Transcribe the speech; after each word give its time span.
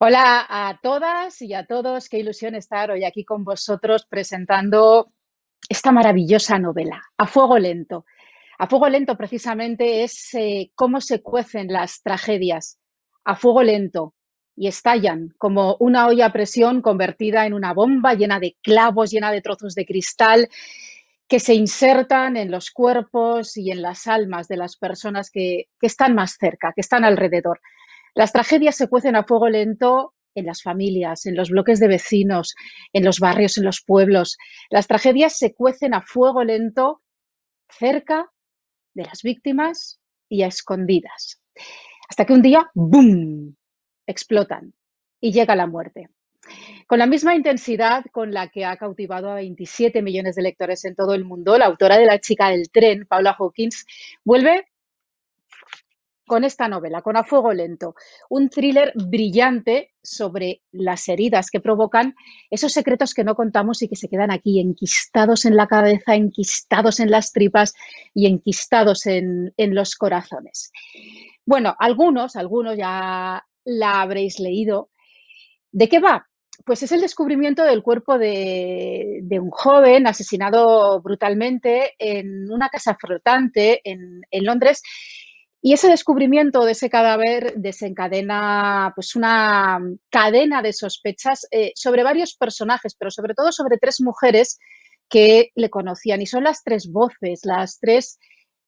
Hola 0.00 0.46
a 0.48 0.78
todas 0.80 1.42
y 1.42 1.54
a 1.54 1.66
todos, 1.66 2.08
qué 2.08 2.20
ilusión 2.20 2.54
estar 2.54 2.92
hoy 2.92 3.02
aquí 3.02 3.24
con 3.24 3.42
vosotros 3.42 4.06
presentando 4.08 5.10
esta 5.68 5.90
maravillosa 5.90 6.56
novela, 6.60 7.02
A 7.16 7.26
Fuego 7.26 7.58
Lento. 7.58 8.04
A 8.60 8.68
Fuego 8.68 8.88
Lento 8.88 9.16
precisamente 9.16 10.04
es 10.04 10.32
eh, 10.34 10.70
cómo 10.76 11.00
se 11.00 11.20
cuecen 11.20 11.72
las 11.72 12.00
tragedias 12.00 12.78
a 13.24 13.34
fuego 13.34 13.64
lento 13.64 14.14
y 14.54 14.68
estallan 14.68 15.34
como 15.36 15.76
una 15.80 16.06
olla 16.06 16.26
a 16.26 16.32
presión 16.32 16.80
convertida 16.80 17.44
en 17.44 17.52
una 17.52 17.74
bomba 17.74 18.14
llena 18.14 18.38
de 18.38 18.56
clavos, 18.62 19.10
llena 19.10 19.32
de 19.32 19.42
trozos 19.42 19.74
de 19.74 19.84
cristal 19.84 20.48
que 21.26 21.40
se 21.40 21.54
insertan 21.54 22.36
en 22.36 22.52
los 22.52 22.70
cuerpos 22.70 23.56
y 23.56 23.72
en 23.72 23.82
las 23.82 24.06
almas 24.06 24.46
de 24.46 24.58
las 24.58 24.76
personas 24.76 25.28
que, 25.32 25.64
que 25.80 25.88
están 25.88 26.14
más 26.14 26.36
cerca, 26.38 26.72
que 26.72 26.82
están 26.82 27.04
alrededor. 27.04 27.60
Las 28.18 28.32
tragedias 28.32 28.74
se 28.74 28.88
cuecen 28.88 29.14
a 29.14 29.22
fuego 29.22 29.48
lento 29.48 30.12
en 30.34 30.44
las 30.44 30.60
familias, 30.60 31.24
en 31.24 31.36
los 31.36 31.50
bloques 31.50 31.78
de 31.78 31.86
vecinos, 31.86 32.56
en 32.92 33.04
los 33.04 33.20
barrios, 33.20 33.58
en 33.58 33.64
los 33.64 33.80
pueblos. 33.80 34.38
Las 34.70 34.88
tragedias 34.88 35.38
se 35.38 35.54
cuecen 35.54 35.94
a 35.94 36.02
fuego 36.02 36.42
lento 36.42 37.00
cerca 37.70 38.28
de 38.94 39.04
las 39.04 39.22
víctimas 39.22 40.00
y 40.28 40.42
a 40.42 40.48
escondidas. 40.48 41.40
Hasta 42.08 42.24
que 42.24 42.32
un 42.32 42.42
día, 42.42 42.68
¡boom!, 42.74 43.56
explotan 44.04 44.74
y 45.20 45.30
llega 45.30 45.54
la 45.54 45.68
muerte. 45.68 46.08
Con 46.88 46.98
la 46.98 47.06
misma 47.06 47.36
intensidad 47.36 48.04
con 48.10 48.32
la 48.32 48.48
que 48.48 48.64
ha 48.64 48.76
cautivado 48.78 49.30
a 49.30 49.34
27 49.34 50.02
millones 50.02 50.34
de 50.34 50.42
lectores 50.42 50.84
en 50.84 50.96
todo 50.96 51.14
el 51.14 51.24
mundo, 51.24 51.56
la 51.56 51.66
autora 51.66 51.96
de 51.96 52.06
La 52.06 52.18
chica 52.18 52.48
del 52.50 52.68
tren, 52.72 53.06
Paula 53.06 53.36
Hawkins, 53.38 53.86
vuelve 54.24 54.66
con 56.28 56.44
esta 56.44 56.68
novela, 56.68 57.02
con 57.02 57.16
A 57.16 57.24
Fuego 57.24 57.52
Lento, 57.52 57.96
un 58.28 58.48
thriller 58.48 58.92
brillante 58.94 59.94
sobre 60.00 60.62
las 60.70 61.08
heridas 61.08 61.50
que 61.50 61.58
provocan 61.58 62.14
esos 62.50 62.72
secretos 62.72 63.14
que 63.14 63.24
no 63.24 63.34
contamos 63.34 63.82
y 63.82 63.88
que 63.88 63.96
se 63.96 64.08
quedan 64.08 64.30
aquí 64.30 64.60
enquistados 64.60 65.44
en 65.44 65.56
la 65.56 65.66
cabeza, 65.66 66.14
enquistados 66.14 67.00
en 67.00 67.10
las 67.10 67.32
tripas 67.32 67.74
y 68.14 68.26
enquistados 68.26 69.06
en, 69.06 69.52
en 69.56 69.74
los 69.74 69.96
corazones. 69.96 70.70
Bueno, 71.44 71.74
algunos, 71.80 72.36
algunos 72.36 72.76
ya 72.76 73.44
la 73.64 74.00
habréis 74.00 74.38
leído. 74.38 74.90
¿De 75.72 75.88
qué 75.88 75.98
va? 75.98 76.26
Pues 76.64 76.82
es 76.82 76.92
el 76.92 77.00
descubrimiento 77.00 77.64
del 77.64 77.82
cuerpo 77.82 78.18
de, 78.18 79.20
de, 79.22 79.40
un 79.40 79.50
joven 79.50 80.06
asesinado 80.06 81.00
brutalmente 81.00 81.94
en 81.98 82.50
una 82.50 82.68
casa 82.68 82.96
flotante 83.00 83.80
en, 83.84 84.22
en 84.30 84.44
Londres 84.44 84.82
y 85.60 85.72
ese 85.72 85.88
descubrimiento 85.88 86.64
de 86.64 86.72
ese 86.72 86.88
cadáver 86.88 87.54
desencadena 87.56 88.92
pues 88.94 89.16
una 89.16 89.80
cadena 90.08 90.62
de 90.62 90.72
sospechas 90.72 91.46
eh, 91.50 91.72
sobre 91.74 92.04
varios 92.04 92.34
personajes, 92.34 92.94
pero 92.94 93.10
sobre 93.10 93.34
todo 93.34 93.50
sobre 93.50 93.78
tres 93.78 94.00
mujeres 94.00 94.58
que 95.08 95.50
le 95.54 95.70
conocían. 95.70 96.22
Y 96.22 96.26
son 96.26 96.44
las 96.44 96.62
tres 96.62 96.90
voces, 96.92 97.40
las 97.44 97.80
tres 97.80 98.18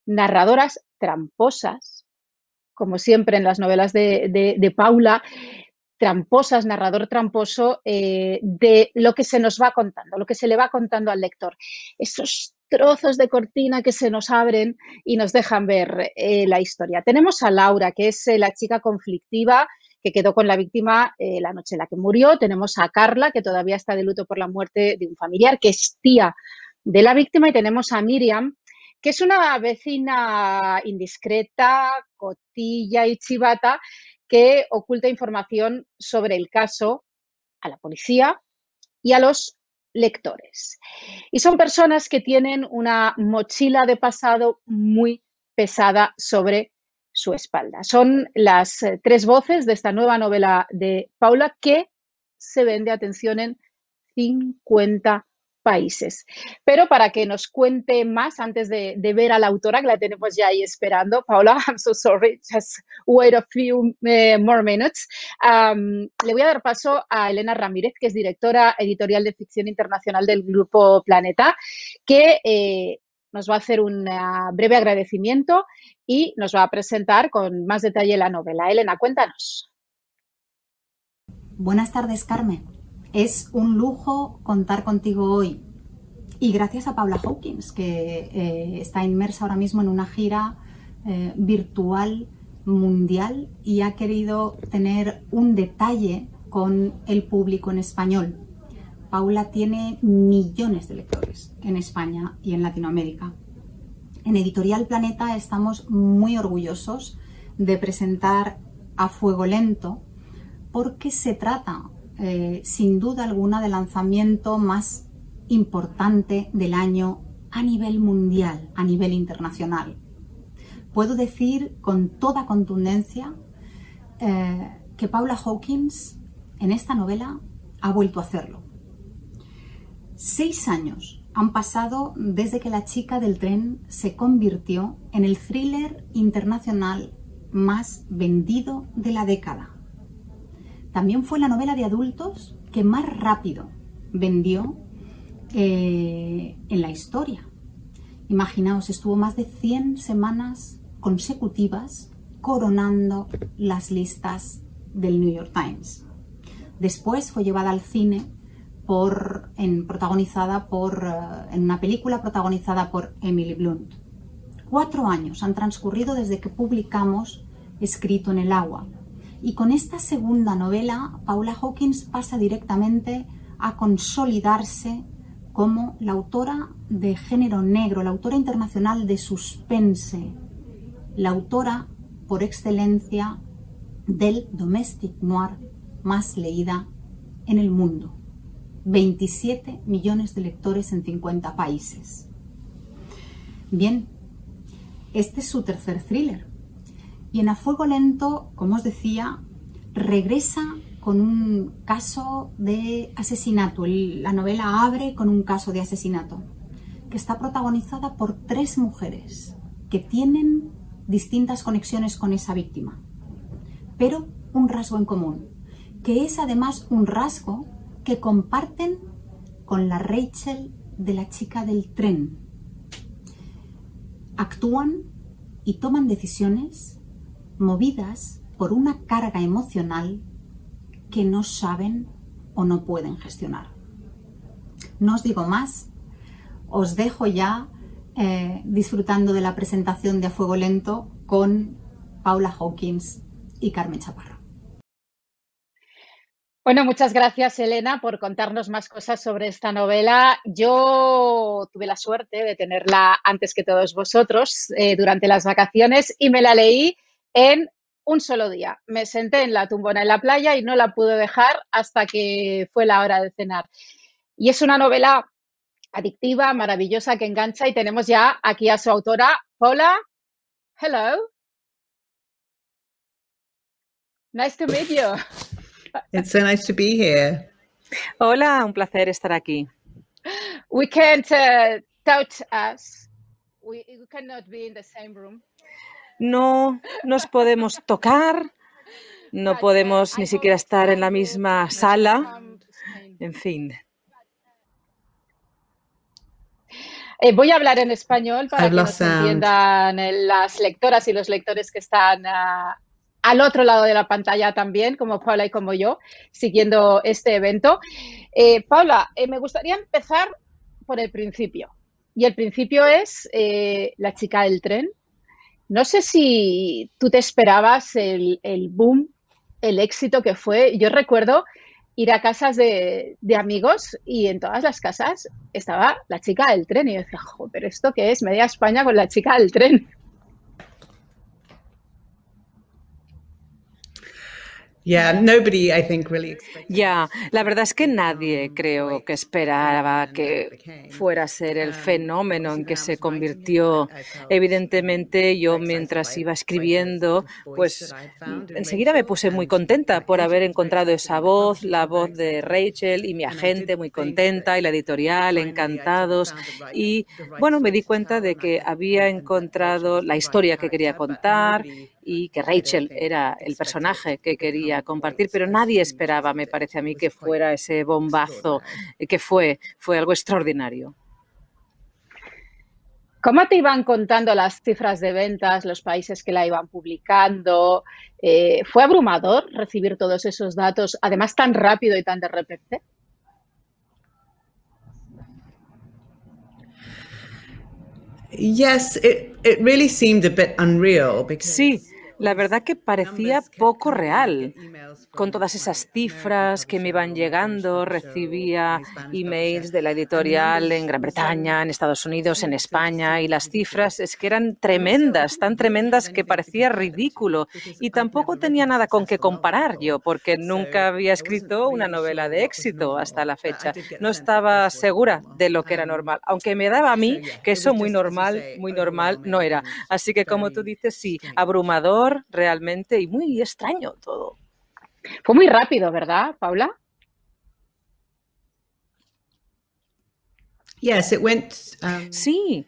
narradoras 0.07 0.81
tramposas, 0.99 2.07
como 2.75 2.99
siempre 2.99 3.37
en 3.37 3.45
las 3.45 3.61
novelas 3.61 3.93
de, 3.93 4.29
de, 4.29 4.57
de 4.59 4.71
Paula, 4.73 5.23
tramposas, 5.97 6.65
narrador 6.65 7.07
tramposo, 7.07 7.83
eh, 7.85 8.41
de 8.43 8.91
lo 8.95 9.13
que 9.13 9.23
se 9.23 9.39
nos 9.39 9.61
va 9.61 9.73
contando, 9.73 10.17
lo 10.17 10.27
que 10.27 10.35
se 10.35 10.49
le 10.49 10.57
va 10.57 10.71
contando 10.71 11.11
al 11.11 11.21
lector. 11.21 11.57
Esos 11.99 12.55
trozos 12.71 13.19
de 13.19 13.29
cortina 13.29 13.83
que 13.83 13.93
se 13.93 14.11
nos 14.11 14.31
abren 14.31 14.79
y 15.05 15.17
nos 15.17 15.33
dejan 15.33 15.67
ver 15.67 16.13
eh, 16.17 16.47
la 16.47 16.61
historia. 16.61 17.03
Tenemos 17.03 17.43
a 17.43 17.51
Laura, 17.51 17.93
que 17.93 18.09
es 18.09 18.27
eh, 18.29 18.39
la 18.39 18.53
chica 18.53 18.81
conflictiva 18.81 19.69
que 20.03 20.13
quedó 20.13 20.33
con 20.33 20.47
la 20.47 20.57
víctima 20.57 21.15
eh, 21.19 21.41
la 21.41 21.53
noche 21.53 21.75
en 21.75 21.81
la 21.81 21.87
que 21.87 21.97
murió. 21.97 22.39
Tenemos 22.39 22.79
a 22.79 22.89
Carla, 22.89 23.33
que 23.33 23.43
todavía 23.43 23.77
está 23.77 23.95
de 23.95 24.05
luto 24.05 24.25
por 24.25 24.39
la 24.39 24.49
muerte 24.49 24.97
de 24.99 25.07
un 25.07 25.17
familiar, 25.17 25.59
que 25.59 25.69
es 25.69 25.99
tía 26.01 26.35
de 26.85 27.03
la 27.03 27.13
víctima. 27.13 27.49
Y 27.49 27.53
tenemos 27.53 27.93
a 27.93 28.01
Miriam, 28.01 28.57
que 29.03 29.11
es 29.11 29.21
una 29.21 29.59
vecina 29.59 30.81
indiscreta, 30.85 31.91
cotilla 32.17 33.07
y 33.07 33.17
chivata, 33.17 33.81
que 34.27 34.67
oculta 34.71 35.09
información 35.09 35.87
sobre 35.99 36.37
el 36.37 36.49
caso 36.49 37.05
a 37.61 37.69
la 37.69 37.77
policía 37.77 38.41
y 39.03 39.13
a 39.13 39.19
los 39.19 39.59
lectores. 39.93 40.79
Y 41.31 41.41
son 41.41 41.57
personas 41.57 42.09
que 42.09 42.21
tienen 42.21 42.67
una 42.71 43.15
mochila 43.17 43.87
de 43.87 43.97
pasado 43.97 44.61
muy 44.67 45.23
pesada 45.55 46.15
sobre 46.17 46.73
su 47.13 47.35
espalda. 47.35 47.83
Son 47.83 48.29
las 48.35 48.83
eh, 48.83 49.01
tres 49.03 49.27
voces 49.27 49.67
de 49.67 49.73
esta 49.73 49.93
nueva 49.93 50.19
novela 50.19 50.67
de 50.71 51.11
Paula 51.19 51.57
que 51.61 51.89
se 52.39 52.65
vende, 52.65 52.91
atención, 52.91 53.41
en 53.41 53.59
50 54.15 55.27
países. 55.63 56.25
Pero 56.65 56.89
para 56.89 57.11
que 57.11 57.27
nos 57.27 57.49
cuente 57.49 58.05
más, 58.05 58.41
antes 58.41 58.69
de, 58.69 58.97
ver 59.15 59.33
a 59.33 59.39
la 59.39 59.49
autora, 59.49 59.81
que 59.81 59.87
la 59.87 59.99
tenemos 59.99 60.37
ya 60.37 60.49
ahí 60.49 60.63
esperando, 60.63 61.23
Paula, 61.27 61.57
I'm 61.69 61.79
so 61.79 61.95
sorry, 61.95 62.41
just 62.53 62.79
wait 63.07 63.35
a 63.35 63.45
few 63.51 63.79
uh, 63.79 64.39
more 64.41 64.63
minutes. 64.63 65.09
Le 65.43 66.33
voy 66.33 66.43
a 66.43 66.47
dar 66.47 66.63
paso 66.63 67.05
a 67.09 67.31
Elena 67.31 67.55
Ramírez, 67.55 67.95
que 67.99 68.07
es 68.07 68.15
directora 68.15 68.75
editorial 68.79 69.25
de 69.25 69.33
ficción 69.33 69.69
internacional 69.69 70.27
del 70.27 70.43
Grupo 70.43 71.03
Planeta, 71.05 71.57
que 72.05 72.41
eh, 72.45 72.99
nos 73.33 73.49
va 73.49 73.55
a 73.55 73.59
hacer 73.59 73.81
un 73.81 74.09
uh, 74.09 74.53
breve 74.53 74.77
agradecimiento 74.77 75.65
y 76.07 76.35
nos 76.37 76.55
va 76.55 76.65
a 76.65 76.71
presentar 76.71 77.31
con 77.31 77.67
más 77.67 77.83
detalle 77.83 78.17
la 78.17 78.29
novela. 78.29 78.71
Elena, 78.71 78.97
cuéntanos. 78.97 79.73
Buenas 81.57 81.93
tardes, 81.93 82.25
Carmen. 82.25 82.80
Es 83.13 83.51
un 83.53 83.77
lujo 83.77 84.39
contar 84.45 84.85
contigo 84.85 85.33
hoy. 85.33 85.61
Y 86.39 86.53
gracias 86.53 86.87
a 86.87 86.95
Paula 86.95 87.17
Hawkins, 87.17 87.73
que 87.73 88.31
eh, 88.33 88.81
está 88.81 89.05
inmersa 89.05 89.45
ahora 89.45 89.57
mismo 89.57 89.83
en 89.83 89.89
una 89.89 90.07
gira 90.07 90.59
eh, 91.05 91.35
virtual 91.37 92.29
mundial 92.65 93.49
y 93.65 93.81
ha 93.81 93.97
querido 93.97 94.59
tener 94.71 95.25
un 95.33 95.57
detalle 95.57 96.29
con 96.51 96.95
el 97.07 97.25
público 97.25 97.73
en 97.73 97.79
español. 97.79 98.37
Paula 99.11 99.51
tiene 99.51 99.99
millones 100.03 100.87
de 100.87 100.95
lectores 100.95 101.53
en 101.63 101.77
España 101.77 102.39
y 102.45 102.55
en 102.55 102.63
Latinoamérica. 102.63 103.35
En 104.25 104.37
Editorial 104.37 104.87
Planeta 104.87 105.37
estamos 105.37 105.91
muy 105.91 106.39
orgullosos 106.39 107.19
de 107.59 107.77
presentar 107.77 108.59
a 108.97 109.09
Fuego 109.09 109.47
Lento 109.47 110.01
porque 110.71 111.11
se 111.11 111.35
trata 111.35 111.91
eh, 112.21 112.61
sin 112.65 113.01
duda 113.01 113.25
alguna, 113.25 113.61
del 113.61 113.71
lanzamiento 113.71 114.59
más 114.59 115.07
importante 115.49 116.51
del 116.53 116.75
año 116.75 117.23
a 117.51 117.63
nivel 117.63 117.99
mundial, 117.99 118.71
a 118.75 118.85
nivel 118.85 119.13
internacional. 119.13 119.97
Puedo 120.93 121.17
decir 121.17 121.77
con 121.81 122.09
toda 122.09 122.47
contundencia 122.47 123.35
eh, 124.19 124.71
que 124.97 125.09
Paula 125.09 125.35
Hawkins 125.35 126.19
en 126.59 126.73
esta 126.73 126.95
novela 126.95 127.41
ha 127.81 127.93
vuelto 127.93 128.21
a 128.21 128.25
hacerlo. 128.25 128.63
Seis 130.15 130.69
años 130.69 131.25
han 131.33 131.53
pasado 131.53 132.13
desde 132.17 132.61
que 132.61 132.69
la 132.69 132.85
chica 132.85 133.19
del 133.19 133.39
tren 133.39 133.81
se 133.89 134.15
convirtió 134.15 134.99
en 135.13 135.25
el 135.25 135.39
thriller 135.39 136.07
internacional 136.13 137.15
más 137.51 138.05
vendido 138.11 138.87
de 138.95 139.13
la 139.13 139.25
década. 139.25 139.80
También 140.93 141.25
fue 141.25 141.39
la 141.39 141.49
novela 141.49 141.77
de 141.77 141.85
adultos 141.85 142.57
que 142.73 142.85
más 142.85 143.05
rápido 143.19 143.69
vendió 144.13 144.77
eh, 145.55 146.57
en 146.69 146.81
la 146.81 146.91
historia. 146.91 147.47
Imaginaos, 148.29 148.91
estuvo 148.91 149.17
más 149.17 149.37
de 149.37 149.45
100 149.45 149.99
semanas 149.99 150.79
consecutivas 151.01 152.11
coronando 152.41 153.29
las 153.57 153.91
listas 153.91 154.63
del 154.95 155.21
New 155.21 155.33
York 155.33 155.53
Times. 155.53 156.05
Después 156.79 157.33
fue 157.33 157.45
llevada 157.45 157.71
al 157.71 157.81
cine 157.81 158.25
por, 158.87 159.51
en, 159.57 159.87
protagonizada 159.87 160.69
por, 160.69 161.05
uh, 161.05 161.55
en 161.55 161.63
una 161.63 161.81
película 161.81 162.23
protagonizada 162.23 162.91
por 162.91 163.15
Emily 163.21 163.55
Blunt. 163.55 163.95
Cuatro 164.69 165.07
años 165.09 165.43
han 165.43 165.55
transcurrido 165.55 166.15
desde 166.15 166.41
que 166.41 166.49
publicamos 166.49 167.45
Escrito 167.81 168.31
en 168.31 168.39
el 168.39 168.53
agua, 168.53 168.87
y 169.43 169.55
con 169.55 169.73
esta 169.73 169.99
segunda 169.99 170.55
novela, 170.55 171.21
Paula 171.25 171.57
Hawkins 171.61 172.05
pasa 172.05 172.37
directamente 172.37 173.27
a 173.59 173.77
consolidarse 173.77 175.05
como 175.53 175.97
la 176.01 176.13
autora 176.13 176.71
de 176.89 177.17
género 177.17 177.63
negro, 177.63 178.03
la 178.03 178.11
autora 178.11 178.37
internacional 178.37 179.07
de 179.07 179.19
suspense, 179.19 180.33
la 181.17 181.31
autora 181.31 181.89
por 182.29 182.43
excelencia 182.43 183.41
del 184.07 184.49
domestic 184.53 185.21
noir 185.23 185.59
más 186.03 186.37
leída 186.37 186.89
en 187.47 187.59
el 187.59 187.71
mundo. 187.71 188.17
27 188.85 189.83
millones 189.87 190.35
de 190.35 190.43
lectores 190.43 190.93
en 190.93 191.03
50 191.05 191.57
países. 191.57 192.29
Bien, 193.71 194.09
este 195.13 195.41
es 195.41 195.49
su 195.49 195.63
tercer 195.63 196.03
thriller, 196.03 196.50
y 197.33 197.41
en 197.41 197.49
A 197.49 197.57
Fuego 197.57 197.87
Lento, 197.87 198.53
como 198.55 198.77
os 198.77 198.83
decía, 198.83 199.43
regresa 199.93 200.63
con 201.01 201.21
un 201.21 201.83
caso 201.85 202.53
de 202.59 203.13
asesinato. 203.17 203.87
La 203.87 204.33
novela 204.33 204.85
abre 204.85 205.15
con 205.15 205.29
un 205.29 205.43
caso 205.43 205.73
de 205.73 205.81
asesinato 205.81 206.43
que 207.09 207.17
está 207.17 207.39
protagonizada 207.39 208.17
por 208.17 208.35
tres 208.35 208.79
mujeres 208.79 209.57
que 209.89 209.99
tienen 209.99 210.73
distintas 211.09 211.65
conexiones 211.65 212.17
con 212.17 212.33
esa 212.33 212.55
víctima, 212.55 213.03
pero 213.99 214.29
un 214.53 214.69
rasgo 214.69 214.97
en 214.97 215.05
común, 215.05 215.49
que 216.05 216.25
es 216.25 216.39
además 216.39 216.87
un 216.91 217.07
rasgo 217.07 217.67
que 218.05 218.21
comparten 218.21 218.99
con 219.65 219.89
la 219.89 219.99
Rachel 219.99 220.73
de 220.97 221.15
la 221.15 221.29
chica 221.29 221.67
del 221.67 221.93
tren. 221.93 222.39
Actúan 224.37 225.03
y 225.65 225.75
toman 225.75 226.07
decisiones 226.07 227.00
movidas 227.61 228.41
por 228.57 228.73
una 228.73 229.05
carga 229.07 229.41
emocional 229.41 230.21
que 231.11 231.25
no 231.25 231.43
saben 231.43 232.09
o 232.55 232.65
no 232.65 232.85
pueden 232.85 233.17
gestionar. 233.19 233.69
No 234.99 235.15
os 235.15 235.23
digo 235.23 235.47
más, 235.47 235.91
os 236.69 236.97
dejo 236.97 237.27
ya 237.27 237.69
eh, 238.17 238.63
disfrutando 238.65 239.33
de 239.33 239.41
la 239.41 239.55
presentación 239.55 240.21
de 240.21 240.29
A 240.29 240.31
Fuego 240.31 240.57
Lento 240.57 241.11
con 241.27 241.77
Paula 242.23 242.55
Hawkins 242.59 243.23
y 243.61 243.73
Carmen 243.73 244.01
Chaparro. 244.01 244.41
Bueno, 246.63 246.85
muchas 246.85 247.15
gracias, 247.15 247.59
Elena, 247.59 248.01
por 248.01 248.19
contarnos 248.19 248.69
más 248.69 248.89
cosas 248.89 249.23
sobre 249.23 249.49
esta 249.49 249.73
novela. 249.73 250.39
Yo 250.45 251.69
tuve 251.73 251.87
la 251.87 251.97
suerte 251.97 252.45
de 252.45 252.55
tenerla 252.55 253.19
antes 253.25 253.55
que 253.55 253.65
todos 253.65 253.95
vosotros 253.95 254.71
eh, 254.77 254.95
durante 254.97 255.27
las 255.27 255.45
vacaciones 255.45 256.15
y 256.19 256.29
me 256.29 256.43
la 256.43 256.55
leí 256.55 256.97
en 257.35 257.69
un 258.05 258.21
solo 258.21 258.51
día. 258.51 258.81
Me 258.87 259.07
senté 259.07 259.43
en 259.43 259.53
la 259.53 259.69
tumbona 259.69 260.03
en 260.03 260.09
la 260.09 260.21
playa 260.21 260.57
y 260.57 260.63
no 260.63 260.77
la 260.77 260.95
pude 260.95 261.17
dejar 261.17 261.63
hasta 261.71 262.07
que 262.07 262.69
fue 262.73 262.87
la 262.87 263.01
hora 263.01 263.21
de 263.21 263.31
cenar. 263.31 263.67
Y 264.37 264.49
es 264.49 264.63
una 264.63 264.79
novela 264.79 265.31
adictiva, 265.93 266.53
maravillosa, 266.55 267.17
que 267.17 267.27
engancha 267.27 267.69
y 267.69 267.75
tenemos 267.75 268.07
ya 268.07 268.39
aquí 268.43 268.69
a 268.69 268.79
su 268.79 268.91
autora, 268.91 269.39
Paula. 269.59 269.97
Hello. 270.81 271.29
Nice 274.33 274.57
to 274.57 274.67
meet 274.67 274.89
you. 274.89 275.17
It's 276.13 276.31
so 276.31 276.41
nice 276.41 276.65
to 276.67 276.73
be 276.73 276.97
here. 276.97 277.51
Hola, 278.19 278.65
un 278.65 278.73
placer 278.73 279.09
estar 279.09 279.33
aquí. 279.33 279.69
We 280.71 280.87
can't 280.87 281.31
uh, 281.33 281.81
touch 282.05 282.41
us. 282.53 283.09
We, 283.61 283.85
we 283.89 284.07
cannot 284.07 284.49
be 284.49 284.67
in 284.67 284.75
the 284.75 284.85
same 284.85 285.15
room. 285.15 285.43
No 286.21 286.81
nos 287.03 287.27
podemos 287.27 287.81
tocar, 287.85 288.53
no 289.33 289.59
podemos 289.59 290.17
ni 290.19 290.27
siquiera 290.27 290.55
estar 290.55 290.89
en 290.89 291.01
la 291.01 291.11
misma 291.11 291.69
sala. 291.71 292.41
En 293.19 293.35
fin. 293.35 293.73
Eh, 297.23 297.33
voy 297.33 297.51
a 297.51 297.57
hablar 297.57 297.81
en 297.81 297.91
español 297.91 298.47
para 298.49 298.71
que 298.71 298.77
nos 298.77 299.01
entiendan 299.01 299.99
eh, 299.99 300.13
las 300.13 300.61
lectoras 300.61 301.09
y 301.09 301.13
los 301.13 301.29
lectores 301.29 301.73
que 301.73 301.81
están 301.81 302.25
uh, 302.25 302.73
al 303.23 303.41
otro 303.41 303.65
lado 303.65 303.85
de 303.85 303.95
la 303.95 304.09
pantalla 304.09 304.53
también, 304.53 304.97
como 304.97 305.21
Paula 305.21 305.45
y 305.45 305.51
como 305.51 305.73
yo, 305.75 305.99
siguiendo 306.31 307.01
este 307.05 307.35
evento. 307.35 307.81
Eh, 308.33 308.63
Paula, 308.63 309.11
eh, 309.17 309.27
me 309.27 309.39
gustaría 309.39 309.75
empezar 309.75 310.29
por 310.87 311.01
el 311.01 311.11
principio. 311.11 311.71
Y 312.15 312.25
el 312.25 312.35
principio 312.35 312.87
es 312.87 313.29
eh, 313.33 313.93
la 313.99 314.15
chica 314.15 314.43
del 314.43 314.61
tren. 314.61 314.89
No 315.71 315.85
sé 315.85 316.03
si 316.03 316.91
tú 316.99 317.11
te 317.11 317.19
esperabas 317.19 317.95
el, 317.95 318.41
boom, 318.73 319.09
el 319.61 319.79
éxito 319.79 320.21
que 320.21 320.35
fue. 320.35 320.77
Yo 320.77 320.89
recuerdo 320.89 321.45
ir 321.95 322.11
a 322.11 322.21
casas 322.21 322.57
de, 322.57 323.17
amigos 323.39 323.97
y 324.05 324.27
en 324.27 324.41
todas 324.41 324.65
las 324.65 324.81
casas 324.81 325.29
estaba 325.53 325.99
la 326.09 326.19
chica 326.19 326.51
del 326.51 326.67
tren. 326.67 326.89
Y 326.89 326.95
yo 326.95 327.03
decía, 327.03 327.21
pero 327.53 327.69
¿esto 327.69 327.93
qué 327.95 328.11
es? 328.11 328.21
Media 328.21 328.47
España 328.47 328.83
con 328.83 328.97
la 328.97 329.07
chica 329.07 329.39
del 329.39 329.53
tren. 329.53 329.87
Ya, 336.69 337.09
la 337.33 337.43
verdad 337.43 337.65
es 337.65 337.75
que 337.75 337.87
nadie 337.87 338.53
creo 338.55 339.05
que 339.05 339.13
esperaba 339.13 340.11
que 340.13 340.89
fuera 340.91 341.25
a 341.25 341.29
ser 341.29 341.59
el 341.59 341.75
fenómeno 341.75 342.55
en 342.55 342.65
que 342.65 342.77
se 342.77 342.97
convirtió. 342.97 343.91
Evidentemente, 344.31 345.39
yo 345.39 345.59
mientras 345.59 346.17
iba 346.17 346.33
escribiendo, 346.33 347.27
pues 347.45 347.95
enseguida 348.55 348.95
me 348.95 349.05
puse 349.05 349.31
muy 349.31 349.47
contenta 349.47 350.07
por 350.07 350.23
haber 350.23 350.43
encontrado 350.43 350.91
esa 350.93 351.21
voz, 351.21 351.63
la 351.63 351.87
voz 351.87 352.15
de 352.15 352.41
Rachel 352.41 353.05
y 353.05 353.13
mi 353.13 353.25
agente 353.25 353.77
muy 353.77 353.91
contenta 353.91 354.59
y 354.59 354.63
la 354.63 354.71
editorial 354.71 355.37
encantados. 355.37 356.35
Y 356.73 357.07
bueno, 357.39 357.61
me 357.61 357.71
di 357.71 357.83
cuenta 357.83 358.21
de 358.21 358.35
que 358.35 358.63
había 358.65 359.09
encontrado 359.09 360.01
la 360.01 360.17
historia 360.17 360.57
que 360.57 360.71
quería 360.71 360.97
contar 360.97 361.65
y 362.03 362.31
que 362.31 362.43
Rachel 362.43 362.89
era 362.91 363.37
el 363.41 363.57
personaje 363.57 364.19
que 364.19 364.37
quería 364.37 364.83
compartir, 364.83 365.29
pero 365.33 365.47
nadie 365.47 365.81
esperaba, 365.81 366.33
me 366.35 366.47
parece 366.47 366.79
a 366.79 366.83
mí, 366.83 366.95
que 366.95 367.11
fuera 367.11 367.53
ese 367.53 367.85
bombazo 367.85 368.63
que 368.99 369.19
fue, 369.19 369.61
fue 369.79 369.99
algo 369.99 370.13
extraordinario. 370.13 370.95
¿Cómo 373.23 373.47
te 373.49 373.57
iban 373.57 373.85
contando 373.85 374.35
las 374.35 374.63
cifras 374.63 374.99
de 374.99 375.13
ventas, 375.13 375.67
los 375.67 375.83
países 375.83 376.25
que 376.25 376.33
la 376.33 376.47
iban 376.47 376.69
publicando? 376.69 377.85
Eh, 378.23 378.63
¿Fue 378.65 378.83
abrumador 378.83 379.45
recibir 379.53 379.99
todos 379.99 380.25
esos 380.25 380.57
datos, 380.57 380.97
además 381.03 381.35
tan 381.35 381.53
rápido 381.53 381.99
y 381.99 382.03
tan 382.03 382.19
de 382.19 382.29
repente? 382.29 382.81
Yes, 388.33 388.97
it, 388.97 389.37
it 389.45 389.61
really 389.61 389.89
seemed 389.89 390.25
a 390.25 390.31
bit 390.31 390.55
unreal 390.59 391.25
Sí, 391.41 391.81
la 392.21 392.35
verdad 392.35 392.63
que 392.63 392.77
parecía 392.77 393.43
poco 393.57 393.91
real. 393.91 394.55
Con 395.11 395.31
todas 395.31 395.55
esas 395.55 395.89
cifras 395.93 396.67
que 396.67 396.79
me 396.79 396.91
iban 396.91 397.15
llegando, 397.15 397.87
recibía 397.87 398.81
emails 399.13 399.73
de 399.73 399.83
la 399.83 399.93
editorial 399.93 400.71
en 400.71 400.87
Gran 400.87 401.01
Bretaña, 401.01 401.63
en 401.63 401.71
Estados 401.71 402.05
Unidos, 402.05 402.43
en 402.43 402.53
España, 402.53 403.23
y 403.23 403.29
las 403.29 403.49
cifras 403.49 404.01
es 404.01 404.17
que 404.17 404.27
eran 404.27 404.57
tremendas, 404.57 405.39
tan 405.39 405.57
tremendas 405.57 406.11
que 406.11 406.25
parecía 406.25 406.69
ridículo. 406.69 407.49
Y 407.81 407.91
tampoco 407.91 408.37
tenía 408.37 408.67
nada 408.67 408.87
con 408.87 409.07
qué 409.07 409.19
comparar 409.19 409.79
yo, 409.81 409.99
porque 409.99 410.37
nunca 410.37 410.89
había 410.89 411.15
escrito 411.15 411.71
una 411.71 411.89
novela 411.89 412.29
de 412.29 412.45
éxito 412.45 412.99
hasta 412.99 413.25
la 413.25 413.37
fecha. 413.37 413.73
No 413.99 414.11
estaba 414.11 414.69
segura 414.69 415.23
de 415.39 415.49
lo 415.49 415.63
que 415.63 415.75
era 415.75 415.87
normal, 415.87 416.21
aunque 416.25 416.55
me 416.55 416.69
daba 416.69 416.93
a 416.93 416.97
mí 416.97 417.23
que 417.43 417.53
eso 417.53 417.73
muy 417.73 417.89
normal, 417.89 418.45
muy 418.59 418.73
normal 418.73 419.21
no 419.25 419.41
era. 419.41 419.63
Así 419.89 420.13
que 420.13 420.27
como 420.27 420.51
tú 420.51 420.63
dices, 420.63 420.95
sí, 420.95 421.19
abrumador 421.35 422.10
realmente 422.29 423.01
y 423.01 423.07
muy 423.07 423.41
extraño 423.41 423.95
todo. 423.95 424.39
Fue 425.25 425.35
muy 425.35 425.49
rápido, 425.49 425.91
¿verdad, 425.91 426.37
Paula? 426.39 426.71
Yes, 430.81 431.13
it 431.13 431.21
went, 431.21 431.55
um, 431.83 432.11
sí, 432.11 432.67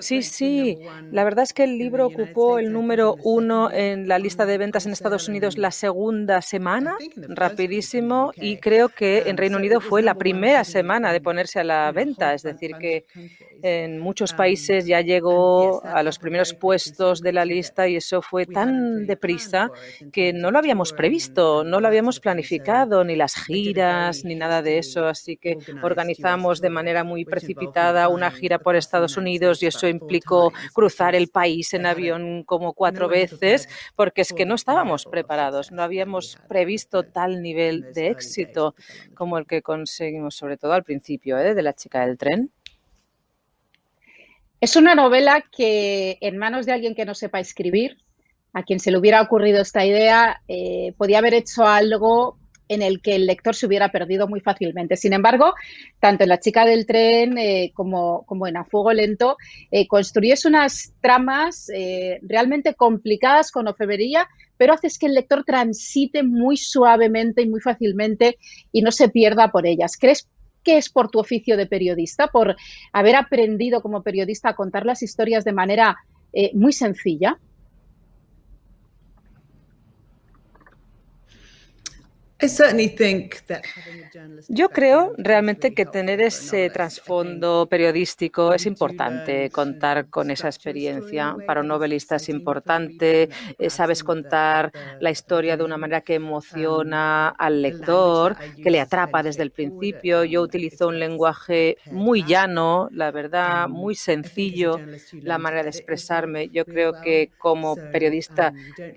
Sí, 0.00 0.22
sí. 0.22 0.78
La 1.10 1.24
verdad 1.24 1.42
es 1.44 1.52
que 1.52 1.64
el 1.64 1.78
libro 1.78 2.06
ocupó 2.06 2.58
el 2.58 2.72
número 2.72 3.16
uno 3.22 3.70
en 3.72 4.08
la 4.08 4.18
lista 4.18 4.46
de 4.46 4.58
ventas 4.58 4.86
en 4.86 4.92
Estados 4.92 5.28
Unidos 5.28 5.58
la 5.58 5.70
segunda 5.70 6.42
semana, 6.42 6.96
rapidísimo, 7.28 8.32
y 8.36 8.58
creo 8.58 8.88
que 8.88 9.24
en 9.26 9.36
Reino 9.36 9.56
Unido 9.56 9.80
fue 9.80 10.02
la 10.02 10.14
primera 10.14 10.64
semana 10.64 11.12
de 11.12 11.20
ponerse 11.20 11.60
a 11.60 11.64
la 11.64 11.92
venta. 11.92 12.34
Es 12.34 12.42
decir, 12.42 12.72
que 12.80 13.04
en 13.62 13.98
muchos 13.98 14.32
países 14.32 14.86
ya 14.86 15.00
llegó 15.00 15.84
a 15.84 16.02
los 16.02 16.18
primeros 16.18 16.54
puestos 16.54 17.20
de 17.20 17.32
la 17.32 17.44
lista 17.44 17.88
y 17.88 17.96
eso 17.96 18.22
fue 18.22 18.46
tan 18.46 19.06
deprisa 19.06 19.70
que 20.12 20.32
no 20.32 20.50
lo 20.50 20.58
habíamos 20.58 20.92
previsto, 20.92 21.64
no 21.64 21.80
lo 21.80 21.88
habíamos 21.88 22.20
planificado, 22.20 23.04
ni 23.04 23.16
las 23.16 23.34
giras, 23.34 24.24
ni 24.24 24.34
nada 24.34 24.62
de 24.62 24.78
eso. 24.78 25.06
Así 25.06 25.36
que 25.36 25.58
organizamos 25.82 26.60
de 26.60 26.70
manera 26.70 27.04
muy 27.04 27.24
precipitada 27.24 28.08
una 28.08 28.30
gira 28.30 28.58
por 28.58 28.76
Estados 28.76 29.16
Unidos 29.16 29.62
y 29.62 29.66
eso 29.66 29.77
implicó 29.86 30.52
cruzar 30.72 31.14
el 31.14 31.28
país 31.28 31.74
en 31.74 31.86
avión 31.86 32.42
como 32.44 32.72
cuatro 32.72 33.08
veces, 33.08 33.68
porque 33.94 34.22
es 34.22 34.32
que 34.32 34.46
no 34.46 34.54
estábamos 34.54 35.04
preparados, 35.04 35.70
no 35.70 35.82
habíamos 35.82 36.38
previsto 36.48 37.02
tal 37.04 37.42
nivel 37.42 37.92
de 37.92 38.08
éxito 38.08 38.74
como 39.14 39.38
el 39.38 39.46
que 39.46 39.62
conseguimos, 39.62 40.34
sobre 40.34 40.56
todo 40.56 40.72
al 40.72 40.84
principio, 40.84 41.38
¿eh? 41.38 41.54
de 41.54 41.62
la 41.62 41.74
chica 41.74 42.06
del 42.06 42.18
tren. 42.18 42.50
Es 44.60 44.74
una 44.74 44.94
novela 44.94 45.44
que 45.52 46.18
en 46.20 46.36
manos 46.36 46.66
de 46.66 46.72
alguien 46.72 46.94
que 46.94 47.04
no 47.04 47.14
sepa 47.14 47.38
escribir, 47.38 47.98
a 48.52 48.62
quien 48.62 48.80
se 48.80 48.90
le 48.90 48.98
hubiera 48.98 49.22
ocurrido 49.22 49.60
esta 49.60 49.84
idea, 49.84 50.42
eh, 50.48 50.94
podía 50.96 51.18
haber 51.18 51.34
hecho 51.34 51.64
algo 51.64 52.38
en 52.68 52.82
el 52.82 53.00
que 53.00 53.16
el 53.16 53.26
lector 53.26 53.54
se 53.54 53.66
hubiera 53.66 53.90
perdido 53.90 54.28
muy 54.28 54.40
fácilmente. 54.40 54.96
Sin 54.96 55.12
embargo, 55.12 55.54
tanto 56.00 56.24
en 56.24 56.28
La 56.28 56.40
chica 56.40 56.64
del 56.64 56.86
tren 56.86 57.36
eh, 57.38 57.72
como, 57.74 58.24
en 58.46 58.56
A 58.56 58.64
fuego 58.64 58.92
lento, 58.92 59.36
eh, 59.70 59.86
unas 60.46 60.92
tramas 61.00 61.70
eh, 61.74 62.20
realmente 62.22 62.74
complicadas 62.74 63.50
con 63.50 63.68
ofebería, 63.68 64.28
pero 64.56 64.74
haces 64.74 64.98
que 64.98 65.06
el 65.06 65.14
lector 65.14 65.44
transite 65.44 66.22
muy 66.22 66.56
suavemente 66.56 67.42
y 67.42 67.48
muy 67.48 67.60
fácilmente 67.60 68.38
y 68.72 68.82
no 68.82 68.90
se 68.90 69.08
pierda 69.08 69.50
por 69.50 69.66
ellas. 69.66 69.96
¿Crees 69.98 70.28
que 70.62 70.76
es 70.76 70.90
por 70.90 71.10
tu 71.10 71.18
oficio 71.18 71.56
de 71.56 71.66
periodista, 71.66 72.26
por 72.26 72.56
haber 72.92 73.16
aprendido 73.16 73.80
como 73.80 74.02
periodista 74.02 74.50
a 74.50 74.56
contar 74.56 74.84
las 74.84 75.02
historias 75.02 75.44
de 75.44 75.52
manera 75.52 75.96
eh, 76.32 76.50
muy 76.54 76.72
sencilla? 76.72 77.38
Yo 84.48 84.68
creo 84.68 85.12
realmente 85.18 85.74
que 85.74 85.86
tener 85.86 86.20
ese 86.20 86.70
trasfondo 86.70 87.66
periodístico 87.68 88.54
es 88.54 88.64
importante, 88.66 89.50
contar 89.50 90.08
con 90.08 90.30
esa 90.30 90.46
experiencia. 90.46 91.36
Para 91.46 91.62
un 91.62 91.68
novelista 91.68 92.16
es 92.16 92.28
importante, 92.28 93.28
eh, 93.58 93.70
sabes 93.70 94.04
contar 94.04 94.70
la 95.00 95.10
historia 95.10 95.56
de 95.56 95.64
una 95.64 95.76
manera 95.76 96.02
que 96.02 96.14
emociona 96.14 97.28
al 97.28 97.60
lector, 97.60 98.36
que 98.62 98.70
le 98.70 98.80
atrapa 98.80 99.22
desde 99.24 99.42
el 99.42 99.50
principio. 99.50 100.22
Yo 100.22 100.42
utilizo 100.42 100.88
un 100.88 101.00
lenguaje 101.00 101.78
muy 101.90 102.24
llano, 102.24 102.88
la 102.92 103.10
verdad, 103.10 103.68
muy 103.68 103.96
sencillo, 103.96 104.80
la 105.22 105.38
manera 105.38 105.64
de 105.64 105.70
expresarme. 105.70 106.48
Yo 106.50 106.64
creo 106.64 106.94
que 107.00 107.32
como 107.36 107.76
periodista 107.90 108.54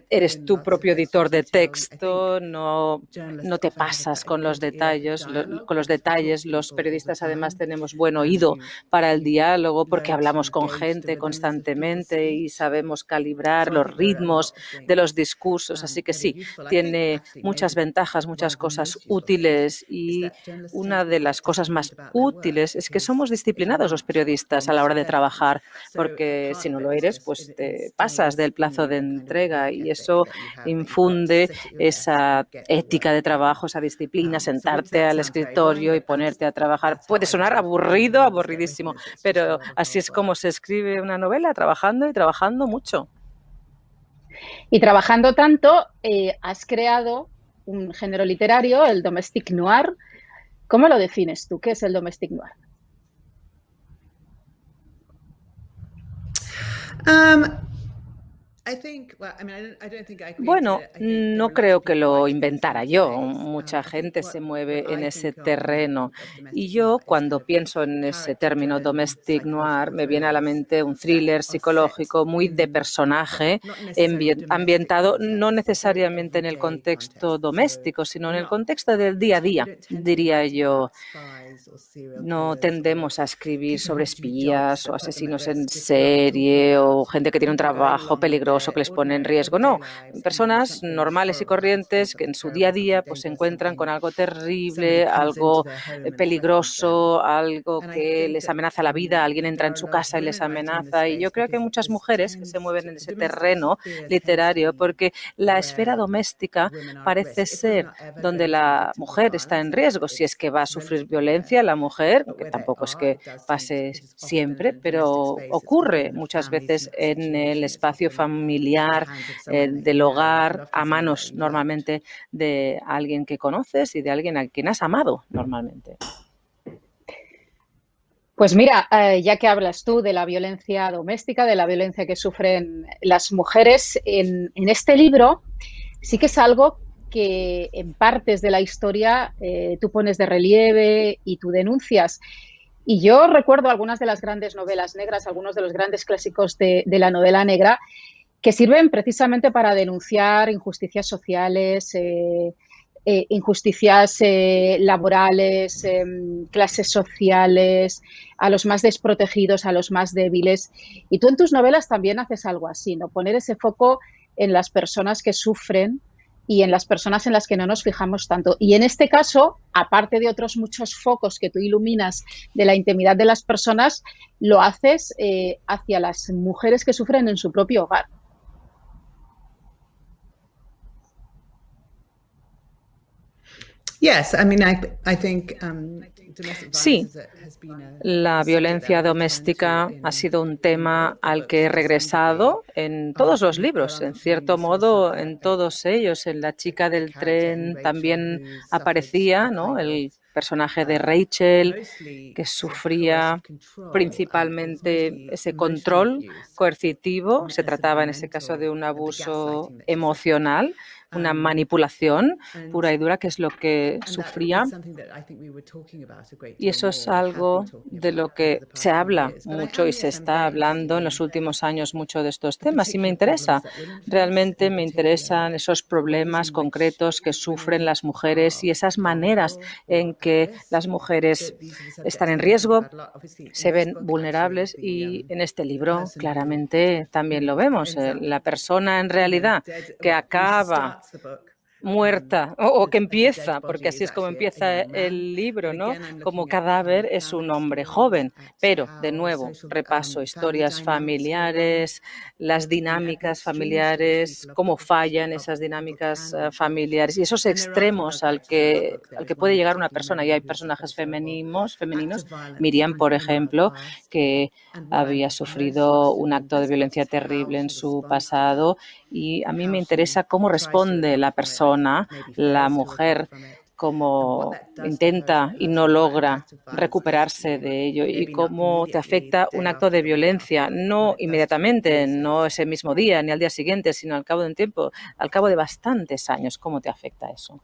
eres 0.10 0.45
tu 0.45 0.62
propio 0.62 0.93
editor 0.93 1.29
de 1.29 1.43
texto, 1.43 2.39
no 2.39 3.01
no 3.31 3.57
te 3.57 3.71
pasas 3.71 4.23
con 4.23 4.41
los 4.41 4.59
detalles, 4.59 5.25
con 5.65 5.77
los 5.77 5.88
detalles. 5.88 6.45
Los 6.45 6.71
periodistas 6.71 7.21
además 7.21 7.57
tenemos 7.57 7.95
buen 7.95 8.17
oído 8.17 8.55
para 8.89 9.11
el 9.11 9.23
diálogo 9.23 9.85
porque 9.85 10.11
hablamos 10.11 10.51
con 10.51 10.69
gente 10.69 11.17
constantemente 11.17 12.31
y 12.31 12.50
sabemos 12.50 13.03
calibrar 13.03 13.71
los 13.71 13.95
ritmos 13.95 14.53
de 14.88 14.95
los 14.95 15.15
discursos. 15.15 15.83
Así 15.83 16.03
que 16.03 16.13
sí, 16.13 16.35
tiene 16.69 17.21
muchas 17.43 17.75
ventajas, 17.75 18.27
muchas 18.27 18.57
cosas 18.57 19.00
útiles 19.07 19.85
y 19.89 20.29
una 20.73 21.05
de 21.05 21.19
las 21.19 21.41
cosas 21.41 21.69
más 21.69 21.95
útiles 22.13 22.75
es 22.75 22.89
que 22.89 23.00
somos 23.00 23.29
disciplinados 23.29 23.91
los 23.91 24.03
periodistas 24.03 24.69
a 24.69 24.73
la 24.73 24.83
hora 24.83 24.95
de 24.95 25.05
trabajar, 25.05 25.61
porque 25.93 26.53
si 26.59 26.69
no 26.69 26.79
lo 26.79 26.91
eres, 26.91 27.19
pues 27.19 27.53
te 27.55 27.91
pasas 27.95 28.35
del 28.35 28.53
plazo 28.53 28.88
de 28.88 28.97
entrega 28.97 29.71
y 29.71 29.89
eso 29.89 30.25
infunde 30.65 31.50
esa 31.79 32.47
ética 32.67 33.13
de 33.13 33.20
trabajo, 33.21 33.65
esa 33.65 33.81
disciplina, 33.81 34.39
sentarte 34.39 35.03
al 35.03 35.19
escritorio 35.19 35.95
y 35.95 36.01
ponerte 36.01 36.45
a 36.45 36.51
trabajar. 36.51 36.99
Puede 37.07 37.25
sonar 37.25 37.55
aburrido, 37.55 38.21
aburridísimo, 38.21 38.95
pero 39.21 39.59
así 39.75 39.99
es 39.99 40.09
como 40.09 40.35
se 40.35 40.47
escribe 40.47 41.01
una 41.01 41.17
novela, 41.17 41.53
trabajando 41.53 42.07
y 42.07 42.13
trabajando 42.13 42.67
mucho. 42.67 43.07
Y 44.69 44.79
trabajando 44.79 45.33
tanto, 45.35 45.87
eh, 46.03 46.37
has 46.41 46.65
creado 46.65 47.29
un 47.65 47.93
género 47.93 48.25
literario, 48.25 48.85
el 48.85 49.03
domestic 49.03 49.51
noir. 49.51 49.95
¿Cómo 50.67 50.87
lo 50.87 50.97
defines 50.97 51.47
tú? 51.47 51.59
¿Qué 51.59 51.71
es 51.71 51.83
el 51.83 51.93
domestic 51.93 52.31
noir? 52.31 52.51
Um, 57.07 57.70
bueno, 60.38 60.82
no 61.00 61.50
creo 61.50 61.82
que 61.82 61.96
lo 61.96 62.27
inventara 62.27 62.84
yo. 62.84 63.10
Mucha 63.20 63.82
gente 63.82 64.22
se 64.22 64.39
mueve 64.39 64.86
en 64.88 65.03
ese 65.03 65.32
terreno. 65.34 66.12
Y 66.51 66.70
yo, 66.70 67.00
cuando 67.03 67.39
pienso 67.39 67.82
en 67.82 68.03
ese 68.03 68.36
término 68.36 68.80
domestic 68.80 69.46
noir, 69.46 69.91
me 69.91 70.06
viene 70.06 70.27
a 70.27 70.32
la 70.32 70.41
mente 70.41 70.84
un 70.84 70.96
thriller 70.96 71.41
psicológico 71.41 72.25
muy 72.25 72.50
de 72.50 72.68
personaje, 72.68 73.62
ambientado 74.50 75.18
no 75.20 75.51
necesariamente 75.51 76.38
en 76.38 76.46
el 76.46 76.60
contexto 76.60 77.39
doméstico, 77.39 78.06
sino 78.06 78.30
en 78.30 78.36
el 78.36 78.48
contexto 78.48 78.96
del 78.96 79.18
día 79.18 79.38
a 79.38 79.41
día, 79.41 79.65
diría 79.89 80.46
yo. 80.46 80.91
No 82.22 82.56
tendemos 82.58 83.18
a 83.18 83.24
escribir 83.24 83.80
sobre 83.80 84.03
espías 84.03 84.88
o 84.88 84.94
asesinos 84.94 85.48
en 85.48 85.68
serie 85.68 86.77
o 86.77 87.06
gente 87.06 87.32
que 87.32 87.39
tiene 87.39 87.51
un 87.51 87.58
trabajo 87.58 88.20
peligroso 88.20 88.50
que 88.60 88.79
les 88.79 88.89
pone 88.89 89.15
en 89.15 89.24
riesgo. 89.24 89.60
No, 89.60 89.79
personas 90.24 90.81
normales 90.84 91.41
y 91.41 91.46
corrientes 91.46 92.15
que 92.15 92.25
en 92.25 92.36
su 92.36 92.51
día 92.51 92.70
a 92.70 92.72
día 92.72 93.01
pues, 93.01 93.22
se 93.22 93.27
encuentran 93.27 93.75
con 93.75 93.89
algo 93.89 94.12
terrible, 94.12 95.05
algo 95.05 95.65
peligroso, 96.17 97.22
algo 97.24 97.81
que 97.81 98.27
les 98.29 98.50
amenaza 98.50 98.84
la 98.84 98.91
vida. 98.91 99.24
Alguien 99.24 99.46
entra 99.46 99.67
en 99.67 99.75
su 99.75 99.88
casa 99.88 100.20
y 100.20 100.22
les 100.22 100.41
amenaza. 100.41 101.08
Y 101.08 101.20
yo 101.20 101.31
creo 101.31 101.48
que 101.48 101.58
hay 101.58 101.63
muchas 101.63 101.89
mujeres 101.89 102.38
que 102.38 102.46
se 102.46 102.60
mueven 102.60 102.89
en 102.89 102.96
ese 102.98 103.15
terreno 103.15 103.77
literario 104.10 104.74
porque 104.74 105.13
la 105.38 105.58
esfera 105.60 105.96
doméstica 105.96 106.72
parece 107.03 107.46
ser 107.46 107.88
donde 108.22 108.48
la 108.48 108.91
mujer 108.98 109.36
está 109.36 109.60
en 109.60 109.72
riesgo 109.72 110.08
si 110.08 110.24
es 110.24 110.36
que 110.36 110.50
va 110.50 110.63
a 110.63 110.65
sufrir 110.65 111.05
violencia 111.05 111.63
la 111.63 111.75
mujer, 111.75 112.25
que 112.38 112.46
tampoco 112.46 112.86
es 112.86 112.96
que 112.96 113.20
pase 113.48 113.93
siempre, 114.15 114.74
pero 114.74 115.38
ocurre 115.51 116.12
muchas 116.12 116.50
veces 116.50 116.89
en 116.98 117.36
el 117.36 117.63
espacio 117.63 118.10
familiar 118.10 118.40
eh, 118.50 119.69
del 119.71 120.01
hogar, 120.01 120.69
a 120.71 120.86
manos 120.86 121.33
normalmente 121.33 122.03
de 122.31 122.81
alguien 122.86 123.25
que 123.25 123.38
conoces 123.38 123.95
y 123.95 124.01
de 124.01 124.12
alguien 124.12 124.38
a 124.38 124.48
quien 124.48 124.67
has 124.67 124.81
amado 124.81 125.24
normalmente. 125.29 125.98
Pues 128.36 128.55
mira, 128.55 128.88
eh, 128.91 129.21
ya 129.21 129.38
que 129.38 129.48
hablas 129.48 129.83
tú 129.83 130.01
de 130.01 130.13
la 130.13 130.25
violencia 130.25 130.89
doméstica, 130.91 131.45
de 131.45 131.55
la 131.55 131.67
violencia 131.67 132.07
que 132.07 132.15
sufren 132.15 132.88
las 133.01 133.31
mujeres, 133.31 134.00
en, 134.03 134.51
en 134.55 134.69
este 134.69 134.98
libro 134.98 135.43
sí 136.01 136.17
que 136.17 136.25
es 136.25 136.38
algo 136.38 136.79
que 137.12 137.69
en 137.74 137.93
partes 137.93 138.41
de 138.41 138.50
la 138.50 138.62
historia 138.62 139.36
eh, 139.39 139.77
tú 139.79 139.91
pones 139.91 140.17
de 140.17 140.25
relieve 140.25 141.19
y 141.24 141.38
tú 141.38 141.50
denuncias. 141.50 142.19
Y 142.86 143.01
yo 143.01 143.27
recuerdo 143.27 143.69
algunas 143.69 144.00
de 144.00 144.07
las 144.07 144.21
grandes 144.21 144.55
novelas 144.55 144.95
negras, 144.95 145.27
algunos 145.27 145.53
de 145.53 145.62
los 145.62 145.74
grandes 145.74 146.03
clásicos 146.03 146.57
de, 146.57 146.83
la 146.88 147.12
novela 147.12 147.45
negra, 147.45 147.79
que 148.41 148.51
sirven 148.51 148.89
precisamente 148.89 149.51
para 149.51 149.75
denunciar 149.75 150.50
injusticias 150.50 151.07
sociales, 151.07 151.93
eh, 151.95 152.53
eh, 153.05 153.25
injusticias 153.29 154.19
laborales, 154.79 155.83
em, 155.83 156.45
clases 156.48 156.91
sociales, 156.91 158.01
a 158.38 158.50
los 158.50 158.65
más 158.65 158.81
desprotegidos, 158.81 159.65
a 159.65 159.71
los 159.71 159.91
más 159.91 160.13
débiles. 160.13 160.71
Y 161.10 161.19
tú 161.19 161.29
en 161.29 161.36
tus 161.36 161.51
novelas 161.51 161.88
también 161.88 162.19
haces 162.19 162.45
algo 162.45 162.67
así, 162.67 162.95
¿no? 162.95 163.07
Poner 163.07 163.36
ese 163.36 163.55
foco 163.55 164.00
en 164.38 164.53
las 164.53 164.69
personas 164.69 165.21
que 165.21 165.33
sufren 165.33 166.01
y 166.48 166.63
en 166.63 166.71
las 166.71 166.86
personas 166.86 167.27
en 167.27 167.33
las 167.33 167.48
que 167.48 167.57
no 167.57 167.67
nos 167.67 167.83
fijamos 167.83 168.27
tanto. 168.27 168.57
Y 168.60 168.74
en 168.74 168.83
este 168.83 169.07
caso, 169.07 169.57
aparte 169.74 170.19
de 170.19 170.27
otros 170.27 170.57
muchos 170.57 170.95
focos 170.95 171.39
que 171.39 171.50
tú 171.50 171.60
iluminas 171.60 172.25
de 172.53 172.65
la 172.65 172.75
intimidad 172.75 173.15
de 173.15 173.25
las 173.25 173.43
personas, 173.43 174.03
lo 174.39 174.62
haces 174.62 175.13
eh, 175.17 175.60
hacia 175.67 176.00
las 176.00 176.29
mujeres 176.29 176.83
que 176.83 176.93
sufren 176.93 177.29
en 177.29 177.38
su 177.38 177.51
propio 177.51 177.86
hogar. 177.86 178.05
Yes, 178.05 178.19
I 178.21 178.39
mean, 183.19 183.60
I, 183.62 183.88
think 183.88 183.90
um, 183.90 183.90
Sí, 186.72 187.08
la 188.01 188.43
violencia 188.43 189.03
doméstica 189.03 189.89
ha 190.01 190.12
sido 190.12 190.41
un 190.41 190.58
tema 190.58 191.20
al 191.22 191.46
que 191.46 191.63
he 191.63 191.70
regresado 191.70 192.63
en 192.74 193.13
todos 193.13 193.41
los 193.41 193.60
libros, 193.60 194.01
en 194.01 194.15
cierto 194.15 194.58
modo 194.58 195.15
en 195.15 195.39
todos 195.39 195.86
ellos. 195.86 196.25
En 196.25 196.41
La 196.41 196.55
chica 196.55 196.89
del 196.89 197.13
tren 197.13 197.77
también 197.84 198.43
aparecía 198.72 199.51
¿no? 199.51 199.77
el 199.77 200.12
personaje 200.34 200.86
de 200.86 200.98
Rachel, 200.98 201.88
que 202.36 202.46
sufría 202.46 203.41
principalmente 203.93 205.27
ese 205.31 205.55
control 205.55 206.25
coercitivo. 206.55 207.50
Se 207.50 207.63
trataba 207.63 208.03
en 208.03 208.10
ese 208.10 208.29
caso 208.29 208.58
de 208.58 208.70
un 208.70 208.84
abuso 208.84 209.72
emocional 209.86 210.74
una 211.13 211.34
manipulación 211.34 212.38
pura 212.72 212.94
y 212.94 212.98
dura, 212.98 213.18
que 213.18 213.27
es 213.27 213.39
lo 213.39 213.50
que 213.50 214.00
sufría. 214.06 214.63
Y 216.58 216.70
eso 216.70 216.88
es 216.88 217.08
algo 217.08 217.65
de 217.86 218.12
lo 218.12 218.30
que 218.30 218.62
se 218.74 218.89
habla 218.89 219.34
mucho 219.46 219.88
y 219.88 219.94
se 219.94 220.08
está 220.08 220.46
hablando 220.46 220.98
en 220.98 221.03
los 221.03 221.20
últimos 221.20 221.63
años 221.63 221.94
mucho 221.94 222.24
de 222.24 222.30
estos 222.30 222.58
temas 222.58 222.94
y 222.94 222.98
me 222.98 223.10
interesa. 223.10 223.62
Realmente 224.08 224.70
me 224.70 224.84
interesan 224.84 225.53
esos 225.53 225.84
problemas 225.84 226.51
concretos 226.51 227.22
que 227.22 227.34
sufren 227.34 227.86
las 227.86 228.03
mujeres 228.03 228.63
y 228.63 228.70
esas 228.70 228.98
maneras 228.98 229.60
en 229.88 230.13
que 230.13 230.53
las 230.70 230.88
mujeres 230.88 231.56
están 232.06 232.30
en 232.30 232.39
riesgo, 232.39 232.86
se 233.51 233.72
ven 233.72 233.96
vulnerables 234.01 234.75
y 234.77 235.25
en 235.30 235.41
este 235.41 235.65
libro 235.65 236.06
claramente 236.18 237.08
también 237.12 237.46
lo 237.46 237.56
vemos. 237.56 237.96
Eh, 237.98 238.15
la 238.20 238.39
persona 238.39 239.00
en 239.00 239.10
realidad 239.10 239.63
que 240.00 240.12
acaba 240.12 241.00
muerta 241.81 242.55
o, 242.58 242.88
que 242.88 242.98
empieza, 242.98 243.60
porque 243.60 243.89
así 243.89 244.03
es 244.03 244.12
como 244.12 244.27
empieza 244.27 244.81
el 244.81 245.36
libro, 245.36 245.74
¿no? 245.74 245.93
Como 246.24 246.48
cadáver 246.48 247.08
es 247.12 247.34
un 247.34 247.51
hombre 247.51 247.86
joven, 247.86 248.31
pero 248.60 248.88
de 249.01 249.12
nuevo 249.12 249.51
repaso 249.63 250.22
historias 250.22 250.81
familiares, 250.81 252.01
las 252.38 252.70
dinámicas 252.70 253.41
familiares, 253.43 254.48
cómo 254.53 254.77
fallan 254.77 255.34
esas 255.34 255.60
dinámicas 255.60 256.34
eh, 256.34 256.50
familiares. 256.51 257.17
Y 257.17 257.24
esos 257.24 257.46
extremos 257.46 258.24
al 258.24 258.41
que, 258.41 259.00
al 259.17 259.25
que 259.25 259.36
puede 259.36 259.55
llegar 259.55 259.75
una 259.75 259.89
persona. 259.89 260.25
Y 260.25 260.31
hay 260.31 260.41
personajes 260.41 260.93
femeninos, 260.96 261.77
femeninos, 261.77 262.25
Miriam, 262.60 262.98
por 262.98 263.13
ejemplo, 263.13 263.74
que 264.10 264.51
había 264.89 265.29
sufrido 265.29 266.13
un 266.13 266.34
acto 266.34 266.60
de 266.60 266.67
violencia 266.67 267.05
terrible 267.05 267.60
en 267.60 267.70
su 267.70 268.05
pasado 268.08 268.77
y 269.12 269.44
a 269.44 269.51
mí 269.51 269.68
me 269.68 269.77
interesa 269.77 270.24
cómo 270.24 270.50
responde 270.50 271.18
la 271.18 271.32
persona, 271.32 272.08
la 272.36 272.70
mujer, 272.70 273.30
cómo 273.75 274.51
intenta 274.86 275.56
y 275.58 275.68
no 275.68 275.88
logra 275.88 276.46
recuperarse 276.68 277.58
de 277.58 277.88
ello 277.88 278.06
y 278.06 278.32
cómo 278.32 278.86
te 278.86 279.00
afecta 279.00 279.48
un 279.53 279.65
acto 279.65 279.89
de 279.89 280.03
violencia, 280.03 280.70
no 280.72 281.15
inmediatamente, 281.18 282.06
no 282.06 282.46
ese 282.46 282.68
mismo 282.68 282.94
día 282.94 283.24
ni 283.24 283.32
al 283.32 283.39
día 283.39 283.50
siguiente, 283.50 283.94
sino 283.94 284.15
al 284.15 284.24
cabo 284.24 284.41
de 284.41 284.50
un 284.50 284.56
tiempo, 284.56 284.91
al 285.18 285.32
cabo 285.32 285.50
de 285.50 285.56
bastantes 285.56 286.30
años, 286.30 286.60
cómo 286.60 286.80
te 286.80 286.89
afecta 286.89 287.32
eso. 287.32 287.60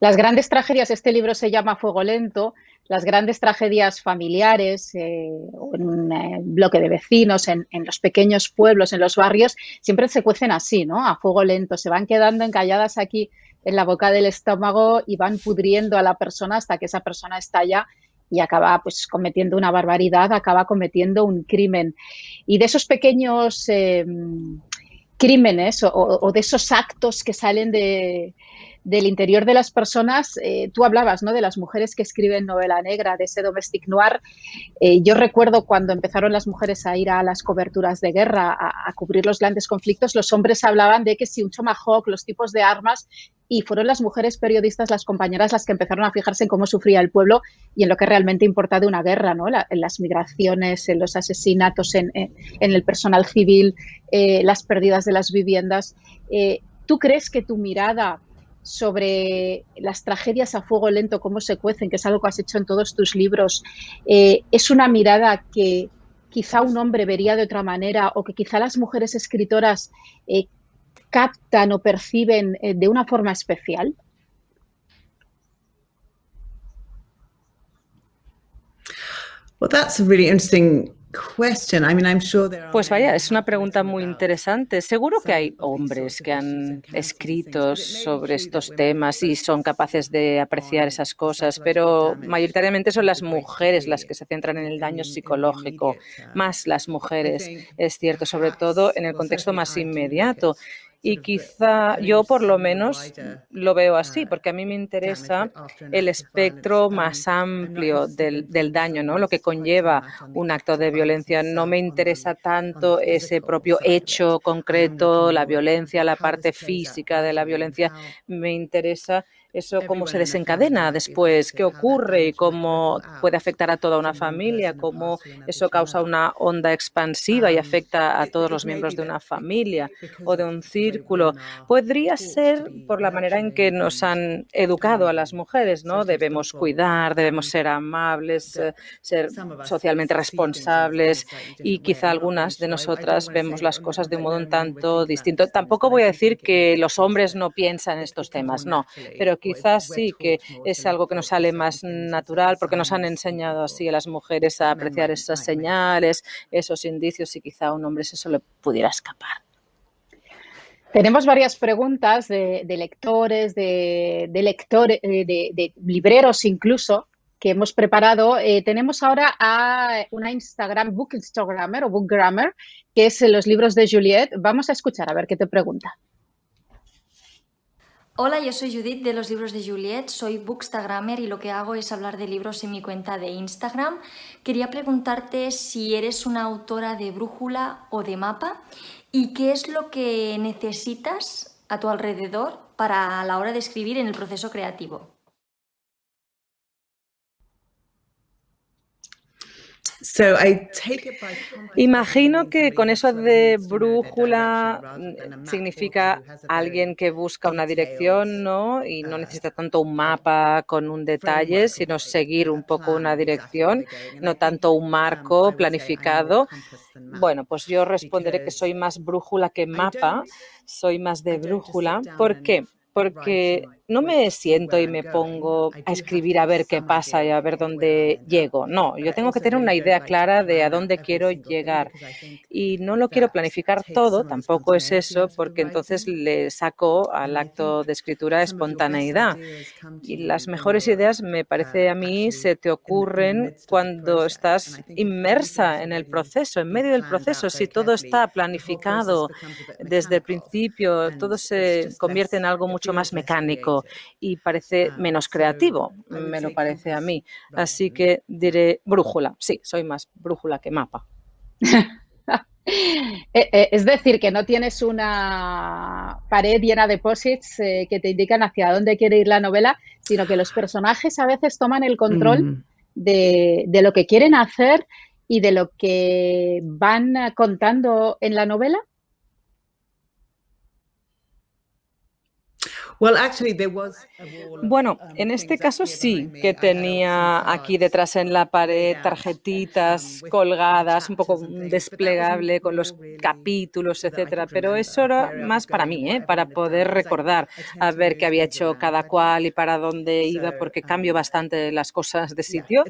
Las 0.00 0.16
grandes 0.16 0.48
tragedias, 0.48 0.90
este 0.90 1.12
libro 1.12 1.32
se 1.34 1.50
llama 1.50 1.76
Fuego 1.76 2.02
Lento, 2.02 2.54
las 2.88 3.04
grandes 3.04 3.40
tragedias 3.40 4.00
familiares, 4.00 4.94
eh, 4.94 5.30
en 5.74 5.82
un 5.82 6.12
eh, 6.12 6.38
bloque 6.42 6.80
de 6.80 6.88
vecinos, 6.88 7.48
en, 7.48 7.66
los 7.84 7.98
pequeños 7.98 8.48
pueblos, 8.48 8.92
en 8.92 9.00
los 9.00 9.16
barrios, 9.16 9.56
siempre 9.80 10.08
se 10.08 10.22
cuecen 10.22 10.52
así, 10.52 10.86
¿no? 10.86 11.04
A 11.06 11.16
fuego 11.16 11.44
lento, 11.44 11.76
se 11.76 11.90
van 11.90 12.06
quedando 12.06 12.44
encalladas 12.44 12.98
aquí 12.98 13.30
en 13.64 13.76
la 13.76 13.84
boca 13.84 14.10
del 14.10 14.26
estómago 14.26 15.02
y 15.06 15.16
van 15.16 15.38
pudriendo 15.38 15.98
a 15.98 16.02
la 16.02 16.14
persona 16.14 16.56
hasta 16.56 16.78
que 16.78 16.86
esa 16.86 17.00
persona 17.00 17.38
estalla 17.38 17.86
y 18.30 18.40
acaba 18.40 18.80
pues 18.82 19.06
cometiendo 19.06 19.56
una 19.56 19.70
barbaridad, 19.70 20.32
acaba 20.32 20.66
cometiendo 20.66 21.24
un 21.24 21.42
crimen. 21.42 21.94
Y 22.46 22.58
de 22.58 22.64
esos 22.64 22.86
pequeños 22.86 23.68
em, 23.68 24.60
crímenes 25.16 25.82
o 25.82 26.30
de 26.32 26.40
esos 26.40 26.70
actos 26.72 27.24
que 27.24 27.32
salen 27.32 27.70
de, 27.70 28.34
del 28.86 29.06
interior 29.06 29.44
de 29.46 29.52
las 29.52 29.72
personas, 29.72 30.38
eh, 30.40 30.70
tú 30.72 30.84
hablabas 30.84 31.24
¿no? 31.24 31.32
de 31.32 31.40
las 31.40 31.58
mujeres 31.58 31.96
que 31.96 32.04
escriben 32.04 32.46
novela 32.46 32.80
negra, 32.82 33.16
de 33.16 33.24
ese 33.24 33.42
domestic 33.42 33.88
noir. 33.88 34.20
Eh, 34.80 35.02
yo 35.02 35.14
recuerdo 35.14 35.66
cuando 35.66 35.92
empezaron 35.92 36.30
las 36.32 36.46
mujeres 36.46 36.86
a 36.86 36.96
ir 36.96 37.10
a 37.10 37.24
las 37.24 37.42
coberturas 37.42 38.00
de 38.00 38.12
guerra, 38.12 38.56
a, 38.56 38.92
cubrir 38.94 39.26
los 39.26 39.40
grandes 39.40 39.66
conflictos, 39.66 40.14
los 40.14 40.32
hombres 40.32 40.62
hablaban 40.62 41.02
de 41.02 41.16
que 41.16 41.26
si 41.26 41.42
un 41.42 41.50
tomahawk, 41.50 42.06
los 42.06 42.24
tipos 42.24 42.52
de 42.52 42.62
armas, 42.62 43.08
y 43.48 43.62
fueron 43.62 43.88
las 43.88 44.00
mujeres 44.00 44.38
periodistas, 44.38 44.88
las 44.88 45.04
compañeras, 45.04 45.50
las 45.50 45.64
que 45.64 45.72
empezaron 45.72 46.04
a 46.04 46.12
fijarse 46.12 46.44
en 46.44 46.48
cómo 46.48 46.66
sufría 46.66 47.00
el 47.00 47.10
pueblo 47.10 47.42
y 47.74 47.82
en 47.82 47.88
lo 47.88 47.96
que 47.96 48.06
realmente 48.06 48.44
importa 48.44 48.78
de 48.78 48.86
una 48.86 49.02
guerra, 49.02 49.34
¿no? 49.34 49.46
en 49.48 49.80
las 49.80 49.98
migraciones, 49.98 50.88
en 50.88 51.00
los 51.00 51.16
asesinatos, 51.16 51.96
en, 51.96 52.12
el 52.60 52.82
personal 52.84 53.26
civil, 53.26 53.74
eh, 54.12 54.44
las 54.44 54.62
pérdidas 54.62 55.04
de 55.04 55.12
las 55.12 55.32
viviendas. 55.32 55.96
¿Tú 56.86 56.98
crees 57.00 57.30
que 57.30 57.42
tu 57.42 57.56
mirada 57.56 58.20
sobre 58.66 59.64
las 59.76 60.02
tragedias 60.02 60.54
a 60.56 60.62
fuego 60.62 60.90
lento, 60.90 61.20
cómo 61.20 61.40
se 61.40 61.56
cuecen, 61.56 61.88
que 61.88 61.96
es 61.96 62.06
algo 62.06 62.20
que 62.20 62.28
has 62.28 62.38
hecho 62.38 62.58
en 62.58 62.66
todos 62.66 62.94
tus 62.94 63.14
libros, 63.14 63.62
eh, 64.04 64.42
es 64.50 64.70
una 64.70 64.88
mirada 64.88 65.44
que 65.54 65.88
quizá 66.30 66.62
un 66.62 66.76
hombre 66.76 67.06
vería 67.06 67.36
de 67.36 67.44
otra 67.44 67.62
manera 67.62 68.10
o 68.14 68.24
que 68.24 68.34
quizá 68.34 68.58
las 68.58 68.76
mujeres 68.76 69.14
escritoras 69.14 69.92
eh, 70.26 70.48
captan 71.10 71.72
o 71.72 71.78
perciben 71.78 72.58
eh, 72.60 72.74
de 72.74 72.88
una 72.88 73.04
forma 73.06 73.32
especial? 73.32 73.94
Well, 79.60 79.70
that's 79.70 80.00
a 80.00 80.04
really 80.04 80.26
interesting 80.26 80.95
pues 82.72 82.90
vaya, 82.90 83.14
es 83.14 83.30
una 83.30 83.44
pregunta 83.44 83.82
muy 83.82 84.02
interesante. 84.02 84.80
Seguro 84.80 85.20
que 85.24 85.32
hay 85.32 85.54
hombres 85.58 86.20
que 86.22 86.32
han 86.32 86.82
escrito 86.92 87.76
sobre 87.76 88.34
estos 88.34 88.72
temas 88.76 89.22
y 89.22 89.36
son 89.36 89.62
capaces 89.62 90.10
de 90.10 90.40
apreciar 90.40 90.88
esas 90.88 91.14
cosas, 91.14 91.60
pero 91.60 92.16
mayoritariamente 92.26 92.92
son 92.92 93.06
las 93.06 93.22
mujeres 93.22 93.86
las 93.86 94.04
que 94.04 94.14
se 94.14 94.24
centran 94.24 94.58
en 94.58 94.66
el 94.66 94.78
daño 94.78 95.04
psicológico, 95.04 95.96
más 96.34 96.66
las 96.66 96.88
mujeres, 96.88 97.48
es 97.76 97.98
cierto, 97.98 98.26
sobre 98.26 98.52
todo 98.52 98.92
en 98.94 99.06
el 99.06 99.14
contexto 99.14 99.52
más 99.52 99.76
inmediato. 99.76 100.56
Y 101.02 101.18
quizá 101.18 102.00
yo 102.00 102.24
por 102.24 102.42
lo 102.42 102.58
menos 102.58 103.12
lo 103.50 103.74
veo 103.74 103.96
así, 103.96 104.26
porque 104.26 104.50
a 104.50 104.52
mí 104.52 104.66
me 104.66 104.74
interesa 104.74 105.50
el 105.92 106.08
espectro 106.08 106.90
más 106.90 107.28
amplio 107.28 108.06
del, 108.06 108.48
del, 108.50 108.72
daño, 108.72 109.02
¿no? 109.02 109.18
lo 109.18 109.28
que 109.28 109.40
conlleva 109.40 110.02
un 110.34 110.50
acto 110.50 110.76
de 110.76 110.90
violencia. 110.90 111.42
No 111.42 111.66
me 111.66 111.78
interesa 111.78 112.34
tanto 112.34 113.00
ese 113.00 113.40
propio 113.40 113.78
hecho 113.82 114.40
concreto, 114.40 115.30
la 115.32 115.44
violencia, 115.44 116.02
la 116.04 116.16
parte 116.16 116.52
física 116.52 117.22
de 117.22 117.32
la 117.32 117.44
violencia. 117.44 117.92
Me 118.26 118.52
interesa 118.52 119.24
eso 119.56 119.80
cómo 119.86 120.06
se 120.06 120.18
desencadena 120.18 120.92
después, 120.92 121.52
qué 121.52 121.64
ocurre 121.64 122.26
y 122.26 122.32
cómo 122.32 123.00
puede 123.20 123.36
afectar 123.38 123.70
a 123.70 123.78
toda 123.78 123.98
una 123.98 124.12
familia, 124.12 124.76
cómo 124.76 125.18
eso 125.46 125.70
causa 125.70 126.02
una 126.02 126.32
onda 126.36 126.72
expansiva 126.72 127.50
y 127.50 127.56
afecta 127.56 128.20
a 128.20 128.26
todos 128.26 128.50
los 128.50 128.66
miembros 128.66 128.96
de 128.96 129.02
una 129.02 129.18
familia 129.18 129.90
o 130.24 130.36
de 130.36 130.44
un 130.44 130.62
círculo. 130.62 131.32
Podría 131.66 132.16
ser 132.18 132.70
por 132.86 133.00
la 133.00 133.10
manera 133.10 133.38
en 133.38 133.52
que 133.52 133.70
nos 133.70 134.02
han 134.02 134.46
educado 134.52 135.08
a 135.08 135.14
las 135.14 135.32
mujeres, 135.32 135.84
¿no? 135.84 136.04
Debemos 136.04 136.52
cuidar, 136.52 137.14
debemos 137.14 137.48
ser 137.48 137.66
amables, 137.66 138.60
ser 139.00 139.28
socialmente 139.64 140.12
responsables 140.12 141.26
y 141.58 141.78
quizá 141.78 142.10
algunas 142.10 142.58
de 142.58 142.68
nosotras 142.68 143.28
vemos 143.28 143.62
las 143.62 143.80
cosas 143.80 144.10
de 144.10 144.16
un 144.16 144.22
modo 144.22 144.36
un 144.36 144.50
tanto 144.50 145.06
distinto. 145.06 145.46
Tampoco 145.46 145.88
voy 145.88 146.02
a 146.02 146.06
decir 146.06 146.36
que 146.36 146.76
los 146.76 146.98
hombres 146.98 147.34
no 147.34 147.50
piensan 147.50 147.98
en 147.98 148.04
estos 148.04 148.28
temas, 148.28 148.66
no, 148.66 148.84
pero 149.18 149.38
quizás 149.54 149.86
sí 149.88 150.12
que 150.18 150.38
es 150.64 150.86
algo 150.86 151.06
que 151.06 151.14
nos 151.14 151.28
sale 151.28 151.52
más 151.52 151.82
natural 151.82 152.56
porque 152.58 152.76
nos 152.76 152.92
han 152.92 153.04
enseñado 153.04 153.62
así 153.62 153.88
a 153.88 153.92
las 153.92 154.06
mujeres 154.06 154.60
a 154.60 154.70
apreciar 154.70 155.10
esas 155.10 155.44
señales, 155.44 156.24
esos 156.50 156.84
indicios 156.84 157.34
y 157.36 157.40
quizá 157.40 157.68
a 157.68 157.72
un 157.72 157.84
hombre 157.84 158.02
eso 158.02 158.28
le 158.28 158.40
pudiera 158.60 158.88
escapar. 158.88 159.46
Tenemos 160.92 161.26
varias 161.26 161.56
preguntas 161.56 162.26
de, 162.28 162.64
lectores, 162.66 163.54
de, 163.54 164.30
lectores, 164.32 164.98
eh, 165.02 165.26
de, 165.26 165.72
libreros 165.84 166.44
incluso, 166.46 167.08
que 167.38 167.50
hemos 167.50 167.74
preparado. 167.74 168.38
Eh, 168.38 168.62
tenemos 168.62 169.02
ahora 169.02 169.34
a 169.38 170.06
una 170.10 170.30
Instagram, 170.30 170.94
Book 170.94 171.10
Instagrammer 171.12 171.84
o 171.84 171.90
Bookgrammer, 171.90 172.54
que 172.94 173.06
es 173.06 173.20
los 173.20 173.46
libros 173.46 173.74
de 173.74 173.86
Juliet. 173.86 174.30
Vamos 174.38 174.70
a 174.70 174.72
escuchar 174.72 175.10
a 175.10 175.14
ver 175.14 175.26
qué 175.26 175.36
te 175.36 175.46
pregunta. 175.46 175.98
Hola, 178.18 178.40
yo 178.40 178.50
soy 178.50 178.74
Judith 178.74 179.04
de 179.04 179.12
los 179.12 179.28
libros 179.28 179.52
de 179.52 179.62
Juliet, 179.62 180.08
soy 180.08 180.38
bookstagrammer 180.38 181.20
y 181.20 181.26
lo 181.26 181.38
que 181.38 181.50
hago 181.50 181.74
es 181.74 181.92
hablar 181.92 182.16
de 182.16 182.26
libros 182.26 182.64
en 182.64 182.70
mi 182.70 182.80
cuenta 182.80 183.18
de 183.18 183.28
Instagram. 183.28 183.98
Quería 184.42 184.70
preguntarte 184.70 185.50
si 185.50 185.94
eres 185.94 186.24
una 186.24 186.40
autora 186.40 186.94
de 186.94 187.10
brújula 187.10 187.86
o 187.90 188.02
de 188.02 188.16
mapa 188.16 188.62
y 189.12 189.34
qué 189.34 189.52
es 189.52 189.68
lo 189.68 189.90
que 189.90 190.38
necesitas 190.40 191.60
a 191.68 191.78
tu 191.78 191.90
alrededor 191.90 192.58
para 192.76 193.22
la 193.24 193.36
hora 193.36 193.52
de 193.52 193.58
escribir 193.58 193.98
en 193.98 194.06
el 194.06 194.14
proceso 194.14 194.50
creativo. 194.50 195.15
Imagino 201.76 202.48
que 202.48 202.72
con 202.72 202.90
eso 202.90 203.12
de 203.12 203.58
brújula 203.58 204.98
significa 205.44 206.22
alguien 206.48 206.94
que 206.96 207.10
busca 207.10 207.50
una 207.50 207.66
dirección, 207.66 208.42
¿no? 208.42 208.84
Y 208.84 209.02
no 209.02 209.18
necesita 209.18 209.50
tanto 209.50 209.80
un 209.80 209.94
mapa 209.94 210.62
con 210.66 210.88
un 210.90 211.04
detalle, 211.04 211.68
sino 211.68 211.98
seguir 211.98 212.50
un 212.50 212.62
poco 212.62 212.94
una 212.94 213.16
dirección, 213.16 213.84
no 214.20 214.34
tanto 214.36 214.72
un 214.72 214.90
marco 214.90 215.56
planificado. 215.56 216.48
Bueno, 216.94 217.44
pues 217.44 217.66
yo 217.66 217.84
responderé 217.84 218.42
que 218.44 218.50
soy 218.50 218.74
más 218.74 219.02
brújula 219.02 219.50
que 219.50 219.66
mapa, 219.66 220.22
soy 220.64 220.98
más 220.98 221.22
de 221.22 221.38
brújula. 221.38 222.00
¿Por 222.16 222.42
qué? 222.42 222.64
Porque 222.92 223.64
no 223.88 224.02
me 224.02 224.30
siento 224.30 224.78
y 224.78 224.88
me 224.88 225.04
pongo 225.04 225.70
a 225.84 225.92
escribir 225.92 226.38
a 226.38 226.46
ver 226.46 226.66
qué 226.66 226.82
pasa 226.82 227.24
y 227.24 227.30
a 227.30 227.40
ver 227.40 227.56
dónde 227.56 228.20
llego. 228.26 228.66
No, 228.66 228.98
yo 228.98 229.12
tengo 229.12 229.30
que 229.32 229.40
tener 229.40 229.58
una 229.58 229.74
idea 229.74 230.00
clara 230.00 230.42
de 230.42 230.64
a 230.64 230.70
dónde 230.70 230.98
quiero 230.98 231.30
llegar. 231.30 231.92
Y 232.50 232.78
no 232.78 232.96
lo 232.96 233.08
quiero 233.08 233.28
planificar 233.30 233.82
todo, 233.94 234.24
tampoco 234.24 234.74
es 234.74 234.90
eso, 234.90 235.28
porque 235.36 235.62
entonces 235.62 236.06
le 236.08 236.50
saco 236.50 237.12
al 237.12 237.36
acto 237.36 237.84
de 237.84 237.92
escritura 237.92 238.42
espontaneidad. 238.42 239.36
Y 240.02 240.18
las 240.18 240.48
mejores 240.48 240.88
ideas, 240.88 241.22
me 241.22 241.44
parece 241.44 241.88
a 241.88 241.94
mí, 241.94 242.32
se 242.32 242.56
te 242.56 242.70
ocurren 242.70 243.54
cuando 243.68 244.26
estás 244.26 244.80
inmersa 244.96 245.82
en 245.84 245.92
el 245.92 246.06
proceso, 246.06 246.60
en 246.60 246.72
medio 246.72 246.92
del 246.92 247.04
proceso. 247.04 247.50
Si 247.50 247.68
todo 247.68 247.92
está 247.92 248.26
planificado 248.28 249.28
desde 249.78 250.16
el 250.16 250.22
principio, 250.22 251.16
todo 251.18 251.38
se 251.38 251.90
convierte 251.98 252.36
en 252.36 252.46
algo 252.46 252.66
mucho 252.66 252.92
más 252.92 253.12
mecánico 253.12 253.75
y 254.20 254.36
parece 254.36 254.90
ah, 254.92 254.96
menos 254.98 255.28
creativo, 255.28 255.92
me 256.08 256.40
lo 256.40 256.52
parece 256.52 256.92
a 256.92 257.00
mí. 257.00 257.24
Así 257.52 257.90
que 257.90 258.22
diré 258.26 258.80
brújula. 258.84 259.34
Sí, 259.38 259.60
soy 259.62 259.84
más 259.84 260.08
brújula 260.14 260.58
que 260.58 260.70
mapa. 260.70 261.06
Eh, 262.68 263.48
eh, 263.52 263.68
es 263.70 263.84
decir, 263.84 264.18
que 264.18 264.32
no 264.32 264.44
tienes 264.44 264.82
una 264.82 266.18
pared 266.28 266.60
llena 266.60 266.88
de 266.88 266.98
posits 266.98 267.60
eh, 267.60 267.86
que 267.88 268.00
te 268.00 268.10
indican 268.10 268.42
hacia 268.42 268.72
dónde 268.72 268.96
quiere 268.96 269.18
ir 269.18 269.28
la 269.28 269.38
novela, 269.38 269.78
sino 270.00 270.26
que 270.26 270.36
los 270.36 270.52
personajes 270.52 271.18
a 271.20 271.26
veces 271.26 271.58
toman 271.58 271.84
el 271.84 271.96
control 271.96 272.42
mm. 272.42 272.64
de, 272.96 273.64
de, 273.68 273.82
lo 273.82 273.92
que 273.92 274.06
quieren 274.06 274.34
hacer 274.34 274.86
y 275.28 275.40
de 275.40 275.52
lo 275.52 275.70
que 275.78 276.60
van 276.64 277.14
contando 277.36 278.18
en 278.20 278.34
la 278.34 278.46
novela. 278.46 278.78
Bueno, 284.60 284.92
um, 284.92 284.98
en 285.14 285.30
este 285.30 285.58
caso 285.58 285.86
sí 285.86 286.32
que 286.40 286.54
tenía 286.54 287.42
aquí 287.50 287.76
detrás 287.78 288.16
en 288.16 288.32
la 288.32 288.46
pared 288.50 288.96
tarjetitas 289.00 290.24
colgadas, 290.28 291.08
un 291.10 291.16
poco 291.16 291.46
desplegable 291.60 292.60
con 292.60 292.76
los 292.76 292.96
capítulos, 293.20 294.04
etcétera. 294.04 294.46
Pero 294.46 294.76
eso 294.76 295.02
era 295.04 295.32
más 295.34 295.66
para 295.66 295.86
mí, 295.86 296.10
¿eh? 296.10 296.22
para 296.22 296.46
poder 296.46 296.88
recordar 296.88 297.48
a 297.78 297.92
ver 297.92 298.16
qué 298.16 298.26
había 298.26 298.44
hecho 298.44 298.76
cada 298.76 299.04
cual 299.04 299.46
y 299.46 299.50
para 299.52 299.78
dónde 299.78 300.24
iba, 300.24 300.52
porque 300.52 300.80
um, 300.80 300.84
cambio 300.86 301.14
bastante 301.14 301.72
las 301.72 301.92
cosas 301.92 302.34
de 302.34 302.42
sitio. 302.42 302.88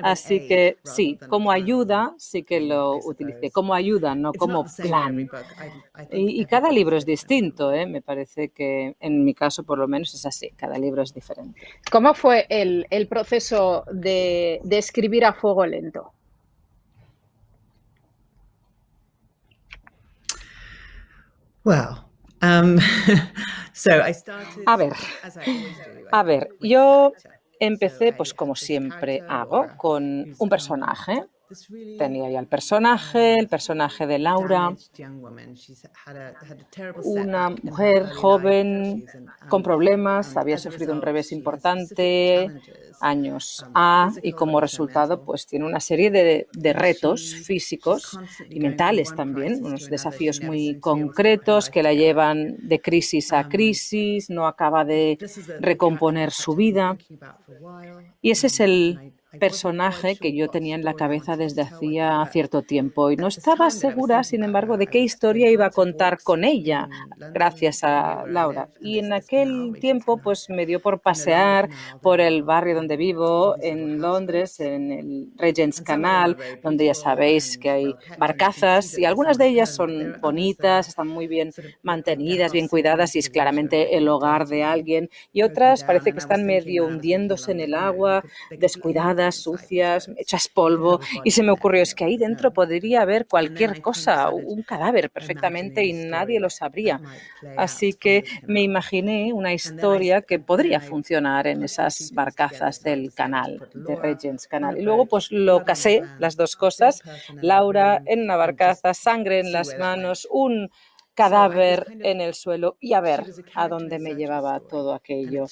Así 0.00 0.40
que 0.42 0.78
sí, 0.84 1.20
como 1.26 1.50
ayuda 1.52 2.14
sí 2.18 2.44
que 2.44 2.60
lo 2.60 2.98
utilicé, 2.98 3.50
como 3.50 3.74
ayuda, 3.74 4.14
no 4.14 4.34
como 4.34 4.70
plan. 4.80 5.30
Y, 6.10 6.40
y 6.40 6.46
cada 6.46 6.70
libro 6.72 6.96
es 6.96 7.04
distinto, 7.06 7.72
¿eh? 7.72 7.86
me 7.86 8.02
parece 8.02 8.50
que 8.50 8.96
en 9.00 9.24
mi 9.24 9.34
caso 9.40 9.64
por 9.64 9.78
lo 9.78 9.88
menos 9.88 10.14
es 10.14 10.26
así, 10.26 10.50
cada 10.50 10.78
libro 10.78 11.02
es 11.02 11.14
diferente. 11.14 11.60
¿Cómo 11.90 12.12
fue 12.12 12.46
el, 12.50 12.86
el 12.90 13.08
proceso 13.08 13.84
de, 13.90 14.60
de 14.62 14.78
escribir 14.78 15.24
a 15.24 15.32
fuego 15.32 15.64
lento? 15.64 16.12
Well, 21.64 22.04
um, 22.42 22.78
so 23.72 23.90
I 24.06 24.12
started, 24.12 24.64
a 24.66 24.76
ver, 24.76 24.92
a 26.12 26.22
ver, 26.22 26.48
yo 26.60 27.12
empecé 27.58 28.12
pues 28.12 28.32
como 28.34 28.54
siempre 28.54 29.22
hago 29.28 29.66
con 29.76 30.34
un 30.38 30.48
personaje 30.48 31.24
Tenía 31.98 32.30
ya 32.30 32.38
el 32.38 32.46
personaje, 32.46 33.38
el 33.38 33.48
personaje 33.48 34.06
de 34.06 34.18
Laura, 34.18 34.74
una 37.02 37.50
mujer 37.62 38.08
joven 38.10 39.04
con 39.48 39.62
problemas, 39.62 40.36
había 40.36 40.58
sufrido 40.58 40.92
un 40.92 41.02
revés 41.02 41.32
importante, 41.32 42.50
años 43.00 43.64
A, 43.74 44.12
y 44.22 44.32
como 44.32 44.60
resultado 44.60 45.24
pues 45.24 45.46
tiene 45.46 45.66
una 45.66 45.80
serie 45.80 46.10
de, 46.10 46.46
de 46.52 46.72
retos 46.72 47.34
físicos 47.34 48.18
y 48.48 48.60
mentales 48.60 49.14
también, 49.14 49.64
unos 49.64 49.88
desafíos 49.90 50.40
muy 50.42 50.78
concretos 50.78 51.68
que 51.68 51.82
la 51.82 51.94
llevan 51.94 52.56
de 52.68 52.80
crisis 52.80 53.32
a 53.32 53.48
crisis, 53.48 54.30
no 54.30 54.46
acaba 54.46 54.84
de 54.84 55.18
recomponer 55.60 56.30
su 56.30 56.54
vida. 56.54 56.96
Y 58.22 58.30
ese 58.30 58.46
es 58.46 58.60
el 58.60 59.12
personaje 59.38 60.16
que 60.16 60.34
yo 60.34 60.48
tenía 60.48 60.74
en 60.74 60.84
la 60.84 60.94
cabeza 60.94 61.36
desde 61.36 61.62
hacía 61.62 62.26
cierto 62.32 62.62
tiempo 62.62 63.10
y 63.10 63.16
no 63.16 63.28
estaba 63.28 63.70
segura, 63.70 64.24
sin 64.24 64.42
embargo, 64.42 64.76
de 64.76 64.86
qué 64.86 64.98
historia 64.98 65.50
iba 65.50 65.66
a 65.66 65.70
contar 65.70 66.18
con 66.22 66.44
ella, 66.44 66.88
gracias 67.32 67.84
a 67.84 68.24
Laura. 68.26 68.68
Y 68.80 68.98
en 68.98 69.12
aquel 69.12 69.76
tiempo, 69.80 70.18
pues 70.18 70.50
me 70.50 70.66
dio 70.66 70.80
por 70.80 71.00
pasear 71.00 71.68
por 72.02 72.20
el 72.20 72.42
barrio 72.42 72.74
donde 72.74 72.96
vivo, 72.96 73.56
en 73.60 74.00
Londres, 74.00 74.58
en 74.60 74.90
el 74.90 75.28
Regent's 75.36 75.80
Canal, 75.80 76.36
donde 76.62 76.86
ya 76.86 76.94
sabéis 76.94 77.56
que 77.58 77.70
hay 77.70 77.94
barcazas 78.18 78.98
y 78.98 79.04
algunas 79.04 79.38
de 79.38 79.46
ellas 79.46 79.74
son 79.74 80.18
bonitas, 80.20 80.88
están 80.88 81.08
muy 81.08 81.26
bien 81.28 81.52
mantenidas, 81.82 82.52
bien 82.52 82.68
cuidadas 82.68 83.14
y 83.14 83.20
es 83.20 83.30
claramente 83.30 83.96
el 83.96 84.08
hogar 84.08 84.48
de 84.48 84.64
alguien. 84.64 85.08
Y 85.32 85.42
otras 85.42 85.84
parece 85.84 86.12
que 86.12 86.18
están 86.18 86.44
medio 86.44 86.86
hundiéndose 86.86 87.52
en 87.52 87.60
el 87.60 87.74
agua, 87.74 88.24
descuidadas 88.58 89.19
sucias, 89.30 90.10
hechas 90.16 90.48
polvo, 90.48 91.00
y 91.24 91.30
se 91.30 91.42
me 91.42 91.52
ocurrió, 91.52 91.82
es 91.82 91.94
que 91.94 92.04
ahí 92.04 92.16
dentro 92.16 92.52
podría 92.52 93.02
haber 93.02 93.26
cualquier 93.26 93.80
cosa, 93.80 94.30
un 94.30 94.62
cadáver 94.62 95.10
perfectamente 95.10 95.84
y 95.84 95.92
nadie 95.92 96.40
lo 96.40 96.50
sabría. 96.50 97.00
Así 97.56 97.92
que 97.92 98.24
me 98.46 98.62
imaginé 98.62 99.32
una 99.32 99.52
historia 99.52 100.22
que 100.22 100.38
podría 100.38 100.80
funcionar 100.80 101.46
en 101.46 101.62
esas 101.62 102.12
barcazas 102.12 102.82
del 102.82 103.12
canal, 103.14 103.68
de 103.74 103.96
Regents 103.96 104.46
Canal. 104.46 104.78
Y 104.78 104.82
luego 104.82 105.06
pues 105.06 105.30
lo 105.30 105.64
casé, 105.64 106.02
las 106.18 106.36
dos 106.36 106.56
cosas, 106.56 107.02
Laura 107.40 108.02
en 108.06 108.22
una 108.22 108.36
barcaza, 108.36 108.94
sangre 108.94 109.40
en 109.40 109.52
las 109.52 109.76
manos, 109.78 110.26
un 110.30 110.70
cadáver 111.14 111.86
en 112.00 112.20
el 112.20 112.34
suelo 112.34 112.76
y 112.80 112.94
a 112.94 113.00
ver 113.00 113.24
a 113.54 113.68
dónde 113.68 113.98
me 113.98 114.14
llevaba 114.14 114.60
todo 114.60 114.94
aquello. 114.94 115.46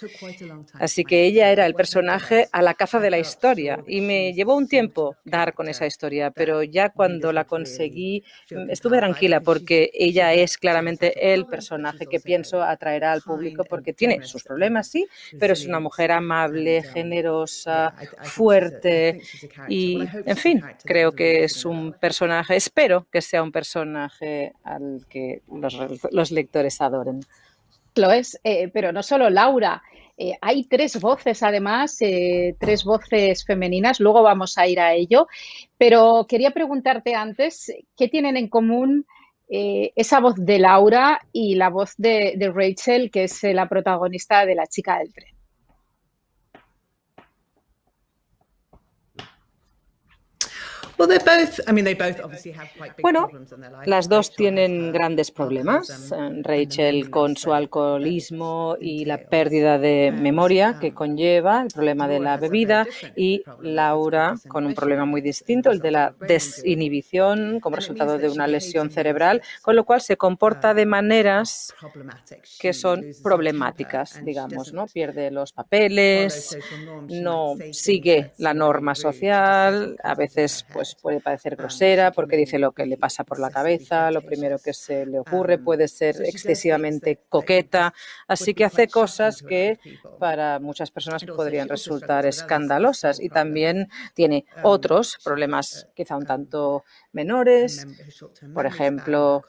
Así 0.75 1.05
que 1.05 1.25
ella 1.25 1.51
era 1.51 1.67
el 1.67 1.75
personaje 1.75 2.49
a 2.53 2.63
la 2.63 2.75
caza 2.75 3.01
de 3.01 3.11
la 3.11 3.19
historia 3.19 3.83
y 3.87 4.01
me 4.01 4.33
llevó 4.33 4.57
un 4.57 4.69
tiempo 4.69 5.17
dar 5.25 5.55
con 5.55 5.69
esa 5.69 5.87
historia, 5.87 6.31
pero 6.31 6.63
ya 6.63 6.91
cuando 6.91 7.33
la 7.33 7.45
conseguí 7.45 8.25
estuve 8.69 8.99
tranquila 8.99 9.41
porque 9.41 9.91
ella 9.93 10.33
es 10.33 10.57
claramente 10.57 11.33
el 11.35 11.47
personaje 11.47 12.07
que 12.07 12.21
pienso 12.21 12.63
atraerá 12.63 13.13
al 13.13 13.23
público 13.23 13.65
porque 13.65 13.93
tiene 13.93 14.23
sus 14.23 14.43
problemas, 14.43 14.89
sí, 14.89 15.07
pero 15.39 15.53
es 15.53 15.67
una 15.67 15.81
mujer 15.81 16.13
amable, 16.13 16.83
generosa, 16.83 17.95
fuerte 18.23 19.21
y, 19.69 20.01
en 20.25 20.37
fin, 20.37 20.63
creo 20.85 21.13
que 21.13 21.45
es 21.45 21.65
un 21.65 21.93
personaje, 21.93 22.57
espero 22.57 23.07
que 23.11 23.21
sea 23.21 23.43
un 23.43 23.53
personaje 23.53 24.53
al 24.65 25.07
que 25.09 25.43
los, 26.11 26.31
lectores 26.31 26.81
adoren. 26.81 27.21
Lo 27.95 28.13
es, 28.13 28.39
eh, 28.45 28.69
pero 28.69 28.93
no 28.93 29.03
solo 29.03 29.31
Laura. 29.31 29.83
Eh, 30.17 30.33
hay 30.41 30.65
tres 30.65 31.01
voces, 31.01 31.43
además, 31.43 31.97
eh, 32.01 32.57
tres 32.59 32.85
voces 32.85 33.45
femeninas, 33.45 34.01
luego 34.01 34.23
vamos 34.23 34.59
a 34.59 34.67
ir 34.67 34.81
a 34.81 34.93
ello, 34.93 35.29
pero 35.77 36.27
quería 36.29 36.51
preguntarte 36.51 37.15
antes, 37.15 37.73
¿qué 37.97 38.09
tienen 38.09 38.37
en 38.37 38.49
común 38.49 39.07
esa 39.51 40.21
voz 40.21 40.35
de 40.37 40.59
Laura 40.59 41.23
y 41.33 41.55
la 41.55 41.71
voz 41.71 41.95
de, 41.97 42.35
de 42.37 42.51
Rachel, 42.51 43.11
que 43.11 43.25
es 43.25 43.43
la 43.45 43.67
protagonista 43.67 44.45
de 44.45 44.55
La 44.55 44.67
chica 44.67 44.99
del 44.99 45.15
tren? 45.15 45.38
Bueno, 53.01 53.31
las 53.87 54.09
dos 54.09 54.35
tienen 54.35 54.93
grandes 54.93 55.31
problemas. 55.31 56.11
Um, 56.11 56.43
Rachel 56.43 57.09
con 57.11 57.37
su 57.37 57.53
alcoholismo 57.53 58.77
y 58.81 59.05
la 59.05 59.19
pérdida 59.19 59.79
de 59.79 60.13
memoria 60.13 60.79
que 60.81 60.93
conlleva, 60.93 61.63
el 61.63 61.69
problema 61.69 62.09
de 62.09 62.19
la 62.19 62.37
bebida, 62.37 62.87
y 63.15 63.43
Laura 63.63 64.35
con 64.49 64.67
un 64.67 64.75
problema 64.75 65.05
muy 65.05 65.21
distinto, 65.21 65.71
el 65.71 65.79
de 65.79 65.93
la 65.93 66.15
desinhibición 66.21 67.61
como 67.61 67.77
resultado 67.77 68.19
de 68.19 68.29
una 68.29 68.47
lesión 68.47 68.91
cerebral, 68.91 69.41
con 69.63 69.77
lo 69.77 69.85
cual 69.85 70.01
se 70.01 70.17
comporta 70.17 70.75
de 70.75 70.87
maneras 70.87 71.75
que 72.59 72.73
son 72.73 73.05
problemáticas, 73.23 74.25
digamos, 74.25 74.73
¿no? 74.73 74.87
Pierde 74.87 75.31
los 75.31 75.53
papeles, 75.53 76.59
no 77.09 77.55
sigue 77.73 78.33
la 78.39 78.53
norma 78.53 78.95
social, 78.95 79.97
a 80.03 80.15
veces 80.15 80.67
pues 80.73 80.88
pues 80.95 81.03
puede 81.03 81.21
parecer 81.21 81.57
grosera 81.57 82.13
porque 82.13 82.37
dice 82.37 82.59
lo 82.59 82.73
que 82.73 82.87
le 82.87 82.97
pasa 82.97 83.25
por 83.25 83.39
la 83.39 83.51
cabeza, 83.51 84.11
lo 84.11 84.23
primero 84.23 84.59
que 84.59 84.73
se 84.73 85.07
le 85.07 85.19
ocurre, 85.19 85.59
puede 85.59 85.89
ser 85.89 86.17
excesivamente 86.25 87.21
coqueta, 87.29 87.93
así 88.27 88.55
que 88.55 88.65
hace 88.65 88.89
cosas 88.89 89.43
que 89.43 89.79
para 90.19 90.59
muchas 90.61 90.91
personas 90.91 91.25
podrían 91.25 91.69
resultar 91.69 92.27
escandalosas 92.27 93.21
y 93.21 93.29
también 93.29 93.89
tiene 94.15 94.47
otros 94.63 95.19
problemas 95.23 95.89
quizá 95.95 96.17
un 96.17 96.27
tanto 96.27 96.85
menores, 97.13 97.87
por 98.55 98.67
ejemplo, 98.67 99.43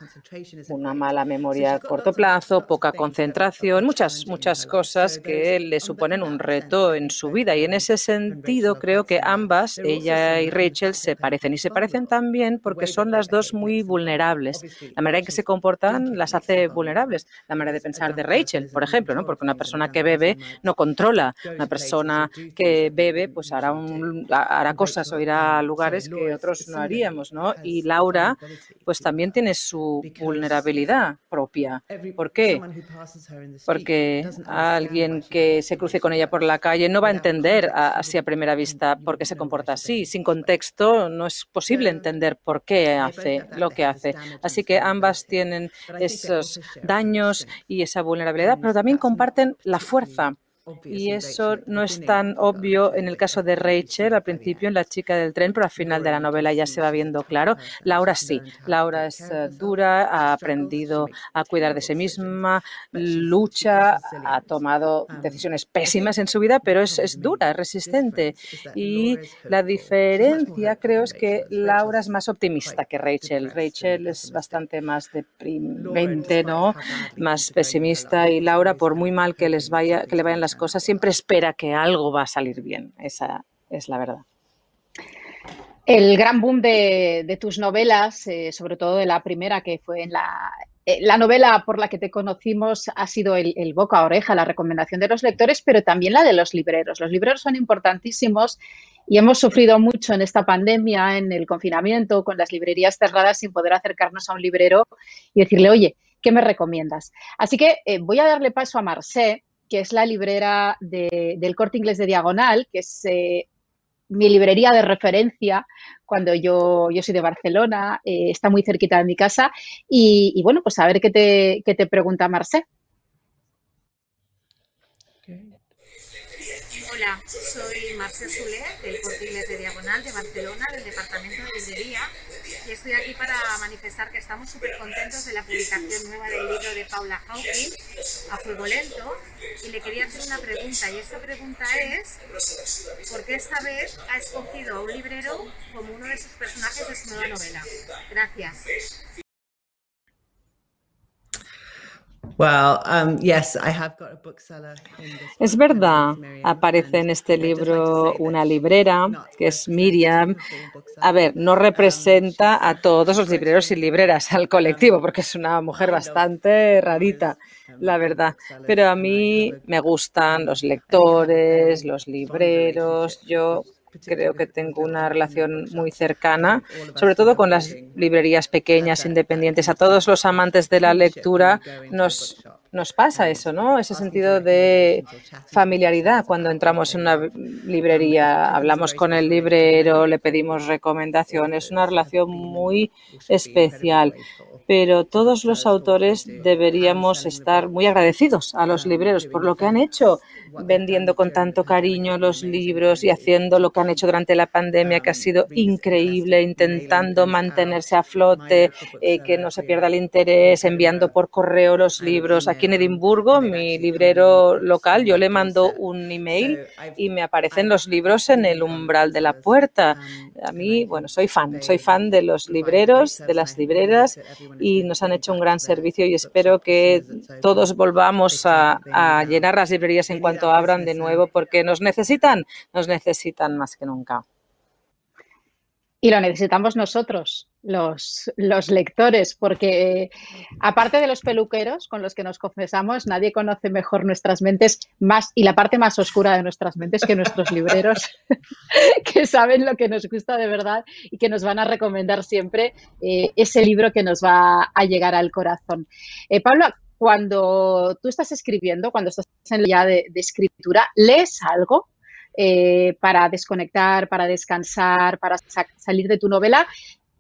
una 0.69 0.93
mala 0.93 1.25
memoria 1.25 1.75
a 1.75 1.80
corto 1.80 2.13
plazo, 2.13 2.65
poca 2.65 2.91
concentración, 2.91 3.86
muchas, 3.86 4.25
muchas 4.28 4.65
cosas 4.65 5.19
que 5.19 5.60
le 5.60 5.80
suponen 5.80 6.23
un 6.23 6.39
reto 6.39 6.95
en 6.95 7.10
su 7.12 7.32
vida. 7.32 7.56
Y 7.56 7.65
en 7.65 7.73
ese 7.73 7.97
sentido 7.97 8.75
creo 8.75 9.06
que 9.06 9.19
ambas, 9.21 9.78
ella 9.78 10.41
y 10.41 10.49
Rachel, 10.49 10.93
se 10.95 11.15
parecen. 11.15 11.29
Y 11.32 11.58
se 11.58 11.70
parecen 11.70 12.08
también 12.08 12.60
porque 12.60 12.88
son 12.88 13.12
las 13.12 13.28
dos 13.28 13.54
muy 13.54 13.84
vulnerables. 13.84 14.62
La 14.96 15.02
manera 15.02 15.20
en 15.20 15.26
que 15.26 15.32
se 15.32 15.44
comportan 15.44 16.18
las 16.18 16.34
hace 16.34 16.68
vulnerables. 16.68 17.28
La 17.48 17.56
manera 17.56 17.74
de 17.74 17.82
pensar 17.82 18.15
de 18.15 18.24
Rachel, 18.24 18.70
por 18.72 18.84
ejemplo, 18.84 19.13
¿no? 19.15 19.26
porque 19.26 19.46
una 19.46 19.56
persona 19.56 19.92
que 19.92 20.04
bebe 20.04 20.38
no 20.63 20.76
controla. 20.76 21.36
Una 21.56 21.68
persona 21.68 22.30
que 22.56 22.92
bebe 22.94 23.30
pues 23.30 23.52
hará, 23.52 23.72
un, 23.72 24.28
hará 24.30 24.74
cosas 24.74 25.12
o 25.12 25.20
irá 25.20 25.60
a 25.60 25.63
lugares 25.63 26.10
que 26.10 26.34
otros 26.34 26.68
no 26.68 26.80
haríamos. 26.80 27.32
¿no? 27.32 27.54
Y 27.63 27.84
Laura 27.84 28.38
pues 28.86 29.00
también 29.00 29.32
tiene 29.32 29.54
su 29.54 30.02
vulnerabilidad 30.20 31.18
propia. 31.30 31.84
¿Por 32.15 32.32
qué? 32.32 32.62
Porque 33.65 34.28
alguien 34.46 35.24
que 35.30 35.62
se 35.62 35.78
cruce 35.78 36.00
con 36.00 36.13
ella 36.13 36.30
por 36.30 36.44
la 36.44 36.60
calle 36.60 36.89
no 36.89 37.02
va 37.02 37.10
a 37.10 37.12
entender 37.12 37.72
así 37.74 38.18
a 38.18 38.24
primera 38.24 38.56
vista 38.56 38.98
por 38.98 39.18
qué 39.18 39.26
se 39.26 39.36
comporta 39.36 39.74
así. 39.74 40.06
Sin 40.06 40.24
contexto 40.24 41.10
no 41.19 41.27
es 41.27 41.45
posible 41.51 41.89
entender 41.89 42.38
por 42.38 42.63
qué 42.63 42.93
hace 42.93 43.45
lo 43.58 43.69
que 43.69 43.84
hace. 43.84 44.15
Así 44.41 44.63
que 44.63 44.79
ambas 44.79 45.25
tienen 45.25 45.69
esos 45.99 46.62
daños 46.82 47.45
y 47.67 47.82
esa 47.82 48.01
vulnerabilidad, 48.01 48.58
pero 48.62 48.73
también 48.73 48.97
comparten 48.97 49.58
la 49.63 49.79
fuerza 49.79 50.38
y 50.84 51.12
eso 51.12 51.58
no 51.65 51.84
es 51.84 52.03
tan 52.05 52.36
obvio 52.38 52.93
en 52.95 53.08
el 53.08 53.17
caso 53.17 53.43
de 53.43 53.55
Rachel 53.55 54.13
al 54.13 54.23
principio, 54.23 54.67
en 54.67 54.73
La 54.73 54.86
chica 54.86 55.15
del 55.15 55.34
tren, 55.34 55.53
pero 55.53 55.65
al 55.65 55.71
final 55.71 56.03
de 56.03 56.12
la 56.12 56.19
novela 56.19 56.53
ya 56.53 56.65
se 56.65 56.82
va 56.82 56.91
viendo 56.91 57.23
claro. 57.23 57.55
Laura 57.84 58.15
sí. 58.15 58.41
Laura 58.65 59.08
es 59.08 59.32
dura, 59.58 60.05
ha 60.05 60.34
aprendido 60.34 61.08
a 61.34 61.43
cuidar 61.43 61.73
de 61.73 61.82
sí 61.82 61.95
misma, 61.95 62.63
lucha, 62.91 63.97
ha 64.25 64.41
tomado 64.41 65.08
decisiones 65.21 65.65
pésimas 65.65 66.17
en 66.17 66.27
su 66.27 66.39
vida, 66.39 66.60
pero 66.60 66.82
es, 66.82 66.99
es 66.99 67.19
dura, 67.19 67.51
es 67.51 67.55
resistente. 67.55 68.36
Y 68.75 69.17
la 69.43 69.63
diferencia 69.63 70.75
creo 70.75 71.03
es 71.03 71.13
que 71.13 71.45
Laura 71.49 71.99
es 71.99 72.10
más 72.10 72.29
optimista 72.29 72.86
que 72.86 72.97
Rachel. 72.97 73.51
Rachel 73.51 74.08
es 74.08 74.32
bastante 74.32 74.82
más 74.82 75.12
deprimente, 75.12 76.43
¿no? 76.43 76.75
Más 77.17 77.51
pesimista 77.51 78.29
y 78.29 78.41
Laura, 78.41 78.75
por 78.75 78.95
muy 78.95 79.12
mal 79.12 79.36
que 79.36 79.49
les 79.49 79.69
vaya, 79.69 80.05
que 80.05 80.15
le 80.15 80.23
vayan 80.23 80.39
las 80.39 80.55
cosas, 80.60 80.84
siempre 80.84 81.10
espera 81.10 81.54
que 81.54 81.74
algo 81.74 82.12
va 82.12 82.24
a 82.24 82.28
salir 82.28 82.62
bien. 82.62 82.93
Esa 83.00 83.43
es 83.69 83.89
la 83.89 83.98
verdad. 83.98 84.19
El 85.86 86.17
gran 86.17 86.39
boom 86.39 86.62
de, 86.62 87.38
tus 87.41 87.58
novelas, 87.58 88.28
eh, 88.28 88.52
sobre 88.52 88.78
todo 88.78 88.98
de 88.98 89.08
la 89.08 89.24
primera, 89.24 89.62
que 89.62 89.80
fue 89.84 90.04
en 90.04 90.12
la, 90.12 90.52
eh, 90.86 91.00
la 91.02 91.19
novela 91.19 91.62
por 91.67 91.78
la 91.78 91.88
que 91.88 92.00
te 92.00 92.10
conocimos, 92.10 92.89
ha 92.95 93.06
sido 93.06 93.36
el, 93.36 93.74
boca 93.76 94.00
a 94.00 94.06
oreja, 94.06 94.34
la 94.34 94.43
recomendación 94.43 95.00
de 95.00 95.08
los 95.08 95.22
lectores, 95.22 95.62
pero 95.62 95.84
también 95.84 96.13
la 96.13 96.24
de 96.24 96.34
los 96.34 96.56
libreros. 96.56 97.00
Los 97.00 97.12
libreros 97.12 97.41
son 97.41 97.56
importantísimos 97.56 98.58
y 99.06 99.19
hemos 99.19 99.38
sufrido 99.38 99.78
mucho 99.78 100.15
en 100.15 100.24
esta 100.24 100.48
pandemia, 100.48 101.19
en 101.19 101.32
el 101.32 101.45
confinamiento, 101.45 102.24
con 102.24 102.38
las 102.38 102.52
librerías 102.52 102.98
cerradas, 102.98 103.38
sin 103.38 103.54
poder 103.54 103.74
acercarnos 103.74 104.30
a 104.30 104.34
un 104.34 104.41
librero 104.41 104.88
y 105.36 105.41
decirle, 105.41 105.69
oye, 105.69 105.95
¿qué 106.24 106.32
me 106.32 106.41
recomiendas? 106.41 107.12
Así 107.38 107.56
que 107.56 107.78
eh, 107.86 108.00
voy 108.00 108.17
a 108.17 108.26
darle 108.26 108.50
paso 108.50 108.80
a 108.80 108.82
Marcé, 108.82 109.43
que 109.69 109.79
es 109.79 109.93
la 109.93 110.05
librera 110.05 110.77
del 110.82 111.55
corte 111.55 111.77
inglés 111.77 111.97
de 111.97 112.08
Diagonal, 112.08 112.67
que 112.71 112.79
es 112.79 113.05
eh, 113.05 113.47
mi 114.10 114.27
librería 114.27 114.71
de 114.71 114.82
referencia 114.82 115.65
cuando 116.05 116.34
yo, 116.34 116.89
yo 116.91 117.03
soy 117.03 117.13
de 117.13 117.21
Barcelona, 117.21 118.01
eh, 118.03 118.32
está 118.32 118.49
muy 118.49 118.63
cerquita 118.63 118.97
de 118.97 119.05
mi 119.05 119.15
casa. 119.15 119.51
Y, 119.88 120.41
bueno, 120.43 120.62
pues 120.63 120.79
a 120.79 120.88
ver 120.88 120.99
qué 120.99 121.12
te, 121.12 121.62
qué 121.63 121.75
te 121.75 121.86
pregunta 121.86 122.27
Marcé. 122.27 122.65
Hola, 126.91 127.21
soy 127.27 127.95
Marcia 127.97 128.27
Soler, 128.27 128.82
del 128.84 128.99
Corte 129.01 129.25
de 129.47 129.58
Diagonal 129.58 130.03
de 130.03 130.12
Barcelona, 130.12 130.65
del 130.73 130.84
Departamento 130.84 131.43
de 131.43 131.60
Librería, 131.62 132.01
estoy 132.71 132.93
aquí 132.93 133.13
para 133.13 133.36
manifestar 133.60 134.12
que 134.12 134.17
estamos 134.17 134.49
súper 134.49 134.77
contentos 134.77 135.25
de 135.25 135.34
la 135.34 135.43
publicación 135.43 136.10
nueva 136.10 136.29
del 136.29 136.47
libro 136.47 136.73
de 136.73 136.86
Paula 136.86 137.21
Hawkins, 137.27 137.75
A 138.32 138.38
Fuego 138.38 138.65
Lento, 138.65 139.21
y 139.63 139.69
le 139.69 139.82
quería 139.82 140.05
hacer 140.05 140.21
una 140.21 140.38
pregunta, 140.38 140.91
y 140.91 140.97
esta 140.97 141.19
pregunta 141.19 141.65
es, 141.77 142.17
¿por 143.10 143.23
qué 143.23 143.36
esta 143.36 143.60
vez 143.62 143.97
ha 144.10 144.17
escogido 144.17 144.77
a 144.77 144.82
un 144.82 144.91
librero 144.91 145.51
como 145.73 145.93
uno 145.93 146.08
de 146.08 146.17
sus 146.17 146.32
personajes 146.34 146.88
de 146.88 146.95
su 146.95 147.10
nueva 147.10 147.27
novela? 147.27 147.63
Gracias. 148.10 148.65
Es 155.39 155.58
verdad, 155.58 156.15
aparece 156.43 156.99
en 156.99 157.10
este 157.10 157.38
libro 157.38 158.13
una 158.17 158.45
librera 158.45 159.08
que 159.38 159.47
es 159.47 159.67
Miriam. 159.67 160.36
A 161.01 161.12
ver, 161.12 161.34
no 161.36 161.55
representa 161.55 162.67
a 162.67 162.79
todos 162.79 163.17
los 163.17 163.29
libreros 163.29 163.71
y 163.71 163.75
libreras, 163.75 164.32
al 164.32 164.47
colectivo, 164.47 165.01
porque 165.01 165.21
es 165.21 165.36
una 165.36 165.60
mujer 165.62 165.91
bastante 165.91 166.79
rarita, 166.82 167.38
la 167.79 167.97
verdad. 167.97 168.36
Pero 168.65 168.88
a 168.88 168.95
mí 168.95 169.53
me 169.65 169.79
gustan 169.82 170.45
los 170.45 170.63
lectores, 170.63 171.84
los 171.84 172.08
libreros. 172.08 173.21
Yo 173.25 173.63
creo 174.06 174.34
que 174.34 174.47
tengo 174.47 174.82
una 174.82 175.10
relación 175.10 175.65
muy 175.71 175.91
cercana, 175.91 176.63
sobre 176.95 177.15
todo 177.15 177.36
con 177.36 177.49
las 177.49 177.75
librerías 177.95 178.47
pequeñas, 178.47 179.06
independientes. 179.06 179.69
A 179.69 179.75
todos 179.75 180.08
los 180.08 180.25
amantes 180.25 180.69
de 180.69 180.80
la 180.80 180.93
lectura 180.93 181.62
nos, 181.91 182.43
nos 182.71 182.93
pasa 182.93 183.30
eso, 183.30 183.52
¿no? 183.54 183.80
Ese 183.80 183.95
sentido 183.95 184.41
de 184.41 185.04
familiaridad 185.52 186.25
cuando 186.25 186.52
entramos 186.52 186.93
en 186.95 187.02
una 187.02 187.17
librería, 187.65 188.56
hablamos 188.56 188.93
con 188.93 189.13
el 189.13 189.30
librero, 189.30 190.08
le 190.08 190.19
pedimos 190.19 190.67
recomendaciones, 190.67 191.71
una 191.71 191.86
relación 191.86 192.30
muy 192.30 192.91
especial 193.28 194.13
pero 194.69 195.03
todos 195.03 195.45
los 195.45 195.65
autores 195.65 196.27
deberíamos 196.43 197.25
estar 197.25 197.69
muy 197.69 197.88
agradecidos 197.88 198.53
a 198.53 198.67
los 198.67 198.86
libreros 198.86 199.25
por 199.25 199.43
lo 199.43 199.55
que 199.55 199.65
han 199.65 199.77
hecho, 199.77 200.19
vendiendo 200.63 201.15
con 201.15 201.34
tanto 201.34 201.63
cariño 201.63 202.19
los 202.19 202.43
libros 202.43 203.03
y 203.03 203.10
haciendo 203.10 203.58
lo 203.58 203.71
que 203.71 203.79
han 203.79 203.89
hecho 203.89 204.05
durante 204.05 204.36
la 204.36 204.45
pandemia, 204.45 204.99
que 204.99 205.10
ha 205.10 205.15
sido 205.15 205.47
increíble, 205.49 206.43
intentando 206.43 207.25
mantenerse 207.25 207.95
a 207.95 208.03
flote, 208.03 208.69
eh, 209.01 209.17
que 209.23 209.39
no 209.39 209.49
se 209.49 209.63
pierda 209.63 209.88
el 209.88 209.95
interés, 209.95 210.63
enviando 210.63 211.12
por 211.12 211.32
correo 211.32 211.75
los 211.75 211.99
libros. 212.01 212.47
Aquí 212.47 212.67
en 212.67 212.73
Edimburgo, 212.73 213.41
mi 213.41 213.79
librero 213.79 214.60
local, 214.60 215.03
yo 215.03 215.17
le 215.17 215.29
mando 215.29 215.73
un 215.79 216.12
email 216.12 216.60
y 216.95 217.10
me 217.10 217.23
aparecen 217.23 217.69
los 217.69 217.88
libros 217.88 218.29
en 218.29 218.45
el 218.45 218.62
umbral 218.62 219.13
de 219.13 219.21
la 219.21 219.34
puerta. 219.34 219.99
A 220.43 220.51
mí, 220.51 220.86
bueno, 220.86 221.08
soy 221.08 221.27
fan, 221.27 221.60
soy 221.63 221.79
fan 221.79 222.12
de 222.12 222.21
los 222.21 222.49
libreros, 222.49 223.17
de 223.17 223.34
las 223.34 223.58
libreras 223.58 224.19
y 224.60 224.84
nos 224.84 225.04
han 225.04 225.12
hecho 225.12 225.34
un 225.34 225.39
gran 225.39 225.60
servicio 225.60 226.06
y 226.06 226.13
espero 226.13 226.60
que 226.60 227.04
todos 227.41 227.76
volvamos 227.76 228.45
a, 228.45 228.80
llenar 229.28 229.56
las 229.56 229.69
librerías 229.69 230.10
en 230.10 230.19
cuanto 230.19 230.52
abran 230.52 230.86
de 230.86 230.93
nuevo 230.93 231.28
porque 231.28 231.63
nos 231.63 231.82
necesitan, 231.82 232.45
nos 232.74 232.88
necesitan 232.88 233.58
más 233.58 233.76
que 233.76 233.86
nunca. 233.86 234.26
Y 236.02 236.12
lo 236.12 236.22
necesitamos 236.22 236.78
nosotros, 236.78 237.50
los, 237.62 238.32
los, 238.38 238.72
lectores, 238.72 239.36
porque 239.36 240.10
aparte 240.62 241.02
de 241.02 241.08
los 241.08 241.20
peluqueros 241.20 241.90
con 241.90 242.02
los 242.02 242.16
que 242.16 242.24
nos 242.24 242.40
confesamos, 242.40 243.06
nadie 243.06 243.34
conoce 243.34 243.70
mejor 243.70 244.06
nuestras 244.06 244.42
mentes 244.42 244.80
más 245.00 245.32
y 245.36 245.44
la 245.44 245.56
parte 245.56 245.78
más 245.78 246.00
oscura 246.00 246.38
de 246.38 246.44
nuestras 246.44 246.78
mentes 246.78 247.02
que 247.06 247.18
nuestros 247.18 247.52
libreros, 247.52 248.10
que 249.14 249.26
saben 249.26 249.66
lo 249.66 249.76
que 249.76 249.90
nos 249.90 250.08
gusta 250.08 250.38
de 250.38 250.48
verdad 250.48 250.86
y 251.12 251.18
que 251.18 251.28
nos 251.28 251.44
van 251.44 251.60
a 251.60 251.66
recomendar 251.66 252.24
siempre 252.24 252.74
eh, 253.02 253.32
ese 253.36 253.66
libro 253.66 253.92
que 253.92 254.04
nos 254.04 254.22
va 254.24 254.72
a 254.74 254.86
llegar 254.86 255.16
al 255.16 255.32
corazón. 255.32 255.86
Eh, 256.30 256.40
Pablo, 256.40 256.68
cuando 256.98 257.98
tú 258.02 258.08
estás 258.08 258.32
escribiendo, 258.32 258.92
cuando 258.92 259.10
estás 259.10 259.26
en 259.50 259.64
la 259.64 259.86
de, 259.86 260.06
de 260.10 260.20
escritura, 260.22 260.88
¿lees 260.96 261.40
algo? 261.42 261.88
Eh, 262.41 262.95
para 263.02 263.28
desconectar, 263.28 264.08
para 264.08 264.25
descansar, 264.25 265.19
para 265.19 265.36
salir 265.75 266.08
de 266.08 266.17
tu 266.17 266.30
novela. 266.30 266.65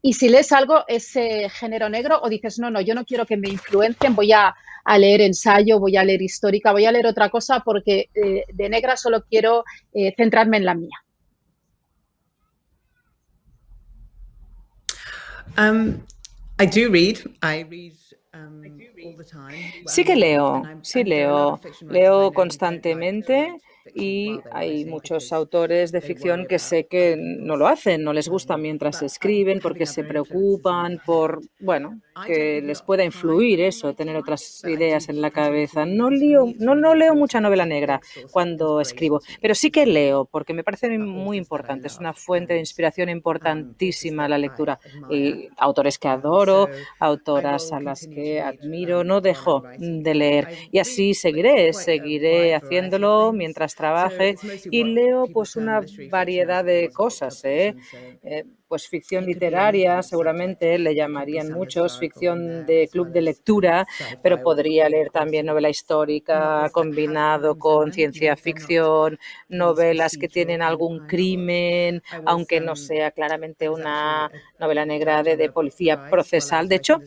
Y 0.01 0.13
si 0.13 0.29
lees 0.29 0.53
algo, 0.53 0.85
ese 0.87 1.49
género 1.49 1.89
negro, 1.89 2.21
o 2.21 2.29
dices, 2.29 2.57
no, 2.57 2.71
no, 2.71 2.79
yo 2.79 2.95
no 2.95 3.03
quiero 3.03 3.25
que 3.25 3.35
me 3.35 3.49
influencien, 3.49 4.15
voy 4.15 4.31
a, 4.31 4.55
leer 4.97 5.19
ensayo, 5.19 5.77
voy 5.77 5.97
a 5.97 6.05
leer 6.05 6.21
histórica, 6.21 6.71
voy 6.71 6.85
a 6.85 6.93
leer 6.93 7.05
otra 7.05 7.29
cosa 7.29 7.59
porque 7.59 8.09
eh, 8.13 8.45
de 8.47 8.69
negra 8.69 8.95
solo 8.95 9.25
quiero 9.29 9.65
eh, 9.93 10.13
centrarme 10.15 10.55
en 10.55 10.63
la 10.63 10.75
mía. 10.75 10.97
Um, 15.57 15.99
I 16.61 16.65
do 16.65 16.89
read. 16.89 17.17
I 17.43 17.63
read 17.63 17.97
um, 18.33 18.63
Sí 19.85 20.05
que 20.05 20.15
leo, 20.15 20.63
sí 20.81 21.03
leo. 21.03 21.59
Leo 21.81 22.31
constantemente 22.31 23.59
y 23.93 24.39
hay 24.51 24.85
muchos 24.85 25.31
autores 25.33 25.91
de 25.91 26.01
ficción 26.01 26.45
que 26.47 26.59
sé 26.59 26.87
que 26.87 27.15
no 27.17 27.57
lo 27.57 27.67
hacen, 27.67 28.03
no 28.03 28.13
les 28.13 28.29
gusta 28.29 28.57
mientras 28.57 29.01
escriben 29.01 29.59
porque 29.59 29.85
se 29.85 30.03
preocupan 30.03 31.01
por, 31.05 31.41
bueno, 31.59 31.99
que 32.25 32.61
les 32.61 32.81
pueda 32.81 33.03
influir 33.03 33.61
eso, 33.61 33.93
tener 33.93 34.15
otras 34.15 34.63
ideas 34.65 35.09
en 35.09 35.21
la 35.21 35.31
cabeza. 35.31 35.85
No, 35.85 36.09
leo, 36.09 36.53
no, 36.59 36.75
no 36.75 36.95
leo 36.95 37.15
mucha 37.15 37.39
novela 37.39 37.65
negra 37.65 38.01
cuando 38.31 38.81
escribo, 38.81 39.21
pero 39.41 39.55
sí 39.55 39.71
que 39.71 39.85
leo 39.85 40.25
porque 40.25 40.53
me 40.53 40.63
parece 40.63 40.97
muy 40.97 41.37
importante. 41.37 41.87
Es 41.87 41.97
una 41.99 42.13
fuente 42.13 42.53
de 42.53 42.59
inspiración 42.59 43.09
importantísima 43.09 44.27
la 44.27 44.37
lectura. 44.37 44.79
Y 45.09 45.49
autores 45.57 45.97
que 45.97 46.07
adoro, 46.07 46.67
autoras 46.99 47.71
a 47.71 47.79
las 47.79 48.07
que 48.07 48.41
admiro, 48.41 49.03
no 49.03 49.21
dejo 49.21 49.63
de 49.77 50.15
leer. 50.15 50.47
Y 50.71 50.79
así 50.79 51.13
seguiré, 51.13 51.73
seguiré 51.73 52.55
haciéndolo 52.55 53.31
mientras 53.33 53.75
trabaje 53.79 54.37
y 54.69 54.83
leo 54.85 55.29
pues 55.29 55.55
una 55.57 55.81
variedad 55.97 56.65
de 56.65 56.91
cosas. 56.93 57.43
¿eh? 57.45 57.77
Eh, 58.23 58.45
pues 58.69 58.87
ficción 58.87 59.25
literaria, 59.25 60.03
seguramente 60.03 60.77
le 60.77 60.93
llamarían 60.93 61.51
muchos, 61.51 61.97
ficción 61.97 62.67
de 62.67 62.87
club 62.89 63.07
de 63.09 63.23
lectura, 63.23 63.87
pero 64.21 64.43
podría 64.43 64.87
leer 64.87 65.09
también 65.09 65.47
novela 65.47 65.69
histórica 65.69 66.69
combinado 66.71 67.57
con 67.57 67.91
ciencia 67.91 68.35
ficción, 68.35 69.17
novelas 69.49 70.15
que 70.17 70.27
tienen 70.27 70.61
algún 70.61 71.07
crimen, 71.07 72.03
aunque 72.25 72.61
no 72.61 72.75
sea 72.75 73.09
claramente 73.09 73.69
una 73.69 74.31
novela 74.59 74.85
negra 74.85 75.23
de, 75.23 75.35
de 75.35 75.49
policía 75.49 76.07
procesal. 76.09 76.69
De 76.69 76.75
hecho, 76.75 76.99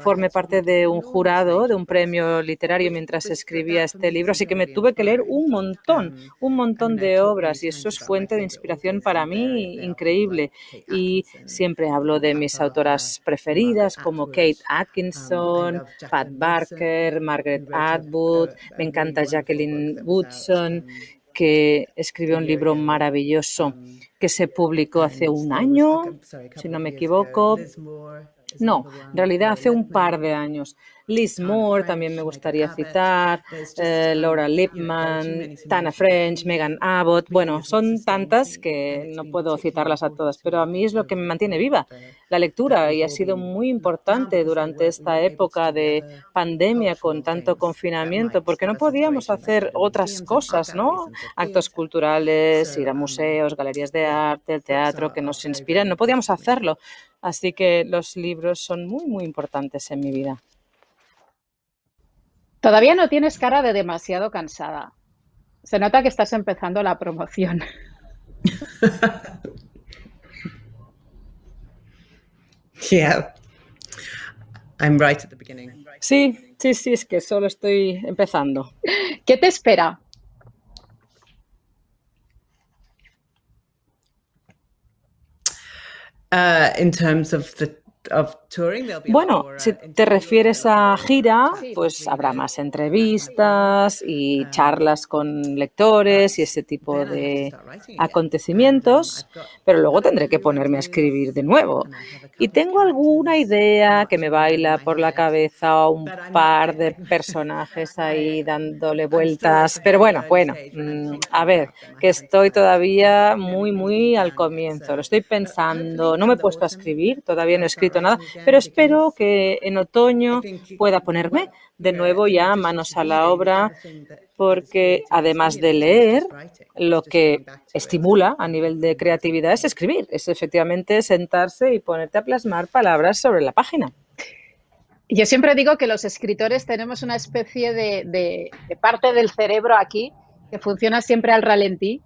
formé 0.00 0.28
parte 0.28 0.60
de 0.60 0.86
un 0.86 1.00
jurado 1.00 1.66
de 1.66 1.74
un 1.74 1.86
premio 1.86 2.42
literario 2.42 2.90
mientras 2.90 3.24
escribía 3.26 3.84
este 3.84 4.12
libro, 4.12 4.32
así 4.32 4.44
que 4.44 4.54
me 4.54 4.66
tuve 4.66 4.92
que 4.92 5.04
leer 5.04 5.22
un 5.26 5.50
montón, 5.50 6.14
un 6.40 6.54
montón 6.54 6.96
de 6.96 7.22
obras 7.22 7.62
y 7.62 7.68
eso 7.68 7.88
es 7.88 7.98
fuente 7.98 8.36
de 8.36 8.42
inspiración 8.42 9.00
para 9.00 9.24
mí 9.24 9.78
increíble. 9.82 10.52
Y 10.88 11.05
siempre 11.44 11.90
hablo 11.90 12.20
de 12.20 12.34
mis 12.34 12.60
autoras 12.60 13.20
preferidas 13.24 13.96
como 13.96 14.26
Kate 14.26 14.58
Atkinson, 14.68 15.82
Pat 16.10 16.28
Barker, 16.30 17.20
Margaret 17.20 17.66
Atwood, 17.72 18.50
me 18.78 18.84
encanta 18.84 19.24
Jacqueline 19.24 20.00
Woodson 20.04 20.84
que 21.36 21.88
escribió 21.96 22.38
un 22.38 22.46
libro 22.46 22.74
maravilloso 22.74 23.74
que 24.18 24.30
se 24.30 24.48
publicó 24.48 25.02
hace 25.02 25.28
un 25.28 25.52
año, 25.52 26.18
si 26.56 26.68
no 26.68 26.78
me 26.78 26.90
equivoco. 26.90 27.58
No, 28.58 28.86
en 29.10 29.16
realidad 29.16 29.52
hace 29.52 29.68
un 29.68 29.88
par 29.90 30.18
de 30.18 30.32
años. 30.32 30.76
Liz 31.08 31.38
Moore 31.38 31.84
también 31.84 32.16
me 32.16 32.22
gustaría 32.22 32.74
citar, 32.74 33.44
eh, 33.78 34.14
Laura 34.16 34.48
Lipman, 34.48 35.54
Tana 35.68 35.92
French, 35.92 36.44
Megan 36.44 36.78
Abbott. 36.80 37.28
Bueno, 37.30 37.62
son 37.62 38.02
tantas 38.04 38.58
que 38.58 39.12
no 39.14 39.24
puedo 39.24 39.56
citarlas 39.56 40.02
a 40.02 40.10
todas, 40.10 40.38
pero 40.38 40.58
a 40.58 40.66
mí 40.66 40.84
es 40.84 40.94
lo 40.94 41.06
que 41.06 41.14
me 41.14 41.22
mantiene 41.22 41.58
viva, 41.58 41.86
la 42.28 42.40
lectura, 42.40 42.92
y 42.92 43.04
ha 43.04 43.08
sido 43.08 43.36
muy 43.36 43.68
importante 43.68 44.42
durante 44.42 44.88
esta 44.88 45.20
época 45.20 45.70
de 45.70 46.02
pandemia 46.32 46.96
con 46.96 47.22
tanto 47.22 47.56
confinamiento, 47.56 48.42
porque 48.42 48.66
no 48.66 48.74
podíamos 48.74 49.30
hacer 49.30 49.70
otras 49.74 50.22
cosas, 50.22 50.74
¿no? 50.74 51.06
Actos 51.36 51.70
culturales, 51.70 52.76
ir 52.76 52.88
a 52.88 52.94
museos, 52.94 53.56
galerías 53.56 53.92
de 53.92 54.06
arte, 54.06 54.54
el 54.54 54.64
teatro 54.64 55.12
que 55.12 55.22
nos 55.22 55.44
inspiran, 55.44 55.88
no 55.88 55.96
podíamos 55.96 56.30
hacerlo. 56.30 56.78
Así 57.20 57.52
que 57.52 57.84
los 57.84 58.16
libros 58.16 58.58
son 58.58 58.86
muy, 58.86 59.06
muy 59.06 59.24
importantes 59.24 59.90
en 59.92 60.00
mi 60.00 60.10
vida. 60.10 60.42
Todavía 62.60 62.94
no 62.94 63.08
tienes 63.08 63.38
cara 63.38 63.62
de 63.62 63.72
demasiado 63.72 64.30
cansada. 64.30 64.92
Se 65.62 65.78
nota 65.78 66.02
que 66.02 66.08
estás 66.08 66.32
empezando 66.32 66.82
la 66.82 66.98
promoción. 66.98 67.62
Yeah. 72.90 73.34
I'm 74.80 74.98
right 74.98 75.22
at 75.22 75.30
the 75.30 75.36
beginning. 75.36 75.84
Sí, 76.00 76.54
sí, 76.58 76.74
sí, 76.74 76.92
es 76.92 77.04
que 77.04 77.20
solo 77.20 77.46
estoy 77.46 78.02
empezando. 78.06 78.72
¿Qué 79.24 79.36
te 79.36 79.46
espera? 79.46 79.98
Uh, 86.32 86.70
in 86.78 86.90
terms 86.90 87.32
of 87.32 87.54
the 87.56 87.74
bueno, 89.08 89.46
si 89.56 89.72
te 89.72 90.04
refieres 90.04 90.64
a 90.66 90.96
gira, 90.96 91.50
pues 91.74 92.06
habrá 92.08 92.32
más 92.32 92.58
entrevistas 92.58 94.02
y 94.06 94.48
charlas 94.50 95.06
con 95.06 95.42
lectores 95.56 96.38
y 96.38 96.42
ese 96.42 96.62
tipo 96.62 97.04
de 97.04 97.52
acontecimientos, 97.98 99.26
pero 99.64 99.80
luego 99.80 100.00
tendré 100.02 100.28
que 100.28 100.38
ponerme 100.38 100.76
a 100.76 100.80
escribir 100.80 101.32
de 101.32 101.42
nuevo. 101.42 101.86
Y 102.38 102.48
tengo 102.48 102.80
alguna 102.80 103.38
idea 103.38 104.06
que 104.06 104.18
me 104.18 104.30
baila 104.30 104.78
por 104.78 104.98
la 104.98 105.12
cabeza, 105.12 105.88
un 105.88 106.10
par 106.32 106.76
de 106.76 106.92
personajes 107.08 107.98
ahí 107.98 108.42
dándole 108.42 109.06
vueltas, 109.06 109.80
pero 109.82 109.98
bueno, 109.98 110.24
bueno, 110.28 110.54
mm, 110.72 111.18
a 111.30 111.44
ver, 111.44 111.70
que 112.00 112.08
estoy 112.08 112.50
todavía 112.50 113.36
muy, 113.36 113.72
muy 113.72 114.16
al 114.16 114.34
comienzo, 114.34 114.94
lo 114.94 115.00
estoy 115.00 115.20
pensando, 115.36 116.16
no 116.16 116.26
me 116.26 116.34
he 116.34 116.38
puesto 116.38 116.64
a 116.64 116.66
escribir, 116.66 117.22
todavía 117.22 117.58
no 117.58 117.64
he 117.64 117.66
escrito 117.66 117.95
nada, 118.00 118.18
pero 118.44 118.58
espero 118.58 119.12
que 119.16 119.58
en 119.62 119.76
otoño 119.76 120.40
pueda 120.78 121.00
ponerme 121.00 121.50
de 121.78 121.92
nuevo 121.92 122.26
ya 122.26 122.56
manos 122.56 122.96
a 122.96 123.04
la 123.04 123.28
obra, 123.28 123.72
porque 124.36 125.04
además 125.10 125.60
de 125.60 125.74
leer, 125.74 126.26
lo 126.76 127.02
que 127.02 127.44
estimula 127.74 128.36
a 128.38 128.48
nivel 128.48 128.80
de 128.80 128.96
creatividad 128.96 129.52
es 129.52 129.64
escribir, 129.64 130.06
es 130.10 130.28
efectivamente 130.28 131.02
sentarse 131.02 131.74
y 131.74 131.80
ponerte 131.80 132.18
a 132.18 132.24
plasmar 132.24 132.68
palabras 132.68 133.20
sobre 133.20 133.42
la 133.42 133.52
página. 133.52 133.92
Yo 135.08 135.24
siempre 135.24 135.54
digo 135.54 135.76
que 135.76 135.86
los 135.86 136.04
escritores 136.04 136.66
tenemos 136.66 137.02
una 137.02 137.14
especie 137.14 137.72
de, 137.72 138.02
de 138.04 138.76
parte 138.76 139.12
del 139.12 139.30
cerebro 139.30 139.76
aquí 139.76 140.12
que 140.50 140.58
funciona 140.58 141.00
siempre 141.00 141.32
al 141.32 141.42
ralentí 141.42 142.02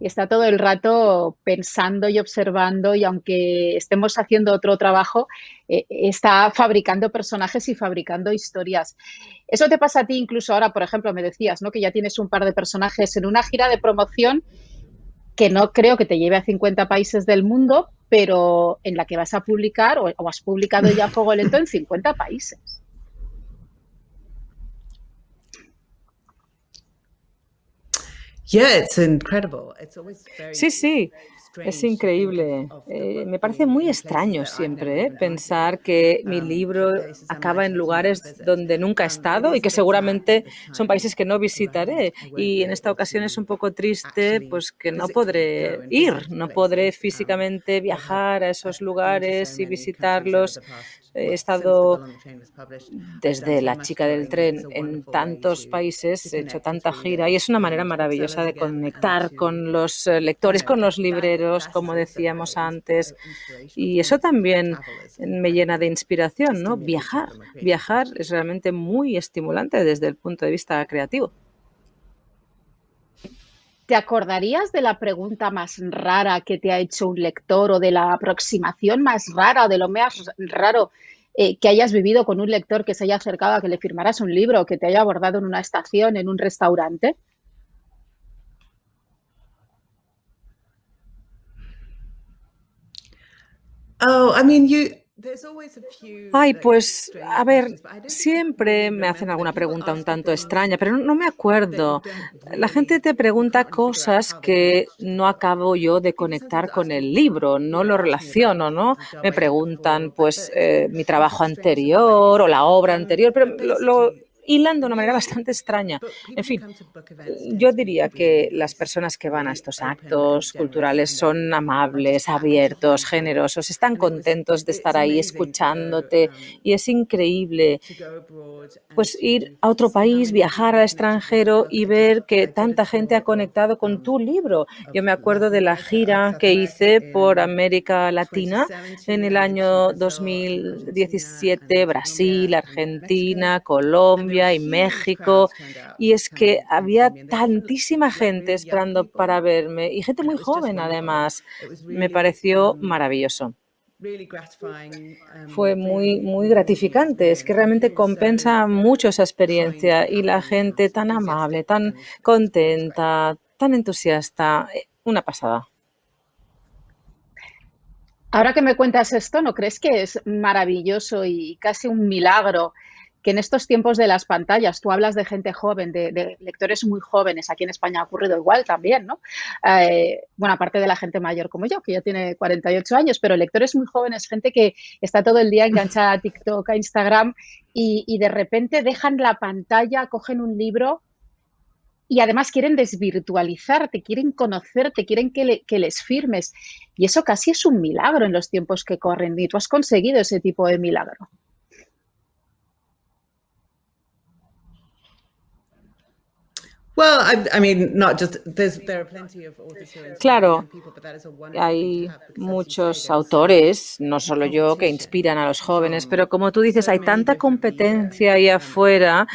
y 0.00 0.06
está 0.06 0.26
todo 0.26 0.44
el 0.44 0.58
rato 0.58 1.36
pensando 1.44 2.08
y 2.08 2.18
observando 2.18 2.94
y 2.94 3.04
aunque 3.04 3.76
estemos 3.76 4.16
haciendo 4.16 4.54
otro 4.54 4.78
trabajo, 4.78 5.28
eh, 5.68 5.84
está 5.90 6.50
fabricando 6.50 7.10
personajes 7.10 7.68
y 7.68 7.74
fabricando 7.74 8.32
historias. 8.32 8.96
Eso 9.46 9.68
te 9.68 9.78
pasa 9.78 10.00
a 10.00 10.06
ti 10.06 10.16
incluso 10.16 10.54
ahora, 10.54 10.72
por 10.72 10.82
ejemplo, 10.82 11.12
me 11.12 11.22
decías, 11.22 11.60
¿no? 11.60 11.70
Que 11.70 11.82
ya 11.82 11.92
tienes 11.92 12.18
un 12.18 12.30
par 12.30 12.44
de 12.44 12.54
personajes 12.54 13.14
en 13.16 13.26
una 13.26 13.42
gira 13.42 13.68
de 13.68 13.78
promoción 13.78 14.42
que 15.36 15.50
no 15.50 15.72
creo 15.72 15.96
que 15.96 16.06
te 16.06 16.18
lleve 16.18 16.36
a 16.36 16.44
50 16.44 16.88
países 16.88 17.26
del 17.26 17.44
mundo, 17.44 17.88
pero 18.08 18.78
en 18.82 18.96
la 18.96 19.04
que 19.04 19.16
vas 19.16 19.34
a 19.34 19.40
publicar 19.40 19.98
o, 19.98 20.12
o 20.16 20.28
has 20.28 20.40
publicado 20.40 20.90
ya 20.90 21.08
Fuego 21.10 21.34
Lento 21.34 21.58
en 21.58 21.66
50 21.66 22.14
países. 22.14 22.58
Sí, 30.52 30.70
sí, 30.70 31.12
es 31.64 31.84
increíble. 31.84 32.68
Eh, 32.88 33.24
me 33.26 33.38
parece 33.38 33.66
muy 33.66 33.88
extraño 33.88 34.44
siempre 34.44 35.02
eh, 35.02 35.12
pensar 35.12 35.80
que 35.80 36.22
mi 36.24 36.40
um, 36.40 36.48
libro 36.48 36.92
acaba 37.28 37.66
en 37.66 37.74
lugares 37.74 38.36
donde 38.44 38.78
nunca 38.78 39.04
he 39.04 39.06
um, 39.06 39.10
estado 39.10 39.54
y 39.54 39.60
que 39.60 39.70
seguramente 39.70 40.44
son 40.72 40.86
países 40.86 41.14
que 41.14 41.24
no 41.24 41.38
visitaré. 41.38 42.12
Y 42.36 42.62
en 42.62 42.70
esta 42.70 42.90
ocasión 42.90 43.24
es 43.24 43.38
un 43.38 43.46
poco 43.46 43.72
triste 43.72 44.40
pues 44.48 44.72
que 44.72 44.92
no 44.92 45.08
podré 45.08 45.80
ir, 45.88 46.30
no 46.30 46.48
podré 46.48 46.92
físicamente 46.92 47.80
viajar 47.80 48.42
a 48.42 48.50
esos 48.50 48.80
lugares 48.80 49.58
y 49.58 49.66
visitarlos 49.66 50.60
He 51.12 51.34
estado 51.34 52.04
desde 53.20 53.62
La 53.62 53.80
chica 53.80 54.06
del 54.06 54.28
tren 54.28 54.64
en 54.70 55.02
tantos 55.02 55.66
países, 55.66 56.32
he 56.32 56.40
hecho 56.40 56.60
tanta 56.60 56.92
gira 56.92 57.28
y 57.28 57.34
es 57.34 57.48
una 57.48 57.58
manera 57.58 57.84
maravillosa 57.84 58.44
de 58.44 58.54
conectar 58.54 59.34
con 59.34 59.72
los 59.72 60.06
eh, 60.06 60.20
lectores, 60.20 60.62
con 60.62 60.80
los 60.80 60.98
libreros, 60.98 61.66
como 61.68 61.94
decíamos 61.94 62.56
antes. 62.56 63.14
Y 63.74 63.98
eso 63.98 64.18
también 64.18 64.76
me 65.18 65.52
llena 65.52 65.78
de 65.78 65.86
inspiración, 65.86 66.62
¿no? 66.62 66.76
Viajar. 66.76 67.28
Viajar 67.60 68.06
es 68.14 68.30
realmente 68.30 68.70
muy 68.70 69.16
estimulante 69.16 69.82
desde 69.84 70.06
el 70.06 70.16
punto 70.16 70.44
de 70.44 70.52
vista 70.52 70.84
creativo. 70.86 71.32
¿Te 73.90 73.96
acordarías 73.96 74.70
de 74.70 74.82
la 74.82 75.00
pregunta 75.00 75.50
más 75.50 75.78
rara 75.80 76.42
que 76.42 76.58
te 76.58 76.70
ha 76.70 76.78
hecho 76.78 77.08
un 77.08 77.20
lector 77.20 77.72
o 77.72 77.80
de 77.80 77.90
la 77.90 78.12
aproximación 78.12 79.02
más 79.02 79.24
rara 79.34 79.64
o 79.64 79.68
de 79.68 79.78
lo 79.78 79.88
más 79.88 80.30
raro 80.38 80.92
eh, 81.34 81.58
que 81.58 81.66
hayas 81.66 81.92
vivido 81.92 82.24
con 82.24 82.40
un 82.40 82.48
lector 82.48 82.84
que 82.84 82.94
se 82.94 83.02
haya 83.02 83.16
acercado 83.16 83.54
a 83.54 83.60
que 83.60 83.66
le 83.66 83.78
firmaras 83.78 84.20
un 84.20 84.32
libro 84.32 84.60
o 84.60 84.64
que 84.64 84.78
te 84.78 84.86
haya 84.86 85.00
abordado 85.00 85.38
en 85.38 85.44
una 85.44 85.58
estación, 85.58 86.16
en 86.16 86.28
un 86.28 86.38
restaurante? 86.38 87.16
Oh, 94.06 94.32
I 94.40 94.44
mean, 94.44 94.68
you 94.68 94.90
Ay, 96.32 96.54
pues, 96.54 97.10
a 97.22 97.44
ver, 97.44 97.80
siempre 98.06 98.90
me 98.90 99.08
hacen 99.08 99.30
alguna 99.30 99.52
pregunta 99.52 99.92
un 99.92 100.04
tanto 100.04 100.30
extraña, 100.32 100.76
pero 100.78 100.96
no 100.96 101.14
me 101.14 101.26
acuerdo. 101.26 102.02
La 102.52 102.68
gente 102.68 103.00
te 103.00 103.14
pregunta 103.14 103.64
cosas 103.64 104.34
que 104.34 104.86
no 104.98 105.26
acabo 105.26 105.76
yo 105.76 106.00
de 106.00 106.14
conectar 106.14 106.70
con 106.70 106.90
el 106.90 107.12
libro, 107.12 107.58
no 107.58 107.84
lo 107.84 107.96
relaciono, 107.96 108.70
¿no? 108.70 108.96
Me 109.22 109.32
preguntan, 109.32 110.12
pues, 110.12 110.50
eh, 110.54 110.88
mi 110.90 111.04
trabajo 111.04 111.44
anterior 111.44 112.40
o 112.40 112.48
la 112.48 112.64
obra 112.64 112.94
anterior, 112.94 113.32
pero 113.32 113.56
lo 113.80 114.12
hilan 114.46 114.80
de 114.80 114.86
una 114.86 114.96
manera 114.96 115.12
bastante 115.12 115.50
extraña. 115.50 116.00
En 116.34 116.44
fin, 116.44 116.62
yo 117.52 117.72
diría 117.72 118.08
que 118.08 118.48
las 118.52 118.74
personas 118.74 119.18
que 119.18 119.30
van 119.30 119.48
a 119.48 119.52
estos 119.52 119.80
actos 119.80 120.52
culturales 120.52 121.16
son 121.16 121.52
amables, 121.52 122.28
abiertos, 122.28 123.04
generosos, 123.04 123.70
están 123.70 123.96
contentos 123.96 124.64
de 124.64 124.72
estar 124.72 124.96
ahí 124.96 125.18
escuchándote 125.18 126.30
y 126.62 126.72
es 126.72 126.88
increíble 126.88 127.80
pues 128.94 129.16
ir 129.20 129.56
a 129.60 129.68
otro 129.68 129.90
país, 129.90 130.32
viajar 130.32 130.74
al 130.74 130.82
extranjero 130.82 131.66
y 131.70 131.84
ver 131.84 132.24
que 132.24 132.46
tanta 132.46 132.86
gente 132.86 133.14
ha 133.14 133.22
conectado 133.22 133.78
con 133.78 134.02
tu 134.02 134.18
libro. 134.18 134.66
Yo 134.94 135.02
me 135.02 135.12
acuerdo 135.12 135.50
de 135.50 135.60
la 135.60 135.76
gira 135.76 136.36
que 136.38 136.52
hice 136.52 137.00
por 137.00 137.40
América 137.40 138.10
Latina 138.12 138.66
en 139.06 139.24
el 139.24 139.36
año 139.36 139.92
2017, 139.92 141.86
Brasil, 141.86 142.54
Argentina, 142.54 143.60
Colombia, 143.60 144.29
y 144.30 144.58
México. 144.58 145.50
Y 145.98 146.12
es 146.12 146.28
que 146.28 146.60
había 146.68 147.12
tantísima 147.28 148.10
gente 148.10 148.54
esperando 148.54 149.10
para 149.10 149.40
verme 149.40 149.92
y 149.92 150.02
gente 150.02 150.22
muy 150.22 150.36
joven 150.36 150.78
además. 150.78 151.44
Me 151.84 152.10
pareció 152.10 152.74
maravilloso. 152.80 153.54
Fue 155.48 155.76
muy, 155.76 156.20
muy 156.20 156.48
gratificante. 156.48 157.30
Es 157.30 157.44
que 157.44 157.52
realmente 157.52 157.92
compensa 157.92 158.66
mucho 158.66 159.08
esa 159.08 159.22
experiencia 159.22 160.08
y 160.08 160.22
la 160.22 160.40
gente 160.40 160.88
tan 160.88 161.10
amable, 161.10 161.64
tan 161.64 161.94
contenta, 162.22 163.36
tan 163.58 163.74
entusiasta. 163.74 164.68
Una 165.04 165.22
pasada. 165.22 165.66
Ahora 168.32 168.54
que 168.54 168.62
me 168.62 168.76
cuentas 168.76 169.12
esto, 169.12 169.42
¿no 169.42 169.54
crees 169.54 169.80
que 169.80 170.02
es 170.02 170.20
maravilloso 170.24 171.24
y 171.24 171.56
casi 171.60 171.88
un 171.88 172.06
milagro 172.06 172.74
que 173.22 173.32
en 173.32 173.38
estos 173.38 173.66
tiempos 173.66 173.98
de 173.98 174.06
las 174.06 174.24
pantallas, 174.24 174.80
tú 174.80 174.90
hablas 174.90 175.14
de 175.14 175.24
gente 175.24 175.52
joven, 175.52 175.92
de, 175.92 176.36
lectores 176.40 176.84
muy 176.84 177.00
jóvenes, 177.00 177.50
aquí 177.50 177.64
en 177.64 177.70
España 177.70 178.00
ha 178.00 178.04
ocurrido 178.04 178.36
igual 178.36 178.64
también, 178.64 179.06
¿no? 179.06 179.20
Eh, 179.66 180.20
bueno, 180.36 180.54
aparte 180.54 180.80
de 180.80 180.86
la 180.86 180.96
gente 180.96 181.20
mayor 181.20 181.48
como 181.48 181.66
yo, 181.66 181.80
que 181.82 181.92
ya 181.92 182.00
tiene 182.00 182.36
48 182.36 182.96
años, 182.96 183.18
pero 183.18 183.36
lectores 183.36 183.74
muy 183.74 183.86
jóvenes, 183.86 184.26
gente 184.26 184.52
que 184.52 184.74
está 185.00 185.22
todo 185.22 185.38
el 185.38 185.50
día 185.50 185.66
enganchada 185.66 186.12
a 186.12 186.20
TikTok, 186.20 186.70
a 186.70 186.76
Instagram 186.76 187.34
y, 187.72 188.18
de 188.18 188.28
repente 188.28 188.82
dejan 188.82 189.16
la 189.16 189.34
pantalla, 189.34 190.06
cogen 190.06 190.40
un 190.40 190.58
libro 190.58 191.02
y 192.08 192.20
además 192.20 192.50
quieren 192.50 192.74
desvirtualizarte, 192.74 194.02
quieren 194.02 194.32
conocerte, 194.32 195.06
quieren 195.06 195.32
que, 195.32 195.62
que, 195.66 195.78
les 195.78 196.02
firmes. 196.02 196.52
Y 196.96 197.04
eso 197.04 197.22
casi 197.22 197.52
es 197.52 197.64
un 197.64 197.80
milagro 197.80 198.26
en 198.26 198.32
los 198.32 198.50
tiempos 198.50 198.84
que 198.84 198.98
corren. 198.98 199.38
Y 199.38 199.46
tú 199.46 199.56
has 199.56 199.68
conseguido 199.68 200.20
ese 200.20 200.40
tipo 200.40 200.66
de 200.66 200.78
milagro. 200.78 201.30
Claro, 210.18 210.68
hay 211.54 212.14
muchos 212.36 213.10
autores, 213.10 213.96
no 213.98 214.20
solo 214.20 214.46
yo, 214.46 214.76
que 214.76 214.88
inspiran 214.88 215.38
a 215.38 215.46
los 215.48 215.60
jóvenes, 215.60 216.06
pero 216.06 216.28
como 216.28 216.52
tú 216.52 216.60
dices, 216.60 216.88
hay 216.88 217.00
tanta 217.00 217.36
competencia 217.36 218.34
ahí 218.34 218.48
afuera 218.48 219.26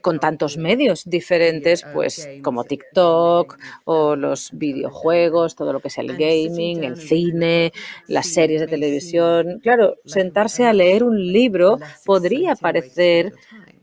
con 0.00 0.18
tantos 0.20 0.56
medios 0.56 1.04
diferentes, 1.04 1.84
pues 1.84 2.30
como 2.40 2.64
TikTok 2.64 3.56
o 3.84 4.16
los 4.16 4.50
videojuegos, 4.52 5.54
todo 5.56 5.72
lo 5.72 5.80
que 5.80 5.90
sea 5.90 6.04
el 6.04 6.16
gaming, 6.16 6.84
el 6.84 6.96
cine, 6.96 7.72
las 8.06 8.28
series 8.28 8.60
de 8.60 8.68
televisión. 8.68 9.60
Claro, 9.62 9.96
sentarse 10.04 10.64
a 10.66 10.72
leer 10.72 11.04
un 11.04 11.16
libro 11.32 11.78
podría 12.04 12.56
parecer 12.56 13.34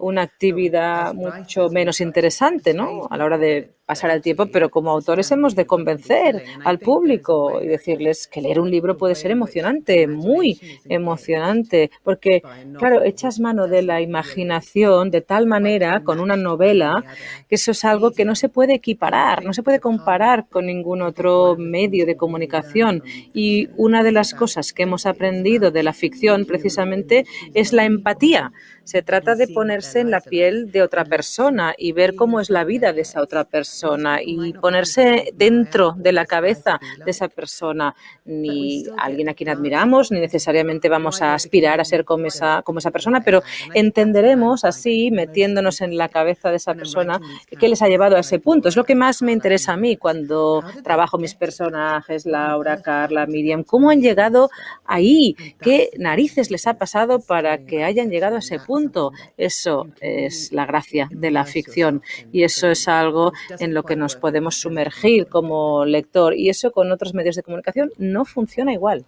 una 0.02 0.24
actividad 0.24 1.14
mucho 1.14 1.70
menos 1.70 2.02
interesante, 2.02 2.74
¿no? 2.74 3.08
A 3.10 3.18
la 3.18 3.26
hora 3.26 3.38
de 3.38 3.72
pasar 3.92 4.12
el 4.12 4.22
tiempo, 4.22 4.46
pero 4.46 4.70
como 4.70 4.89
autores 4.89 5.30
hemos 5.34 5.54
de 5.54 5.66
convencer 5.66 6.46
al 6.64 6.80
público 6.80 7.62
y 7.62 7.68
decirles 7.68 8.26
que 8.26 8.42
leer 8.42 8.62
un 8.62 8.72
libro 8.72 8.96
puede 8.96 9.16
ser 9.16 9.32
emocionante, 9.32 10.08
muy 10.08 10.62
emocionante, 10.88 11.92
porque, 12.02 12.42
claro, 12.80 13.04
echas 13.04 13.42
mano 13.42 13.68
de 13.68 13.82
la 13.82 14.00
imaginación 14.00 15.12
de 15.12 15.20
tal 15.20 15.46
manera 15.46 16.06
con 16.06 16.22
una 16.22 16.38
novela 16.38 17.04
que 17.50 17.56
eso 17.56 17.72
es 17.72 17.84
algo 17.84 18.12
que 18.12 18.24
no 18.24 18.34
se 18.34 18.48
puede 18.48 18.76
equiparar, 18.76 19.44
no 19.44 19.52
se 19.52 19.62
puede 19.62 19.82
comparar 19.82 20.48
con 20.48 20.68
ningún 20.68 21.02
otro 21.02 21.58
medio 21.58 22.06
de 22.06 22.16
comunicación. 22.16 23.04
Y 23.34 23.68
una 23.76 24.04
de 24.04 24.14
las 24.14 24.34
cosas 24.34 24.72
que 24.72 24.84
hemos 24.84 25.06
aprendido 25.06 25.70
de 25.72 25.84
la 25.84 25.92
ficción 25.92 26.46
precisamente 26.46 27.26
es 27.54 27.74
la 27.74 27.84
empatía. 27.84 28.54
Se 28.86 29.02
trata 29.02 29.36
de 29.36 29.50
ponerse 29.50 30.00
en 30.00 30.12
la 30.12 30.22
piel 30.22 30.72
de 30.72 30.82
otra 30.82 31.04
persona 31.04 31.76
y 31.78 31.92
ver 31.92 32.16
cómo 32.16 32.39
es 32.39 32.50
la 32.50 32.64
vida 32.64 32.94
de 32.94 33.02
esa 33.02 33.22
otra 33.22 33.44
persona 33.44 33.81
y 34.24 34.54
ponerse 34.54 35.32
dentro 35.34 35.94
de 35.98 36.12
la 36.12 36.26
cabeza 36.26 36.80
de 37.04 37.12
esa 37.12 37.28
persona, 37.28 37.96
ni 38.26 38.86
alguien 38.98 39.30
a 39.30 39.34
quien 39.34 39.50
admiramos, 39.50 40.12
ni 40.12 40.20
necesariamente 40.20 40.90
vamos 40.90 41.22
a 41.22 41.34
aspirar 41.34 41.80
a 41.80 41.86
ser 41.86 42.06
como 42.06 42.28
esa, 42.28 42.62
como 42.64 42.80
esa 42.80 42.92
persona, 42.92 43.22
pero 43.24 43.44
entenderemos 43.74 44.64
así, 44.64 45.12
metiéndonos 45.12 45.82
en 45.82 45.98
la 45.98 46.10
cabeza 46.10 46.50
de 46.50 46.58
esa 46.58 46.74
persona, 46.74 47.20
qué 47.60 47.68
les 47.68 47.82
ha 47.82 47.88
llevado 47.88 48.16
a 48.16 48.20
ese 48.20 48.40
punto. 48.40 48.70
Es 48.70 48.76
lo 48.76 48.84
que 48.84 48.96
más 48.96 49.22
me 49.22 49.32
interesa 49.32 49.74
a 49.74 49.78
mí 49.78 49.98
cuando 49.98 50.64
trabajo 50.84 51.18
mis 51.18 51.36
personajes, 51.36 52.26
Laura, 52.26 52.82
Carla, 52.82 53.26
Miriam, 53.26 53.64
cómo 53.64 53.90
han 53.90 54.02
llegado 54.02 54.50
ahí, 54.86 55.36
qué 55.62 55.90
narices 55.98 56.52
les 56.52 56.68
ha 56.68 56.76
pasado 56.76 57.20
para 57.20 57.66
que 57.66 57.84
hayan 57.84 58.10
llegado 58.10 58.36
a 58.36 58.40
ese 58.40 58.60
punto. 58.60 59.12
Eso 59.38 59.88
es 60.00 60.52
la 60.52 60.66
gracia 60.66 61.10
de 61.12 61.32
la 61.32 61.46
ficción 61.46 62.02
y 62.32 62.44
eso 62.44 62.68
es 62.68 62.88
algo 62.88 63.32
en 63.60 63.70
lo 63.74 63.84
que 63.84 63.95
nos 63.95 64.15
podemos 64.15 64.55
sumergir 64.55 65.28
como 65.28 65.86
lector 65.86 66.36
y 66.36 66.49
eso 66.49 66.72
con 66.72 66.91
otros 66.91 67.13
medios 67.13 67.36
de 67.36 67.43
comunicación 67.43 67.91
no 67.97 68.26
funciona 68.26 68.74
igual. 68.74 69.05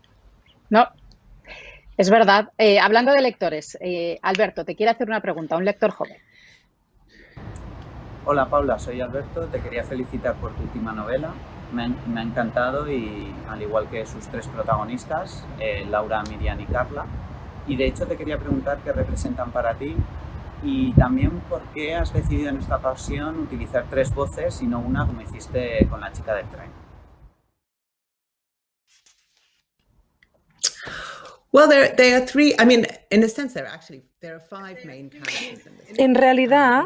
No, 0.69 0.87
es 1.97 2.09
verdad. 2.09 2.51
Eh, 2.57 2.79
hablando 2.79 3.11
de 3.11 3.21
lectores, 3.21 3.77
eh, 3.79 4.17
Alberto, 4.21 4.65
te 4.65 4.75
quiero 4.75 4.91
hacer 4.91 5.07
una 5.07 5.21
pregunta, 5.21 5.57
un 5.57 5.65
lector 5.65 5.91
joven. 5.91 6.17
Hola 8.25 8.49
Paula, 8.49 8.79
soy 8.79 9.01
Alberto, 9.01 9.47
te 9.47 9.59
quería 9.59 9.83
felicitar 9.83 10.35
por 10.35 10.55
tu 10.55 10.63
última 10.63 10.93
novela. 10.93 11.33
Me, 11.73 11.83
ha 11.83 12.21
encantado 12.21 12.89
y 12.89 13.33
al 13.49 13.61
igual 13.61 13.89
que 13.89 14.05
sus 14.05 14.27
tres 14.27 14.47
protagonistas, 14.47 15.45
eh, 15.59 15.85
Laura, 15.89 16.23
Miriam 16.29 16.59
y 16.59 16.65
Carla. 16.65 17.05
Y 17.67 17.75
de 17.75 17.87
hecho 17.87 18.05
te 18.05 18.15
quería 18.15 18.37
preguntar 18.37 18.79
qué 18.83 18.93
representan 18.93 19.51
para 19.51 19.73
ti 19.73 19.95
y 20.63 20.93
también 20.93 21.41
por 21.49 21.61
qué 21.73 21.95
has 21.95 22.13
decidido 22.13 22.49
en 22.49 22.57
esta 22.57 22.77
ocasión 22.77 23.39
utilizar 23.39 23.85
tres 23.89 24.13
voces 24.13 24.61
y 24.61 24.67
no 24.67 24.79
una 24.79 25.05
como 25.05 25.21
hiciste 25.21 25.87
con 25.89 25.99
la 25.99 26.11
chica 26.11 26.33
del 26.35 26.49
tren. 26.49 26.71
En 35.97 36.15
realidad 36.15 36.85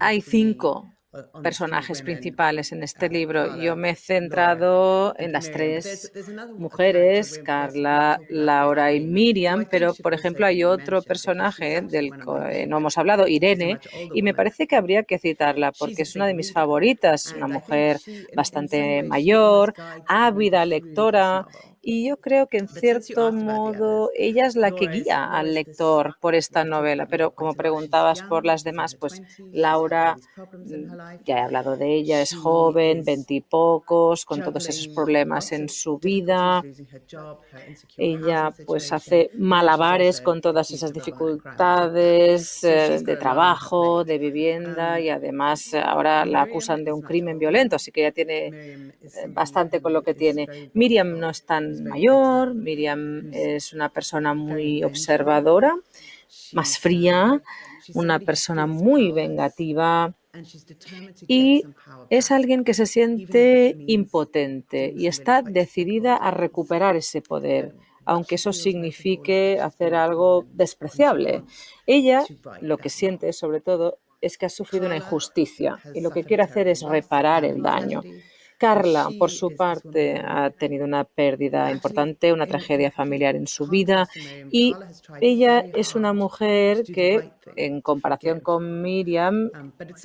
hay 0.00 0.20
cinco 0.20 0.93
personajes 1.42 2.02
principales 2.02 2.72
en 2.72 2.82
este 2.82 3.08
libro. 3.08 3.56
Yo 3.60 3.76
me 3.76 3.90
he 3.90 3.94
centrado 3.94 5.14
en 5.18 5.32
las 5.32 5.50
tres 5.50 6.12
mujeres, 6.56 7.40
Carla, 7.44 8.20
Laura 8.28 8.92
y 8.92 9.00
Miriam, 9.00 9.66
pero 9.70 9.94
por 9.94 10.14
ejemplo 10.14 10.46
hay 10.46 10.64
otro 10.64 11.02
personaje 11.02 11.80
del 11.82 12.10
que 12.12 12.66
no 12.66 12.78
hemos 12.78 12.98
hablado, 12.98 13.28
Irene, 13.28 13.78
y 14.12 14.22
me 14.22 14.34
parece 14.34 14.66
que 14.66 14.76
habría 14.76 15.04
que 15.04 15.18
citarla 15.18 15.72
porque 15.72 16.02
es 16.02 16.16
una 16.16 16.26
de 16.26 16.34
mis 16.34 16.52
favoritas, 16.52 17.34
una 17.36 17.48
mujer 17.48 17.98
bastante 18.34 19.02
mayor, 19.02 19.74
ávida 20.06 20.64
lectora 20.64 21.46
y 21.84 22.08
yo 22.08 22.16
creo 22.16 22.46
que 22.46 22.58
en 22.58 22.68
cierto 22.68 23.30
modo 23.32 24.10
ella 24.16 24.46
es 24.46 24.56
la 24.56 24.70
que 24.70 24.86
guía 24.86 25.24
al 25.24 25.52
lector 25.52 26.16
por 26.20 26.34
esta 26.34 26.64
novela. 26.64 27.06
Pero 27.06 27.32
como 27.32 27.54
preguntabas 27.54 28.22
por 28.22 28.46
las 28.46 28.64
demás, 28.64 28.94
pues 28.94 29.20
Laura, 29.52 30.16
mm, 30.36 31.24
ya 31.24 31.36
he 31.36 31.40
hablado 31.40 31.76
de 31.76 31.94
ella, 31.94 32.22
es 32.22 32.34
joven, 32.34 33.04
veintipocos, 33.04 34.24
con 34.24 34.42
todos 34.42 34.68
esos 34.68 34.88
problemas 34.88 35.52
en 35.52 35.68
su 35.68 35.98
vida. 35.98 36.62
Ella 37.98 38.52
pues 38.66 38.90
hace 38.92 39.30
malabares 39.34 40.22
con 40.22 40.40
todas 40.40 40.70
esas 40.70 40.92
dificultades 40.92 42.64
eh, 42.64 43.00
de 43.02 43.16
trabajo, 43.16 44.04
de 44.04 44.18
vivienda 44.18 45.00
y 45.00 45.10
además 45.10 45.74
ahora 45.74 46.24
la 46.24 46.42
acusan 46.42 46.84
de 46.84 46.92
un 46.92 47.02
crimen 47.02 47.38
violento, 47.38 47.76
así 47.76 47.92
que 47.92 48.00
ella 48.00 48.12
tiene 48.12 48.46
eh, 48.46 48.92
bastante 49.28 49.82
con 49.82 49.92
lo 49.92 50.02
que 50.02 50.14
tiene. 50.14 50.70
Miriam 50.72 51.18
no 51.18 51.28
es 51.30 51.44
tan 51.44 51.73
mayor, 51.80 52.54
Miriam 52.54 53.30
es 53.32 53.72
una 53.72 53.88
persona 53.88 54.34
muy 54.34 54.84
observadora, 54.84 55.76
más 56.52 56.78
fría, 56.78 57.42
una 57.94 58.18
persona 58.18 58.66
muy 58.66 59.12
vengativa 59.12 60.14
y 61.28 61.62
es 62.10 62.30
alguien 62.30 62.64
que 62.64 62.74
se 62.74 62.86
siente 62.86 63.76
impotente 63.86 64.92
y 64.96 65.06
está 65.06 65.42
decidida 65.42 66.16
a 66.16 66.30
recuperar 66.30 66.96
ese 66.96 67.20
poder, 67.20 67.74
aunque 68.04 68.36
eso 68.36 68.52
signifique 68.52 69.58
hacer 69.60 69.94
algo 69.94 70.44
despreciable. 70.52 71.42
Ella 71.86 72.24
lo 72.60 72.78
que 72.78 72.88
siente 72.88 73.32
sobre 73.32 73.60
todo 73.60 73.98
es 74.20 74.38
que 74.38 74.46
ha 74.46 74.50
sufrido 74.50 74.86
una 74.86 74.96
injusticia 74.96 75.78
y 75.94 76.00
lo 76.00 76.10
que 76.10 76.24
quiere 76.24 76.42
hacer 76.42 76.66
es 76.66 76.82
reparar 76.82 77.44
el 77.44 77.62
daño. 77.62 78.02
Carla, 78.58 79.12
por 79.16 79.30
su 79.30 79.52
parte, 79.52 80.20
ha 80.24 80.50
tenido 80.50 80.84
una 80.84 81.04
pérdida 81.04 81.70
importante, 81.70 82.32
una 82.32 82.46
tragedia 82.46 82.90
familiar 82.90 83.36
en 83.36 83.46
su 83.46 83.66
vida 83.68 84.08
y 84.50 84.80
ella 85.20 85.66
es 85.72 85.94
una 85.94 86.12
mujer 86.12 86.88
que, 86.90 87.24
en 87.56 87.80
comparación 87.82 88.40
con 88.40 88.82
Miriam, 88.82 89.50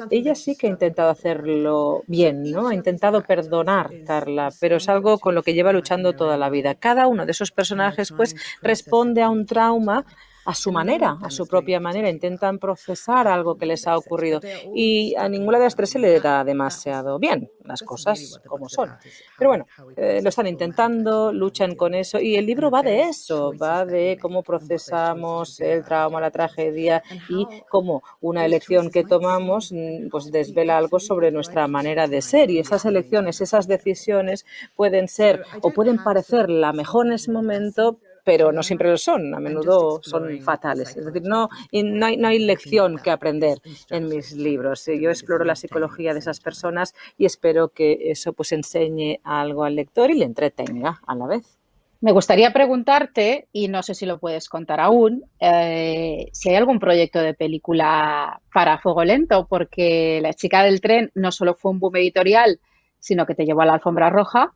ella 0.10 0.36
sí 0.36 0.56
que 0.56 0.68
ha 0.68 0.70
intentado 0.70 1.10
hacerlo 1.10 2.04
bien, 2.08 2.52
¿no? 2.52 2.68
Ha 2.70 2.76
intentado 2.76 3.26
perdonar, 3.26 3.95
Carla, 4.04 4.56
pero 4.60 4.78
es 4.78 4.89
algo 4.89 5.20
con 5.20 5.36
lo 5.36 5.43
que 5.43 5.54
lleva 5.54 5.74
luchando 5.74 6.14
toda 6.16 6.38
la 6.38 6.50
vida. 6.50 6.76
Cada 6.76 7.08
uno 7.08 7.26
de 7.26 7.32
esos 7.32 7.52
personajes, 7.52 8.12
pues, 8.12 8.36
responde 8.62 9.22
a 9.22 9.30
un 9.30 9.45
trauma 9.45 10.06
a 10.50 10.56
su 10.56 10.72
manera, 10.72 11.16
a 11.22 11.30
su 11.30 11.45
propia 11.45 11.80
manera, 11.80 12.10
intentan 12.10 12.58
procesar 12.58 13.28
algo 13.28 13.56
que 13.56 13.68
les 13.68 13.86
ha 13.86 13.95
ocurrido. 13.95 14.41
Y 14.74 15.14
a 15.16 15.30
ninguna 15.30 15.60
de 15.60 15.66
las 15.66 15.76
tres 15.76 15.91
se 15.91 16.00
le 16.00 16.20
da 16.20 16.43
demasiado 16.43 17.20
bien 17.20 17.52
las 17.66 17.84
cosas 17.84 18.41
como 18.47 18.68
son. 18.68 18.89
Pero 19.38 19.52
bueno, 19.52 19.68
eh, 19.95 20.22
lo 20.24 20.30
están 20.30 20.47
intentando, 20.47 21.32
luchan 21.32 21.76
con 21.76 21.93
eso 21.93 22.20
y 22.20 22.36
el 22.36 22.47
libro 22.47 22.72
va 22.72 22.82
de 22.82 23.02
eso, 23.02 23.54
va 23.62 23.86
de 23.86 24.18
cómo 24.20 24.41
procesamos 24.41 25.60
el 25.60 25.86
trauma, 25.86 26.20
la 26.20 26.32
tragedia 26.32 27.04
y 27.30 27.45
cómo 27.70 28.02
una 28.20 28.43
elección 28.43 28.89
que 28.89 29.04
tomamos 29.04 29.72
mm, 29.72 30.10
pues 30.10 30.32
desvela 30.32 30.80
algo 30.80 31.00
sobre 31.00 31.30
nuestra 31.30 31.68
manera 31.68 32.08
de 32.08 32.24
ser. 32.24 32.50
Y 32.50 32.58
esas 32.58 32.86
elecciones, 32.86 33.39
esas 33.39 33.68
decisiones 33.68 34.47
pueden 34.76 35.08
ser 35.10 35.43
o 35.62 35.70
pueden 35.70 36.04
parecer 36.04 36.50
la 36.50 36.74
mejor 36.74 37.06
en 37.06 37.14
ese 37.14 37.32
momento, 37.32 38.00
pero 38.30 38.52
no 38.52 38.62
siempre 38.62 38.92
lo 38.92 38.98
son, 39.00 39.34
a 39.34 39.40
menudo 39.40 40.02
son 40.04 40.40
fatales. 40.42 40.96
Es 40.96 41.04
decir, 41.04 41.24
no, 41.24 41.50
no, 41.74 42.06
hay, 42.06 42.16
no 42.16 42.28
hay 42.28 42.38
lección 42.38 43.00
que 43.04 43.10
aprender 43.10 43.58
en 43.90 44.08
mis 44.08 44.34
libros. 44.34 44.86
Yo 44.86 45.10
exploro 45.10 45.44
la 45.44 45.56
psicología 45.56 46.14
de 46.14 46.20
esas 46.20 46.40
personas 46.40 46.94
y 47.18 47.26
espero 47.26 47.70
que 47.70 47.98
eso 48.12 48.34
pues 48.34 48.52
enseñe 48.52 49.20
algo 49.24 49.64
al 49.64 49.76
lector 49.76 50.12
y 50.12 50.20
le 50.20 50.26
entretenga 50.26 51.02
a 51.08 51.16
la 51.16 51.26
vez. 51.26 51.58
Me 52.02 52.12
gustaría 52.12 52.54
preguntarte, 52.54 53.48
y 53.52 53.68
no 53.68 53.82
sé 53.82 53.96
si 53.96 54.06
lo 54.06 54.20
puedes 54.20 54.48
contar 54.48 54.80
aún, 54.80 55.24
eh, 55.40 56.30
si 56.32 56.50
hay 56.50 56.56
algún 56.56 56.78
proyecto 56.78 57.20
de 57.20 57.34
película 57.34 58.40
para 58.54 58.78
Fuego 58.78 59.04
Lento, 59.06 59.48
porque 59.50 60.20
La 60.22 60.36
chica 60.36 60.64
del 60.64 60.82
tren 60.82 61.10
no 61.16 61.32
solo 61.32 61.56
fue 61.56 61.72
un 61.72 61.80
boom 61.80 61.96
editorial, 61.96 62.60
sino 63.00 63.26
que 63.26 63.34
te 63.34 63.46
llevó 63.46 63.62
a 63.62 63.66
la 63.66 63.74
alfombra 63.74 64.12
roja 64.12 64.54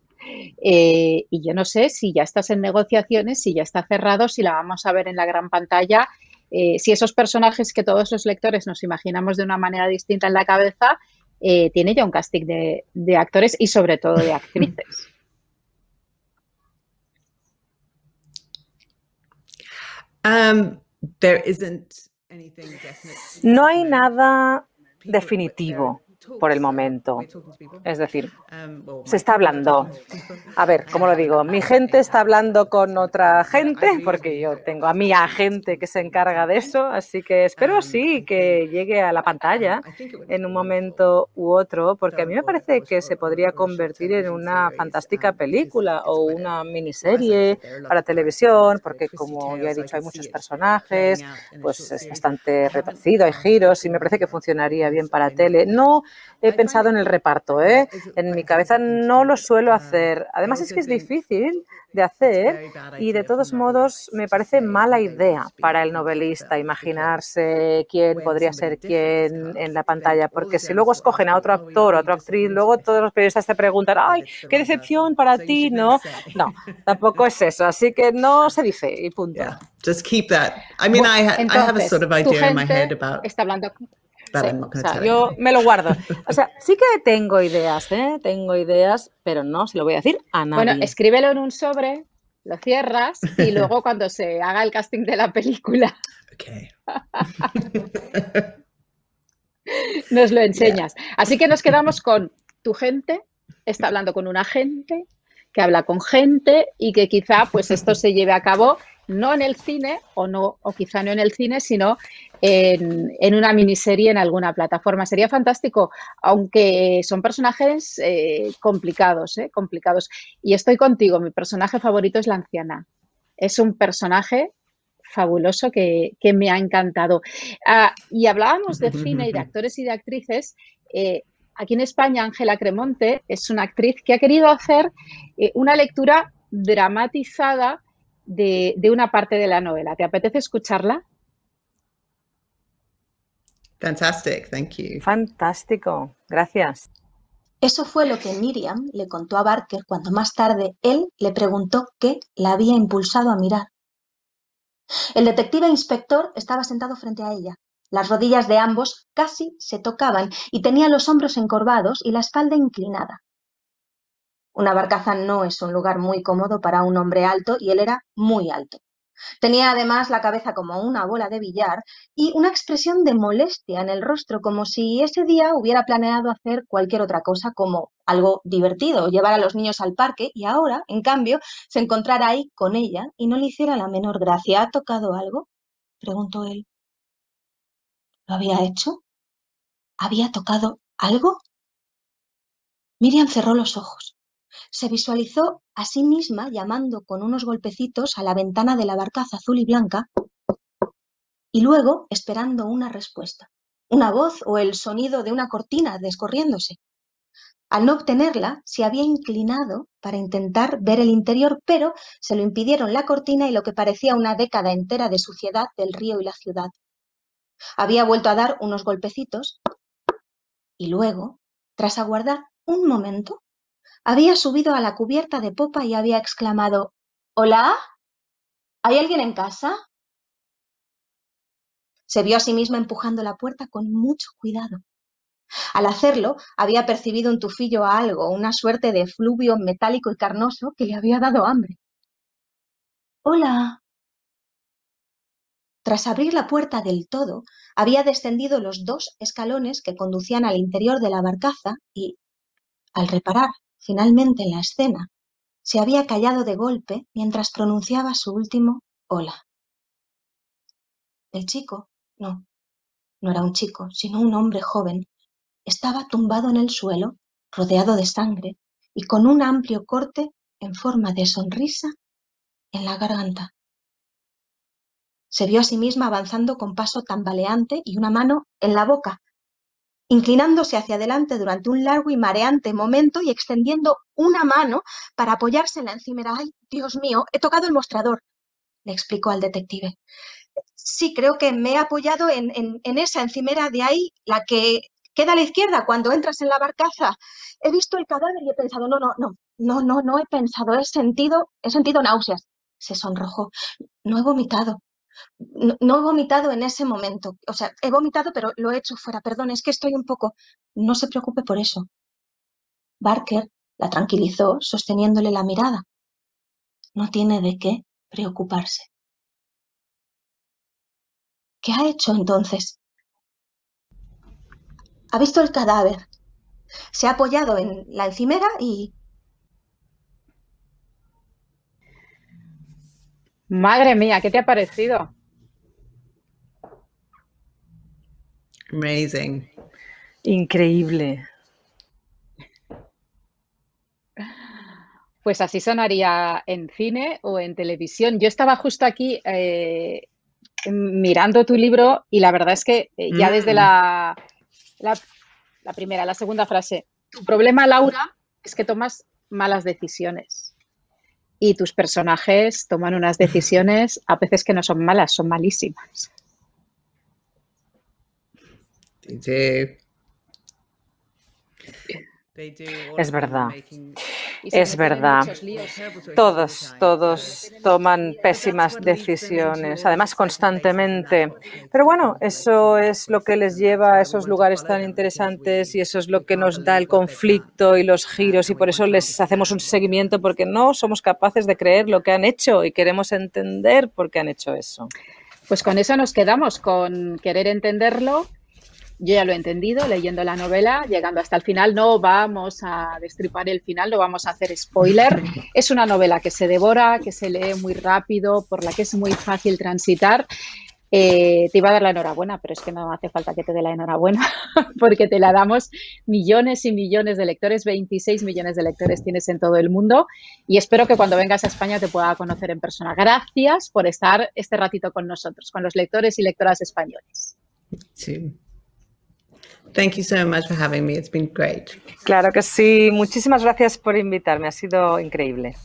eh, 0.61 1.25
y 1.29 1.41
yo 1.45 1.53
no 1.53 1.65
sé 1.65 1.89
si 1.89 2.13
ya 2.13 2.23
estás 2.23 2.49
en 2.49 2.61
negociaciones, 2.61 3.41
si 3.41 3.53
ya 3.53 3.63
está 3.63 3.85
cerrado, 3.85 4.27
si 4.27 4.41
la 4.41 4.53
vamos 4.53 4.85
a 4.85 4.91
ver 4.91 5.07
en 5.07 5.15
la 5.15 5.25
gran 5.25 5.49
pantalla, 5.49 6.07
eh, 6.51 6.77
si 6.79 6.91
esos 6.91 7.13
personajes 7.13 7.73
que 7.73 7.83
todos 7.83 8.11
los 8.11 8.25
lectores 8.25 8.67
nos 8.67 8.83
imaginamos 8.83 9.37
de 9.37 9.43
una 9.43 9.57
manera 9.57 9.87
distinta 9.87 10.27
en 10.27 10.33
la 10.33 10.45
cabeza, 10.45 10.99
eh, 11.39 11.71
tiene 11.71 11.95
ya 11.95 12.05
un 12.05 12.11
casting 12.11 12.45
de, 12.45 13.17
actores 13.17 13.55
y 13.59 13.67
sobre 13.67 13.97
todo 13.97 14.15
de 14.15 14.33
actrices. 14.33 14.85
Um, 20.25 20.79
no 23.43 23.65
hay 23.65 23.83
nada 23.83 24.65
definitivo 25.03 26.01
por 26.39 26.51
el 26.51 26.59
momento. 26.59 27.19
Es 27.83 27.97
decir, 27.97 28.31
se 29.05 29.17
está 29.17 29.33
hablando. 29.33 29.89
A 30.55 30.65
ver, 30.65 30.85
¿cómo 30.91 31.07
lo 31.07 31.15
digo? 31.15 31.43
Mi 31.43 31.61
gente 31.61 31.99
está 31.99 32.19
hablando 32.21 32.69
con 32.69 32.97
otra 32.97 33.43
gente, 33.43 33.87
porque 34.03 34.39
yo 34.39 34.57
tengo 34.57 34.87
a 34.87 34.93
mi 34.93 35.11
agente 35.11 35.77
que 35.77 35.87
se 35.87 35.99
encarga 35.99 36.47
de 36.47 36.57
eso, 36.57 36.85
así 36.85 37.23
que 37.23 37.45
espero 37.45 37.81
sí 37.81 38.23
que 38.25 38.67
llegue 38.71 39.01
a 39.01 39.11
la 39.11 39.23
pantalla 39.23 39.81
en 40.27 40.45
un 40.45 40.53
momento 40.53 41.29
u 41.35 41.51
otro, 41.51 41.95
porque 41.95 42.23
a 42.23 42.25
mí 42.25 42.35
me 42.35 42.43
parece 42.43 42.81
que 42.81 43.01
se 43.01 43.17
podría 43.17 43.51
convertir 43.51 44.11
en 44.13 44.29
una 44.29 44.71
fantástica 44.71 45.33
película 45.33 46.03
o 46.05 46.25
una 46.25 46.63
miniserie 46.63 47.59
para 47.87 48.01
televisión, 48.01 48.79
porque 48.83 49.09
como 49.09 49.57
ya 49.57 49.71
he 49.71 49.75
dicho, 49.75 49.95
hay 49.95 50.01
muchos 50.01 50.27
personajes, 50.27 51.23
pues 51.61 51.91
es 51.91 52.09
bastante 52.09 52.69
retorcido, 52.69 53.25
hay 53.25 53.33
giros 53.33 53.85
y 53.85 53.89
me 53.89 53.99
parece 53.99 54.19
que 54.19 54.27
funcionaría 54.27 54.89
bien 54.89 55.09
para 55.09 55.31
tele. 55.31 55.65
No 55.65 56.03
he 56.41 56.51
pensado 56.51 56.89
en 56.89 56.97
el 56.97 57.05
reparto, 57.05 57.61
¿eh? 57.61 57.87
En 58.15 58.31
mi 58.31 58.43
cabeza 58.43 58.77
no 58.77 59.23
lo 59.23 59.37
suelo 59.37 59.73
hacer. 59.73 60.27
Además 60.33 60.59
es 60.61 60.73
que 60.73 60.81
es 60.81 60.87
difícil 60.87 61.65
de 61.93 62.03
hacer 62.03 62.71
y 62.99 63.13
de 63.13 63.23
todos 63.23 63.53
modos 63.53 64.09
me 64.13 64.27
parece 64.27 64.59
mala 64.59 64.99
idea 64.99 65.45
para 65.59 65.83
el 65.83 65.93
novelista 65.93 66.57
imaginarse 66.57 67.87
quién 67.89 68.19
podría 68.23 68.51
ser 68.51 68.79
quién 68.79 69.55
en 69.55 69.73
la 69.73 69.83
pantalla, 69.83 70.27
porque 70.27 70.59
si 70.59 70.73
luego 70.73 70.91
escogen 70.91 71.29
a 71.29 71.37
otro 71.37 71.53
actor 71.53 71.93
o 71.93 71.97
a 71.97 72.01
otra 72.01 72.15
actriz, 72.15 72.49
luego 72.49 72.77
todos 72.77 73.01
los 73.01 73.13
periodistas 73.13 73.45
te 73.45 73.55
preguntan, 73.55 73.97
ay, 73.99 74.23
qué 74.49 74.57
decepción 74.57 75.15
para 75.15 75.37
ti, 75.37 75.69
¿no? 75.69 76.01
No, 76.35 76.53
tampoco 76.83 77.25
es 77.25 77.41
eso, 77.41 77.65
así 77.65 77.93
que 77.93 78.11
no 78.11 78.49
se 78.49 78.63
dice 78.63 78.91
y 78.91 79.09
punto. 79.11 79.43
Just 79.85 80.05
keep 80.05 80.31
that. 84.33 84.45
I 84.45 84.51
mean, 84.51 84.63
I, 84.63 84.65
have 84.65 84.73
a 84.73 84.73
sort 84.73 84.73
of 84.73 84.73
idea 84.73 84.73
in 84.73 84.73
my 84.73 84.73
head 84.73 84.73
about... 84.73 84.75
Está 84.75 84.89
hablando 84.89 85.05
yo 85.05 85.31
me 85.37 85.51
lo 85.51 85.63
guardo. 85.63 85.95
O 86.27 86.33
sea, 86.33 86.51
sí 86.59 86.75
que 86.75 86.99
tengo 87.03 87.41
ideas, 87.41 87.91
¿eh? 87.91 88.19
Tengo 88.21 88.55
ideas, 88.55 89.11
pero 89.23 89.43
no 89.43 89.67
se 89.67 89.77
lo 89.77 89.83
voy 89.83 89.93
a 89.93 89.97
decir 89.97 90.17
a 90.31 90.45
nadie. 90.45 90.65
Bueno, 90.65 90.83
escríbelo 90.83 91.31
en 91.31 91.37
un 91.37 91.51
sobre, 91.51 92.05
lo 92.43 92.57
cierras 92.57 93.19
y 93.37 93.51
luego 93.51 93.81
cuando 93.83 94.09
se 94.09 94.41
haga 94.41 94.63
el 94.63 94.71
casting 94.71 95.05
de 95.05 95.15
la 95.15 95.31
película. 95.31 95.95
nos 100.11 100.31
lo 100.31 100.41
enseñas. 100.41 100.95
Así 101.17 101.37
que 101.37 101.47
nos 101.47 101.61
quedamos 101.61 102.01
con 102.01 102.31
tu 102.61 102.73
gente, 102.73 103.21
está 103.65 103.87
hablando 103.87 104.13
con 104.13 104.27
una 104.27 104.43
gente 104.43 105.05
que 105.53 105.61
habla 105.61 105.83
con 105.83 106.01
gente 106.01 106.67
y 106.77 106.93
que 106.93 107.07
quizá 107.07 107.47
pues 107.51 107.71
esto 107.71 107.93
se 107.93 108.13
lleve 108.13 108.33
a 108.33 108.41
cabo 108.41 108.77
no 109.07 109.33
en 109.33 109.41
el 109.41 109.55
cine 109.55 109.99
o 110.13 110.27
no 110.27 110.57
o 110.61 110.71
quizá 110.71 111.03
no 111.03 111.11
en 111.11 111.19
el 111.19 111.31
cine, 111.31 111.59
sino 111.59 111.97
en, 112.41 113.35
una 113.35 113.53
miniserie 113.53 114.11
en 114.11 114.17
alguna 114.17 114.53
plataforma. 114.53 115.05
Sería 115.05 115.29
fantástico, 115.29 115.91
aunque 116.21 117.01
son 117.03 117.21
personajes 117.21 117.99
eh, 117.99 118.51
complicados, 118.59 119.37
eh, 119.37 119.49
complicados. 119.49 120.09
Y 120.41 120.53
estoy 120.53 120.77
contigo, 120.77 121.19
mi 121.19 121.31
personaje 121.31 121.79
favorito 121.79 122.19
es 122.19 122.27
la 122.27 122.35
anciana. 122.35 122.85
Es 123.37 123.59
un 123.59 123.77
personaje 123.77 124.51
fabuloso 125.03 125.71
que, 125.71 126.17
me 126.33 126.49
ha 126.49 126.57
encantado. 126.57 127.21
Ah, 127.65 127.93
y 128.09 128.27
hablábamos 128.27 128.79
de 128.79 128.91
cine 128.91 129.29
y 129.29 129.31
de 129.31 129.39
actores 129.39 129.77
y 129.79 129.83
de 129.83 129.91
actrices. 129.91 130.55
Eh, 130.93 131.23
aquí 131.55 131.75
en 131.75 131.81
España, 131.81 132.23
Ángela 132.23 132.57
Cremonte 132.57 133.23
es 133.27 133.49
una 133.49 133.63
actriz 133.63 133.95
que 134.03 134.13
ha 134.13 134.19
querido 134.19 134.49
hacer 134.49 134.91
una 135.53 135.75
lectura 135.75 136.33
dramatizada 136.51 137.83
de, 138.25 138.75
una 138.91 139.11
parte 139.11 139.35
de 139.35 139.47
la 139.47 139.61
novela. 139.61 139.95
¿Te 139.95 140.03
apetece 140.03 140.37
escucharla? 140.37 141.03
Fantastic, 143.79 144.49
thank 144.49 144.71
you. 144.77 145.01
Fantástico, 145.01 146.15
gracias. 146.29 146.89
Eso 147.59 147.85
fue 147.85 148.05
lo 148.05 148.19
que 148.19 148.33
Miriam 148.33 148.89
le 148.93 149.07
contó 149.07 149.37
a 149.37 149.43
Barker 149.43 149.81
cuando 149.85 150.11
más 150.11 150.33
tarde 150.33 150.75
él 150.81 151.07
le 151.17 151.31
preguntó 151.31 151.87
qué 151.99 152.19
la 152.35 152.53
había 152.53 152.75
impulsado 152.75 153.29
a 153.29 153.37
mirar. 153.37 153.67
El 155.15 155.25
detective 155.25 155.67
inspector 155.67 156.31
estaba 156.35 156.63
sentado 156.63 156.95
frente 156.95 157.23
a 157.23 157.31
ella. 157.31 157.55
Las 157.89 158.09
rodillas 158.09 158.47
de 158.47 158.57
ambos 158.57 159.07
casi 159.13 159.55
se 159.59 159.79
tocaban 159.79 160.29
y 160.51 160.61
tenía 160.61 160.89
los 160.89 161.07
hombros 161.09 161.37
encorvados 161.37 162.01
y 162.03 162.11
la 162.11 162.19
espalda 162.19 162.55
inclinada. 162.55 163.21
Una 164.53 164.73
barcaza 164.73 165.15
no 165.15 165.43
es 165.43 165.61
un 165.61 165.73
lugar 165.73 165.99
muy 165.99 166.23
cómodo 166.23 166.59
para 166.61 166.83
un 166.83 166.97
hombre 166.97 167.25
alto 167.25 167.57
y 167.59 167.71
él 167.71 167.79
era 167.79 168.03
muy 168.15 168.49
alto. 168.49 168.77
Tenía 169.41 169.71
además 169.71 170.09
la 170.09 170.21
cabeza 170.21 170.53
como 170.53 170.81
una 170.81 171.05
bola 171.05 171.29
de 171.29 171.39
billar 171.39 171.83
y 172.15 172.31
una 172.35 172.49
expresión 172.49 173.03
de 173.03 173.13
molestia 173.13 173.81
en 173.81 173.89
el 173.89 174.01
rostro, 174.01 174.41
como 174.41 174.65
si 174.65 175.01
ese 175.03 175.23
día 175.23 175.51
hubiera 175.55 175.83
planeado 175.83 176.31
hacer 176.31 176.63
cualquier 176.67 177.01
otra 177.03 177.21
cosa 177.21 177.51
como 177.55 177.91
algo 178.05 178.41
divertido, 178.43 179.09
llevar 179.09 179.33
a 179.33 179.37
los 179.37 179.55
niños 179.55 179.81
al 179.81 179.93
parque 179.93 180.29
y 180.33 180.45
ahora, 180.45 180.83
en 180.87 181.01
cambio, 181.03 181.39
se 181.69 181.79
encontrara 181.79 182.27
ahí 182.27 182.49
con 182.55 182.75
ella 182.75 183.05
y 183.17 183.27
no 183.27 183.37
le 183.37 183.47
hiciera 183.47 183.77
la 183.77 183.87
menor 183.87 184.19
gracia. 184.19 184.63
¿Ha 184.63 184.71
tocado 184.71 185.13
algo? 185.15 185.47
preguntó 185.99 186.45
él. 186.45 186.65
¿Lo 188.27 188.35
había 188.35 188.61
hecho? 188.65 189.01
¿Había 189.97 190.31
tocado 190.31 190.79
algo? 190.97 191.39
Miriam 192.99 193.27
cerró 193.27 193.53
los 193.53 193.77
ojos. 193.77 194.12
Se 194.73 194.89
visualizó 194.89 195.61
a 195.75 195.85
sí 195.85 196.03
misma 196.03 196.49
llamando 196.49 197.01
con 197.01 197.21
unos 197.21 197.45
golpecitos 197.45 198.17
a 198.17 198.23
la 198.23 198.33
ventana 198.33 198.75
de 198.75 198.85
la 198.85 198.95
barcaza 198.95 199.37
azul 199.37 199.59
y 199.59 199.65
blanca 199.65 200.09
y 201.51 201.61
luego 201.61 202.07
esperando 202.09 202.65
una 202.65 202.89
respuesta, 202.89 203.51
una 203.91 204.11
voz 204.11 204.39
o 204.47 204.57
el 204.57 204.73
sonido 204.73 205.21
de 205.21 205.31
una 205.31 205.47
cortina 205.47 205.99
descorriéndose. 205.99 206.77
Al 207.69 207.85
no 207.85 207.93
obtenerla, 207.93 208.63
se 208.65 208.83
había 208.83 209.03
inclinado 209.03 209.89
para 210.01 210.17
intentar 210.17 210.79
ver 210.81 210.99
el 210.99 211.09
interior, 211.09 211.59
pero 211.65 211.93
se 212.19 212.35
lo 212.35 212.41
impidieron 212.41 212.93
la 212.93 213.05
cortina 213.05 213.47
y 213.47 213.51
lo 213.51 213.61
que 213.61 213.73
parecía 213.73 214.15
una 214.15 214.33
década 214.33 214.71
entera 214.71 215.07
de 215.07 215.19
suciedad 215.19 215.67
del 215.77 215.93
río 215.93 216.19
y 216.19 216.23
la 216.23 216.33
ciudad. 216.33 216.69
Había 217.77 218.05
vuelto 218.05 218.29
a 218.29 218.35
dar 218.35 218.57
unos 218.59 218.83
golpecitos 218.83 219.61
y 220.79 220.87
luego, 220.87 221.39
tras 221.75 221.99
aguardar 221.99 222.45
un 222.65 222.87
momento, 222.87 223.43
había 224.03 224.35
subido 224.35 224.75
a 224.75 224.81
la 224.81 224.95
cubierta 224.95 225.39
de 225.39 225.51
popa 225.51 225.85
y 225.85 225.93
había 225.93 226.17
exclamado 226.17 226.93
¿Hola? 227.35 227.75
¿Hay 228.83 228.97
alguien 228.99 229.21
en 229.21 229.33
casa? 229.33 229.75
Se 232.05 232.21
vio 232.21 232.37
a 232.37 232.39
sí 232.39 232.53
misma 232.53 232.77
empujando 232.77 233.23
la 233.23 233.35
puerta 233.35 233.67
con 233.67 233.91
mucho 233.91 234.29
cuidado. 234.37 234.77
Al 235.73 235.85
hacerlo, 235.87 236.37
había 236.57 236.85
percibido 236.85 237.31
un 237.31 237.39
tufillo 237.39 237.85
a 237.85 237.97
algo, 237.97 238.29
una 238.29 238.53
suerte 238.53 238.91
de 238.91 239.07
fluvio 239.07 239.57
metálico 239.57 240.11
y 240.11 240.15
carnoso 240.15 240.73
que 240.77 240.85
le 240.85 240.95
había 240.95 241.19
dado 241.19 241.45
hambre. 241.45 241.79
Hola. 243.23 243.81
Tras 245.83 246.07
abrir 246.07 246.33
la 246.33 246.47
puerta 246.47 246.81
del 246.81 247.07
todo, 247.09 247.43
había 247.75 248.03
descendido 248.03 248.59
los 248.59 248.85
dos 248.85 249.15
escalones 249.19 249.81
que 249.81 249.95
conducían 249.95 250.45
al 250.45 250.57
interior 250.57 250.99
de 250.99 251.09
la 251.09 251.21
barcaza 251.21 251.75
y, 251.93 252.17
al 252.93 253.07
reparar 253.07 253.49
finalmente 253.83 254.43
en 254.43 254.51
la 254.51 254.61
escena, 254.61 255.09
se 255.61 255.79
había 255.79 256.07
callado 256.07 256.43
de 256.43 256.55
golpe 256.55 257.05
mientras 257.13 257.51
pronunciaba 257.51 258.13
su 258.13 258.33
último 258.33 258.81
hola. 259.07 259.45
El 261.31 261.45
chico, 261.45 261.89
no, 262.17 262.45
no 263.21 263.31
era 263.31 263.41
un 263.41 263.53
chico, 263.53 263.89
sino 263.91 264.19
un 264.19 264.33
hombre 264.33 264.61
joven, 264.61 265.07
estaba 265.65 266.07
tumbado 266.07 266.49
en 266.49 266.57
el 266.57 266.69
suelo, 266.69 267.15
rodeado 267.51 267.95
de 267.95 268.05
sangre 268.05 268.57
y 268.93 269.03
con 269.03 269.25
un 269.25 269.41
amplio 269.41 269.85
corte 269.85 270.31
en 270.59 270.75
forma 270.75 271.13
de 271.13 271.25
sonrisa 271.25 271.87
en 272.71 272.85
la 272.85 272.97
garganta. 272.97 273.53
Se 275.29 275.47
vio 275.47 275.61
a 275.61 275.63
sí 275.63 275.77
misma 275.77 276.07
avanzando 276.07 276.57
con 276.57 276.75
paso 276.75 277.01
tambaleante 277.01 277.81
y 277.83 277.97
una 277.97 278.11
mano 278.11 278.45
en 278.59 278.75
la 278.75 278.85
boca, 278.85 279.22
inclinándose 280.09 280.77
hacia 280.77 280.95
adelante 280.95 281.37
durante 281.37 281.69
un 281.69 281.83
largo 281.83 282.09
y 282.09 282.17
mareante 282.17 282.73
momento 282.73 283.21
y 283.21 283.29
extendiendo 283.29 283.97
una 284.15 284.43
mano 284.43 284.83
para 285.15 285.33
apoyarse 285.33 285.79
en 285.79 285.85
la 285.87 285.93
encimera. 285.93 286.35
¡Ay, 286.37 286.51
Dios 286.69 286.97
mío! 287.01 287.25
He 287.31 287.39
tocado 287.39 287.67
el 287.67 287.73
mostrador, 287.73 288.23
le 288.85 288.93
explicó 288.93 289.31
al 289.31 289.41
detective. 289.41 289.97
Sí, 290.75 291.13
creo 291.15 291.37
que 291.37 291.53
me 291.53 291.73
he 291.73 291.77
apoyado 291.77 292.29
en, 292.29 292.51
en 292.83 292.97
esa 292.97 293.21
encimera 293.21 293.69
de 293.69 293.83
ahí, 293.83 294.11
la 294.25 294.43
que 294.45 294.81
queda 295.13 295.33
a 295.33 295.35
la 295.35 295.41
izquierda 295.43 295.85
cuando 295.85 296.11
entras 296.11 296.41
en 296.41 296.49
la 296.49 296.59
barcaza. 296.59 297.15
He 297.61 297.71
visto 297.71 297.97
el 297.97 298.05
cadáver 298.05 298.35
y 298.41 298.49
he 298.49 298.53
pensado, 298.55 298.87
no, 298.87 298.99
no, 298.99 299.13
no, 299.17 299.35
no, 299.57 299.81
no, 299.81 300.01
no 300.01 300.19
he 300.19 300.25
pensado, 300.25 300.73
he 300.79 300.85
sentido, 300.85 301.49
he 301.61 301.69
sentido 301.71 302.01
náuseas. 302.01 302.47
Se 302.77 302.95
sonrojó. 302.95 303.49
No 304.03 304.17
he 304.17 304.21
vomitado. 304.23 304.81
No, 305.39 305.97
he 305.97 306.01
vomitado 306.01 306.51
en 306.51 306.63
ese 306.63 306.85
momento. 306.85 307.37
O 307.47 307.53
sea, 307.53 307.71
he 307.81 307.91
vomitado, 307.91 308.31
pero 308.33 308.51
lo 308.57 308.71
he 308.71 308.77
hecho 308.77 308.95
fuera. 308.95 309.21
Perdón, 309.21 309.51
es 309.51 309.61
que 309.61 309.71
estoy 309.71 309.93
un 309.93 310.03
poco. 310.03 310.35
No 310.75 310.95
se 310.95 311.07
preocupe 311.07 311.43
por 311.43 311.57
eso. 311.57 311.87
Barker 312.99 313.49
la 313.77 313.89
tranquilizó, 313.89 314.57
sosteniéndole 314.59 315.31
la 315.31 315.43
mirada. 315.43 315.83
No 316.93 317.09
tiene 317.09 317.41
de 317.41 317.57
qué 317.57 317.85
preocuparse. 318.09 318.83
¿Qué 321.61 321.71
ha 321.73 321.87
hecho 321.87 322.11
entonces? 322.11 322.79
Ha 325.11 325.19
visto 325.19 325.41
el 325.41 325.51
cadáver. 325.51 326.07
Se 326.91 327.07
ha 327.07 327.11
apoyado 327.11 327.57
en 327.57 327.85
la 327.87 328.05
encimera 328.05 328.47
y... 328.59 328.93
Madre 333.53 333.93
mía, 333.93 334.19
¿qué 334.19 334.31
te 334.31 334.39
ha 334.39 334.45
parecido? 334.45 335.13
Amazing. 338.71 339.47
Increíble. 340.23 341.23
Pues 345.21 345.39
así 345.39 345.59
sonaría 345.59 346.43
en 346.47 346.71
cine 346.75 347.19
o 347.21 347.39
en 347.39 347.53
televisión. 347.53 348.19
Yo 348.19 348.27
estaba 348.27 348.55
justo 348.55 348.87
aquí 348.87 349.21
eh, 349.23 350.07
mirando 350.65 351.45
tu 351.45 351.53
libro 351.55 352.05
y 352.09 352.21
la 352.21 352.31
verdad 352.31 352.53
es 352.53 352.63
que 352.63 352.89
eh, 352.97 353.11
ya 353.15 353.29
desde 353.29 353.51
Mm. 353.53 353.55
la, 353.55 354.15
la, 354.79 354.99
la 355.61 355.73
primera, 355.73 356.05
la 356.07 356.15
segunda 356.15 356.47
frase, 356.47 356.87
tu 357.11 357.23
problema, 357.23 357.67
Laura, 357.67 358.15
es 358.43 358.55
que 358.55 358.65
tomas 358.65 359.05
malas 359.29 359.63
decisiones. 359.63 360.52
Y 361.39 361.55
tus 361.55 361.73
personajes 361.73 362.67
toman 362.67 362.93
unas 362.93 363.17
decisiones 363.17 364.01
a 364.07 364.15
veces 364.15 364.43
que 364.43 364.53
no 364.53 364.63
son 364.63 364.83
malas, 364.83 365.13
son 365.13 365.27
malísimas. 365.27 366.11
They 372.33 372.51
do. 372.51 372.97
Es 372.97 373.11
verdad. 373.11 373.49
Es 374.51 374.75
verdad. 374.75 375.19
muchos 375.19 375.43
líos. 375.43 375.71
Todos, 376.15 376.75
todos 376.79 377.51
toman 377.63 378.15
pésimas 378.21 378.77
decisiones, 378.79 379.85
además 379.85 380.15
constantemente. 380.15 381.31
Pero 381.71 381.85
bueno, 381.85 382.17
eso 382.19 382.77
es 382.77 383.09
lo 383.09 383.21
que 383.21 383.37
les 383.37 383.57
lleva 383.57 383.95
a 383.95 384.01
esos 384.01 384.27
lugares 384.27 384.63
tan 384.63 384.83
interesantes 384.83 385.75
y 385.75 385.81
eso 385.81 385.99
es 385.99 386.09
lo 386.09 386.25
que 386.25 386.37
nos 386.37 386.63
da 386.63 386.77
el 386.77 386.87
conflicto 386.87 387.77
y 387.77 387.83
los 387.83 388.05
giros 388.05 388.49
y 388.49 388.55
por 388.55 388.69
eso 388.69 388.85
les 388.85 389.19
hacemos 389.19 389.51
un 389.51 389.59
seguimiento 389.59 390.19
porque 390.19 390.45
no 390.45 390.73
somos 390.73 391.01
capaces 391.01 391.45
de 391.45 391.55
creer 391.55 391.87
lo 391.89 392.03
que 392.03 392.11
han 392.11 392.25
hecho 392.25 392.63
y 392.63 392.71
queremos 392.71 393.11
entender 393.11 393.89
por 393.89 394.09
qué 394.09 394.19
han 394.19 394.29
hecho 394.29 394.53
eso. 394.55 394.87
Pues 395.47 395.63
con 395.63 395.77
eso 395.77 395.97
nos 395.97 396.13
quedamos, 396.13 396.59
con 396.59 397.17
querer 397.21 397.47
entenderlo. 397.47 398.27
Yo 399.05 399.15
ya 399.15 399.25
lo 399.25 399.33
he 399.33 399.35
entendido 399.35 399.85
leyendo 399.85 400.23
la 400.23 400.37
novela, 400.37 400.85
llegando 400.87 401.19
hasta 401.19 401.35
el 401.35 401.41
final. 401.41 401.75
No 401.75 401.99
vamos 401.99 402.59
a 402.63 402.97
destripar 403.01 403.49
el 403.49 403.59
final, 403.59 403.89
no 403.89 403.97
vamos 403.97 404.25
a 404.25 404.29
hacer 404.29 404.55
spoiler. 404.55 405.21
Es 405.53 405.71
una 405.71 405.85
novela 405.85 406.21
que 406.21 406.31
se 406.31 406.47
devora, 406.47 406.99
que 407.03 407.11
se 407.11 407.29
lee 407.29 407.53
muy 407.61 407.73
rápido, 407.73 408.45
por 408.47 408.63
la 408.63 408.71
que 408.71 408.83
es 408.83 408.95
muy 408.95 409.11
fácil 409.11 409.57
transitar. 409.57 410.25
Eh, 410.89 411.49
te 411.51 411.57
iba 411.57 411.69
a 411.69 411.73
dar 411.73 411.81
la 411.81 411.89
enhorabuena, 411.89 412.39
pero 412.39 412.53
es 412.53 412.61
que 412.61 412.71
no 412.71 412.93
hace 412.93 413.09
falta 413.09 413.33
que 413.33 413.43
te 413.43 413.51
dé 413.51 413.61
la 413.61 413.73
enhorabuena, 413.73 414.25
porque 414.79 415.09
te 415.09 415.19
la 415.19 415.33
damos 415.33 415.69
millones 416.05 416.63
y 416.63 416.71
millones 416.71 417.17
de 417.17 417.25
lectores, 417.25 417.65
26 417.65 418.23
millones 418.23 418.55
de 418.55 418.63
lectores 418.63 419.03
tienes 419.03 419.27
en 419.27 419.37
todo 419.37 419.57
el 419.57 419.69
mundo 419.69 420.07
y 420.47 420.57
espero 420.57 420.87
que 420.87 420.95
cuando 420.95 421.17
vengas 421.17 421.43
a 421.43 421.47
España 421.47 421.79
te 421.79 421.89
pueda 421.89 422.15
conocer 422.15 422.51
en 422.51 422.61
persona. 422.61 422.95
Gracias 422.95 423.69
por 423.69 423.85
estar 423.85 424.29
este 424.35 424.55
ratito 424.55 424.93
con 424.93 425.07
nosotros, 425.07 425.51
con 425.51 425.61
los 425.61 425.75
lectores 425.75 426.19
y 426.19 426.23
lectoras 426.23 426.61
españoles. 426.61 427.35
too. 427.97 428.33
Thank 429.73 429.97
you 429.97 430.03
so 430.03 430.25
much 430.25 430.47
for 430.47 430.55
having 430.55 430.85
me. 430.85 430.93
It's 430.93 431.09
been 431.09 431.27
great. 431.33 431.75
Claro 432.03 432.31
que 432.31 432.41
sí. 432.41 432.89
Muchísimas 432.91 433.43
gracias 433.43 433.77
por 433.77 433.97
invitarme. 433.97 434.47
Ha 434.47 434.51
sido 434.51 434.99
increíble. 434.99 435.55